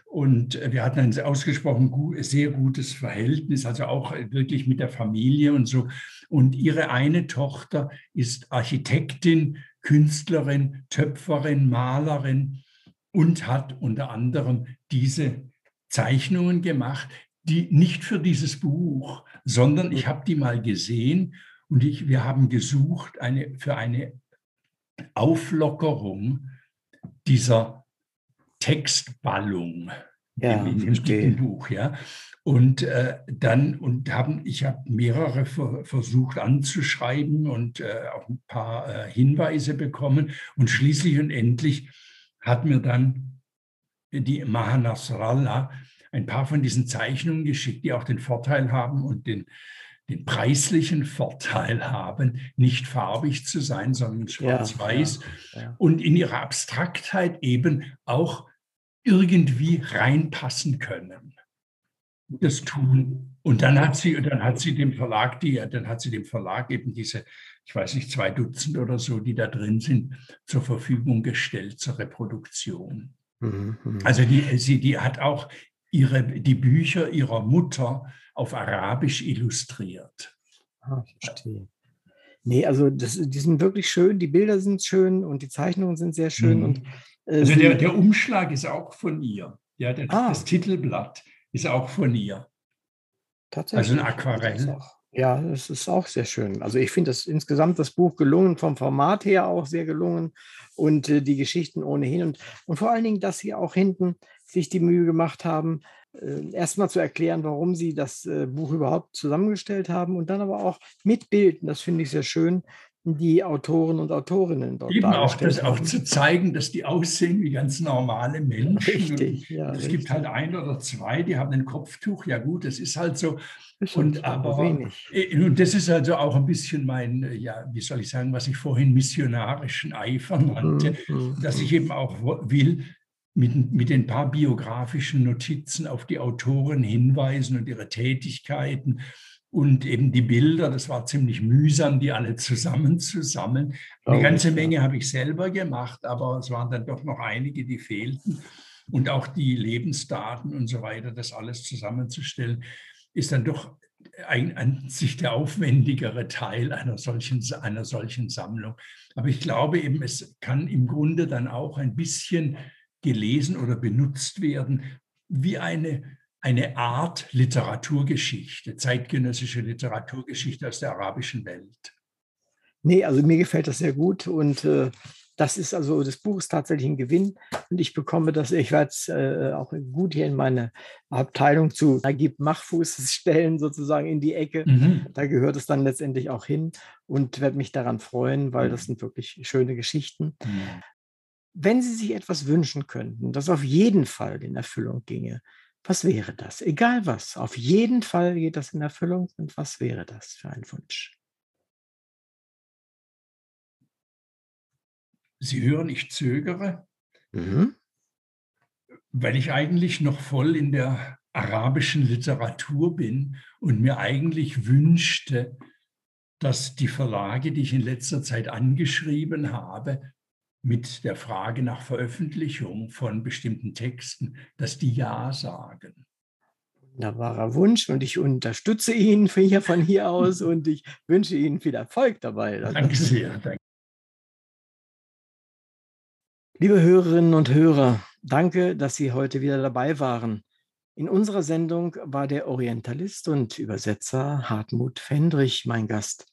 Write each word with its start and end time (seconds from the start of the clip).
Und 0.10 0.60
wir 0.72 0.84
hatten 0.84 0.99
ein 0.99 1.19
ausgesprochen 1.19 1.91
gut, 1.91 2.26
sehr 2.26 2.49
gutes 2.49 2.94
Verhältnis, 2.94 3.68
also 3.68 3.86
auch 3.86 4.11
wirklich 4.11 4.65
mit 4.65 4.80
der 4.80 4.90
Familie 4.90 5.53
und 5.53 5.68
so. 5.68 5.88
Und 6.30 6.56
ihre 6.56 6.90
eine 6.90 7.27
Tochter 7.27 7.91
ist 8.14 8.52
Architektin, 8.52 9.60
Künstlerin, 9.84 10.84
Töpferin, 10.90 11.69
Malerin 11.69 12.64
und 13.11 13.45
hat 13.45 13.80
unter 13.80 14.10
anderem 14.10 14.65
diese 14.91 15.44
Zeichnungen 15.90 16.64
gemacht, 16.64 17.07
die 17.44 17.68
nicht 17.72 18.03
für 18.03 18.19
dieses 18.19 18.60
Buch, 18.60 19.26
sondern 19.45 19.91
ich 19.91 20.07
habe 20.07 20.26
die 20.26 20.36
mal 20.36 20.60
gesehen 20.60 21.36
und 21.68 21.84
ich, 21.84 22.07
wir 22.07 22.23
haben 22.23 22.49
gesucht 22.49 23.22
eine, 23.22 23.56
für 23.60 23.76
eine 23.76 24.19
Auflockerung 25.14 26.49
dieser 27.27 27.78
Textballung 28.60 29.91
ja, 30.41 30.65
in, 30.65 30.81
in 30.81 31.03
dem 31.03 31.36
Buch. 31.36 31.69
Ja. 31.69 31.94
Und 32.44 32.81
äh, 32.81 33.19
dann 33.27 33.76
und 33.76 34.11
haben, 34.11 34.41
ich 34.45 34.64
habe 34.64 34.80
mehrere 34.86 35.45
ver, 35.45 35.86
versucht 35.86 36.38
anzuschreiben 36.38 37.48
und 37.48 37.80
äh, 37.80 38.07
auch 38.15 38.27
ein 38.30 38.41
paar 38.48 39.07
äh, 39.07 39.11
Hinweise 39.11 39.73
bekommen. 39.73 40.31
Und 40.56 40.69
schließlich 40.69 41.19
und 41.19 41.31
endlich 41.31 41.90
hat 42.41 42.65
mir 42.65 42.80
dann 42.80 43.41
die 44.11 44.44
Maha 44.45 44.77
Nasrallah 44.77 45.72
ein 46.11 46.26
paar 46.26 46.45
von 46.45 46.64
diesen 46.64 46.88
Zeichnungen 46.88 47.45
geschickt, 47.45 47.84
die 47.84 47.94
auch 47.94 48.03
den 48.03 48.19
Vorteil 48.19 48.72
haben 48.72 49.03
und 49.03 49.27
den, 49.27 49.45
den 50.10 50.26
preislichen 50.26 51.06
Vorteil 51.06 51.91
haben, 51.91 52.40
nicht 52.56 52.88
farbig 52.88 53.45
zu 53.45 53.60
sein, 53.60 53.94
sondern 53.94 54.27
schwarz-weiß 54.27 55.19
ja, 55.53 55.61
ja, 55.61 55.76
und 55.77 56.02
in 56.02 56.15
ihrer 56.15 56.41
Abstraktheit 56.41 57.38
eben 57.44 57.94
auch 58.06 58.48
irgendwie 59.03 59.81
reinpassen 59.84 60.80
können. 60.80 61.35
Das 62.27 62.61
tun. 62.61 63.35
Und 63.41 63.61
dann 63.61 63.80
hat 63.80 63.95
sie, 63.95 64.21
dann 64.21 64.43
hat 64.43 64.59
sie 64.59 64.76
dem 64.76 64.93
Verlag, 64.93 65.39
die, 65.39 65.55
dann 65.55 65.88
hat 65.88 66.01
sie 66.01 66.11
dem 66.11 66.26
Verlag 66.26 66.69
eben 66.69 66.93
diese, 66.93 67.26
ich 67.65 67.73
weiß 67.73 67.95
nicht, 67.95 68.11
zwei 68.11 68.30
Dutzend 68.30 68.77
oder 68.77 68.99
so, 68.99 69.19
die 69.19 69.34
da 69.34 69.47
drin 69.47 69.80
sind, 69.80 70.15
zur 70.45 70.61
Verfügung 70.61 71.23
gestellt 71.23 71.80
zur 71.80 71.97
Reproduktion. 71.97 73.13
Mhm, 73.39 73.77
mhm. 73.84 73.99
Also 74.03 74.23
die, 74.26 74.57
sie, 74.57 74.80
die 74.80 74.99
hat 74.99 75.19
auch 75.19 75.49
ihre, 75.91 76.23
die 76.23 76.55
Bücher 76.55 77.09
ihrer 77.09 77.41
Mutter 77.41 78.11
auf 78.35 78.53
Arabisch 78.53 79.21
illustriert. 79.21 80.38
Ah, 80.81 81.03
verstehe. 81.19 81.67
Nee, 82.43 82.65
also 82.65 82.89
das, 82.89 83.19
die 83.19 83.39
sind 83.39 83.59
wirklich 83.59 83.89
schön, 83.89 84.17
die 84.17 84.27
Bilder 84.27 84.59
sind 84.59 84.84
schön 84.84 85.23
und 85.23 85.41
die 85.41 85.49
Zeichnungen 85.49 85.97
sind 85.97 86.15
sehr 86.15 86.30
schön. 86.30 86.59
Mhm. 86.59 86.63
Und, 86.63 86.81
also 87.30 87.56
der, 87.56 87.76
der 87.76 87.95
Umschlag 87.95 88.51
ist 88.51 88.65
auch 88.65 88.93
von 88.93 89.22
ihr. 89.22 89.57
Ja, 89.77 89.93
der, 89.93 90.06
ah. 90.10 90.30
Das 90.30 90.43
Titelblatt 90.43 91.23
ist 91.51 91.68
auch 91.68 91.89
von 91.89 92.14
ihr. 92.15 92.47
Tatsächlich. 93.51 93.91
Also 93.91 94.01
ein 94.01 94.07
Aquarell. 94.07 94.77
Ja, 95.11 95.41
es 95.41 95.72
ist 95.72 95.89
auch 95.89 96.06
sehr 96.06 96.26
schön. 96.26 96.61
Also 96.61 96.77
ich 96.77 96.91
finde 96.91 97.10
das 97.10 97.26
insgesamt 97.26 97.80
das 97.80 97.91
Buch 97.91 98.15
gelungen, 98.15 98.57
vom 98.57 98.77
Format 98.77 99.26
her 99.26 99.47
auch 99.47 99.65
sehr 99.65 99.85
gelungen 99.85 100.34
und 100.76 101.10
äh, 101.10 101.22
die 101.22 101.35
Geschichten 101.35 101.84
ohnehin 101.84 102.23
und, 102.23 102.38
und 102.68 102.77
vor 102.77 102.91
allen 102.91 103.03
Dingen, 103.03 103.19
dass 103.19 103.39
sie 103.39 103.56
auch 103.56 103.73
hinten 103.73 104.18
sich 104.45 104.69
die 104.69 104.80
Mühe 104.80 105.06
gemacht 105.06 105.45
haben, 105.45 105.81
äh, 106.14 106.51
erstmal 106.51 106.91
zu 106.91 106.99
erklären, 106.99 107.43
warum 107.43 107.73
sie 107.73 107.95
das 107.95 108.26
äh, 108.26 108.45
Buch 108.45 108.72
überhaupt 108.72 109.15
zusammengestellt 109.15 109.89
haben 109.89 110.15
und 110.15 110.30
dann 110.30 110.41
aber 110.41 110.64
auch 110.64 110.80
mit 111.03 111.31
Bilden, 111.31 111.65
das 111.65 111.81
finde 111.81 112.03
ich 112.03 112.11
sehr 112.11 112.23
schön, 112.23 112.61
die 113.18 113.44
Autoren 113.44 113.99
und 113.99 114.11
Autorinnen 114.11 114.77
dort 114.77 114.91
Eben 114.91 115.06
auch, 115.06 115.36
das 115.36 115.60
auch 115.60 115.80
zu 115.80 116.03
zeigen, 116.03 116.53
dass 116.53 116.72
die 116.72 116.86
aussehen 116.86 117.41
wie 117.41 117.52
ganz 117.52 117.80
normale 117.80 118.41
Menschen. 118.41 118.94
Richtig, 118.94 119.49
ja. 119.49 119.72
Es 119.72 119.80
richtig. 119.80 119.91
gibt 119.91 120.10
halt 120.10 120.26
ein 120.26 120.56
oder 120.56 120.80
zwei, 120.80 121.23
die 121.23 121.38
haben 121.38 121.52
ein 121.53 121.65
Kopftuch. 121.65 122.26
Ja 122.26 122.38
gut, 122.38 122.65
das 122.65 122.80
ist 122.80 122.98
halt 122.98 123.18
so. 123.18 123.38
Ist 123.80 123.95
und 123.95 124.26
aber 124.26 124.57
wenig. 124.57 125.10
Und 125.34 125.60
das 125.60 125.73
ist 125.73 125.90
also 125.90 126.15
auch 126.15 126.36
ein 126.36 126.45
bisschen 126.45 126.86
mein, 126.86 127.30
ja, 127.40 127.65
wie 127.72 127.81
soll 127.81 128.02
ich 128.02 128.10
sagen, 128.10 128.34
was 128.34 128.48
ich 128.48 128.57
vorhin 128.57 128.94
missionarischen 128.94 129.94
Eifer 129.94 130.38
nannte, 130.38 130.95
mhm, 131.07 131.15
mhm 131.15 131.36
dass 131.41 131.61
ich 131.61 131.72
mhm. 131.72 131.77
eben 131.77 131.91
auch 131.91 132.18
will, 132.49 132.84
mit, 133.36 133.72
mit 133.72 133.91
ein 133.91 134.06
paar 134.06 134.30
biografischen 134.30 135.23
Notizen 135.23 135.88
auf 135.88 136.06
die 136.06 136.19
Autoren 136.19 136.84
hinweisen 136.84 137.57
und 137.57 137.68
ihre 137.68 137.88
Tätigkeiten 137.88 138.99
und 139.51 139.85
eben 139.85 140.11
die 140.11 140.21
Bilder, 140.21 140.69
das 140.69 140.89
war 140.89 141.05
ziemlich 141.05 141.41
mühsam, 141.41 141.99
die 141.99 142.11
alle 142.11 142.35
zusammenzusammeln. 142.35 143.73
Eine 144.05 144.21
ganze 144.21 144.51
Menge 144.51 144.81
habe 144.81 144.97
ich 144.97 145.09
selber 145.09 145.49
gemacht, 145.49 146.05
aber 146.05 146.38
es 146.38 146.51
waren 146.51 146.69
dann 146.69 146.85
doch 146.85 147.03
noch 147.03 147.19
einige, 147.19 147.65
die 147.65 147.80
fehlten. 147.80 148.39
Und 148.91 149.09
auch 149.09 149.27
die 149.27 149.55
Lebensdaten 149.55 150.53
und 150.53 150.67
so 150.67 150.81
weiter, 150.81 151.11
das 151.11 151.34
alles 151.34 151.63
zusammenzustellen, 151.63 152.63
ist 153.13 153.31
dann 153.31 153.43
doch 153.43 153.76
ein, 154.27 154.55
an 154.55 154.88
sich 154.88 155.17
der 155.17 155.34
aufwendigere 155.34 156.27
Teil 156.27 156.71
einer 156.71 156.97
solchen, 156.97 157.43
einer 157.61 157.85
solchen 157.85 158.30
Sammlung. 158.30 158.76
Aber 159.15 159.27
ich 159.27 159.39
glaube 159.39 159.80
eben, 159.80 160.01
es 160.03 160.38
kann 160.41 160.67
im 160.67 160.88
Grunde 160.88 161.27
dann 161.27 161.47
auch 161.47 161.77
ein 161.77 161.95
bisschen 161.95 162.57
gelesen 163.01 163.57
oder 163.57 163.76
benutzt 163.76 164.41
werden 164.41 164.84
wie 165.27 165.57
eine 165.57 166.17
eine 166.41 166.78
Art 166.78 167.32
Literaturgeschichte, 167.32 168.76
zeitgenössische 168.78 169.61
Literaturgeschichte 169.61 170.68
aus 170.68 170.80
der 170.80 170.91
arabischen 170.91 171.45
Welt. 171.45 171.94
Nee, 172.82 173.03
also 173.03 173.22
mir 173.22 173.38
gefällt 173.38 173.68
das 173.68 173.80
sehr 173.80 173.94
gut 173.94 174.28
und 174.28 174.64
äh, 174.64 174.90
das 175.40 175.57
ist 175.57 175.74
also, 175.74 176.03
das 176.03 176.18
Buch 176.18 176.38
ist 176.40 176.49
tatsächlich 176.49 176.86
ein 176.86 176.98
Gewinn 176.98 177.36
und 177.70 177.80
ich 177.80 177.94
bekomme 177.94 178.34
das, 178.34 178.52
ich 178.52 178.72
werde 178.72 178.90
es 178.90 179.07
äh, 179.07 179.53
auch 179.53 179.74
gut 179.91 180.14
hier 180.14 180.26
in 180.26 180.36
meine 180.36 180.74
Abteilung 181.10 181.72
zu 181.72 182.02
Agib 182.03 182.40
Machfuß 182.40 183.10
stellen, 183.10 183.57
sozusagen 183.57 184.07
in 184.07 184.20
die 184.20 184.34
Ecke. 184.34 184.66
Mhm. 184.68 185.07
Da 185.14 185.28
gehört 185.28 185.56
es 185.56 185.66
dann 185.66 185.84
letztendlich 185.84 186.30
auch 186.30 186.45
hin 186.45 186.74
und 187.06 187.40
werde 187.40 187.56
mich 187.56 187.72
daran 187.72 187.99
freuen, 187.99 188.52
weil 188.52 188.70
das 188.70 188.84
sind 188.84 189.02
wirklich 189.02 189.40
schöne 189.44 189.76
Geschichten. 189.76 190.36
Mhm. 190.44 190.84
Wenn 191.53 191.82
Sie 191.82 191.95
sich 191.95 192.14
etwas 192.16 192.45
wünschen 192.45 192.88
könnten, 192.88 193.32
das 193.32 193.49
auf 193.49 193.64
jeden 193.64 194.06
Fall 194.06 194.44
in 194.44 194.57
Erfüllung 194.57 195.03
ginge, 195.06 195.41
was 195.84 196.03
wäre 196.03 196.34
das? 196.34 196.61
Egal 196.61 197.06
was. 197.06 197.38
Auf 197.38 197.57
jeden 197.57 198.03
Fall 198.03 198.35
geht 198.35 198.56
das 198.56 198.73
in 198.73 198.81
Erfüllung. 198.81 199.30
Und 199.38 199.56
was 199.57 199.80
wäre 199.80 200.06
das 200.06 200.34
für 200.34 200.49
ein 200.49 200.64
Wunsch? 200.72 201.14
Sie 205.41 205.61
hören, 205.61 205.88
ich 205.88 206.11
zögere, 206.11 206.85
mhm. 207.31 207.76
weil 209.14 209.38
ich 209.38 209.53
eigentlich 209.53 210.01
noch 210.01 210.19
voll 210.19 210.57
in 210.57 210.73
der 210.73 211.18
arabischen 211.31 212.06
Literatur 212.06 212.95
bin 212.97 213.38
und 213.61 213.80
mir 213.80 213.97
eigentlich 213.97 214.68
wünschte, 214.68 215.57
dass 216.39 216.76
die 216.76 216.89
Verlage, 216.89 217.51
die 217.53 217.61
ich 217.61 217.73
in 217.73 217.81
letzter 217.81 218.22
Zeit 218.22 218.49
angeschrieben 218.49 219.53
habe, 219.53 220.14
mit 220.61 221.03
der 221.03 221.15
Frage 221.15 221.64
nach 221.64 221.81
Veröffentlichung 221.81 222.90
von 222.90 223.23
bestimmten 223.23 223.73
Texten, 223.73 224.38
dass 224.57 224.77
die 224.77 224.94
Ja 224.94 225.31
sagen. 225.31 226.06
Wunderbarer 226.81 227.53
Wunsch 227.53 227.90
und 227.90 228.03
ich 228.03 228.18
unterstütze 228.18 228.94
ihn 228.94 229.27
hier 229.34 229.61
von 229.61 229.81
hier 229.81 230.10
aus 230.10 230.41
und 230.41 230.68
ich 230.68 230.84
wünsche 231.07 231.36
Ihnen 231.36 231.60
viel 231.61 231.76
Erfolg 231.76 232.19
dabei. 232.22 232.60
Danke 232.60 232.95
sehr. 232.95 233.38
Danke. 233.38 233.57
Liebe 236.61 236.81
Hörerinnen 236.81 237.34
und 237.36 237.53
Hörer, 237.53 238.03
danke, 238.22 238.76
dass 238.76 238.98
Sie 238.98 239.14
heute 239.14 239.40
wieder 239.40 239.61
dabei 239.61 239.98
waren. 239.99 240.44
In 240.95 241.07
unserer 241.07 241.41
Sendung 241.41 241.95
war 242.03 242.27
der 242.27 242.49
Orientalist 242.49 243.30
und 243.30 243.57
Übersetzer 243.57 244.49
Hartmut 244.49 244.99
Fendrich 244.99 245.65
mein 245.65 245.88
Gast. 245.88 246.26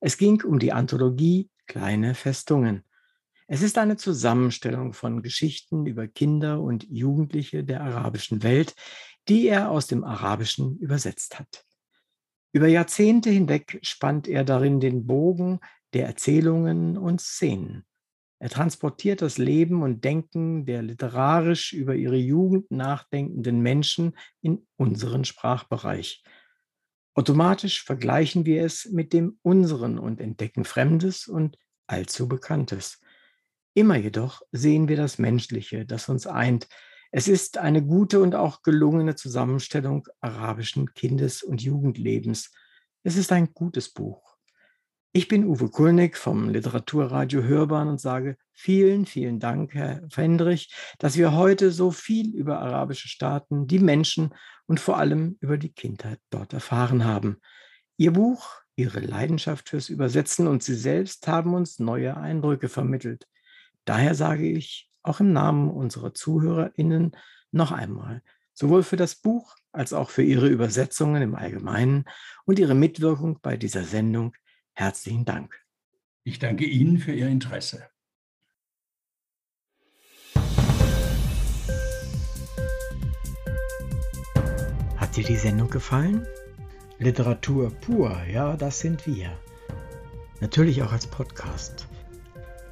Es 0.00 0.18
ging 0.18 0.42
um 0.42 0.58
die 0.58 0.72
Anthologie 0.72 1.48
Kleine 1.66 2.16
Festungen. 2.16 2.82
Es 3.52 3.62
ist 3.62 3.78
eine 3.78 3.96
Zusammenstellung 3.96 4.92
von 4.92 5.22
Geschichten 5.22 5.84
über 5.84 6.06
Kinder 6.06 6.60
und 6.60 6.86
Jugendliche 6.88 7.64
der 7.64 7.80
arabischen 7.80 8.44
Welt, 8.44 8.76
die 9.28 9.48
er 9.48 9.72
aus 9.72 9.88
dem 9.88 10.04
Arabischen 10.04 10.78
übersetzt 10.78 11.40
hat. 11.40 11.64
Über 12.52 12.68
Jahrzehnte 12.68 13.28
hinweg 13.28 13.80
spannt 13.82 14.28
er 14.28 14.44
darin 14.44 14.78
den 14.78 15.04
Bogen 15.04 15.58
der 15.94 16.06
Erzählungen 16.06 16.96
und 16.96 17.20
Szenen. 17.20 17.84
Er 18.38 18.50
transportiert 18.50 19.20
das 19.20 19.36
Leben 19.36 19.82
und 19.82 20.04
Denken 20.04 20.64
der 20.64 20.82
literarisch 20.82 21.72
über 21.72 21.96
ihre 21.96 22.18
Jugend 22.18 22.70
nachdenkenden 22.70 23.60
Menschen 23.62 24.16
in 24.42 24.64
unseren 24.76 25.24
Sprachbereich. 25.24 26.22
Automatisch 27.14 27.82
vergleichen 27.82 28.46
wir 28.46 28.64
es 28.64 28.84
mit 28.92 29.12
dem 29.12 29.40
unseren 29.42 29.98
und 29.98 30.20
entdecken 30.20 30.64
Fremdes 30.64 31.26
und 31.26 31.58
allzu 31.88 32.28
Bekanntes. 32.28 33.00
Immer 33.74 33.96
jedoch 33.96 34.42
sehen 34.52 34.88
wir 34.88 34.96
das 34.96 35.18
Menschliche, 35.18 35.86
das 35.86 36.08
uns 36.08 36.26
eint, 36.26 36.68
Es 37.12 37.26
ist 37.26 37.58
eine 37.58 37.84
gute 37.84 38.20
und 38.20 38.36
auch 38.36 38.62
gelungene 38.62 39.16
Zusammenstellung 39.16 40.06
arabischen 40.20 40.94
Kindes- 40.94 41.42
und 41.42 41.60
Jugendlebens. 41.60 42.52
Es 43.02 43.16
ist 43.16 43.32
ein 43.32 43.52
gutes 43.52 43.92
Buch. 43.92 44.36
Ich 45.12 45.26
bin 45.26 45.44
Uwe 45.44 45.70
Kulnig 45.70 46.16
vom 46.16 46.50
Literaturradio 46.50 47.42
Hörbahn 47.42 47.88
und 47.88 48.00
sage 48.00 48.36
vielen, 48.52 49.06
vielen 49.06 49.40
Dank, 49.40 49.74
Herr 49.74 50.02
Fendrich, 50.08 50.72
dass 51.00 51.16
wir 51.16 51.32
heute 51.32 51.72
so 51.72 51.90
viel 51.90 52.32
über 52.32 52.60
arabische 52.60 53.08
Staaten, 53.08 53.66
die 53.66 53.80
Menschen 53.80 54.32
und 54.66 54.78
vor 54.78 54.98
allem 54.98 55.36
über 55.40 55.58
die 55.58 55.72
Kindheit 55.72 56.20
dort 56.30 56.52
erfahren 56.52 57.04
haben. 57.04 57.40
Ihr 57.96 58.12
Buch, 58.12 58.60
Ihre 58.76 59.00
Leidenschaft 59.00 59.68
fürs 59.68 59.88
Übersetzen 59.88 60.46
und 60.46 60.62
Sie 60.62 60.76
selbst 60.76 61.26
haben 61.26 61.54
uns 61.54 61.80
neue 61.80 62.16
Eindrücke 62.16 62.68
vermittelt. 62.68 63.26
Daher 63.90 64.14
sage 64.14 64.48
ich 64.48 64.88
auch 65.02 65.18
im 65.18 65.32
Namen 65.32 65.68
unserer 65.68 66.14
ZuhörerInnen 66.14 67.16
noch 67.50 67.72
einmal, 67.72 68.22
sowohl 68.54 68.84
für 68.84 68.94
das 68.94 69.16
Buch 69.16 69.56
als 69.72 69.92
auch 69.92 70.10
für 70.10 70.22
Ihre 70.22 70.46
Übersetzungen 70.46 71.20
im 71.22 71.34
Allgemeinen 71.34 72.04
und 72.44 72.60
Ihre 72.60 72.76
Mitwirkung 72.76 73.40
bei 73.42 73.56
dieser 73.56 73.82
Sendung 73.82 74.32
Herzlichen 74.74 75.24
Dank. 75.24 75.60
Ich 76.22 76.38
danke 76.38 76.66
Ihnen 76.66 76.98
für 76.98 77.12
Ihr 77.12 77.26
Interesse. 77.26 77.88
Hat 84.98 85.16
dir 85.16 85.24
die 85.24 85.34
Sendung 85.34 85.68
gefallen? 85.68 86.24
Literatur 87.00 87.70
pur, 87.70 88.22
ja, 88.32 88.56
das 88.56 88.78
sind 88.78 89.08
wir. 89.08 89.36
Natürlich 90.40 90.80
auch 90.84 90.92
als 90.92 91.08
Podcast. 91.08 91.89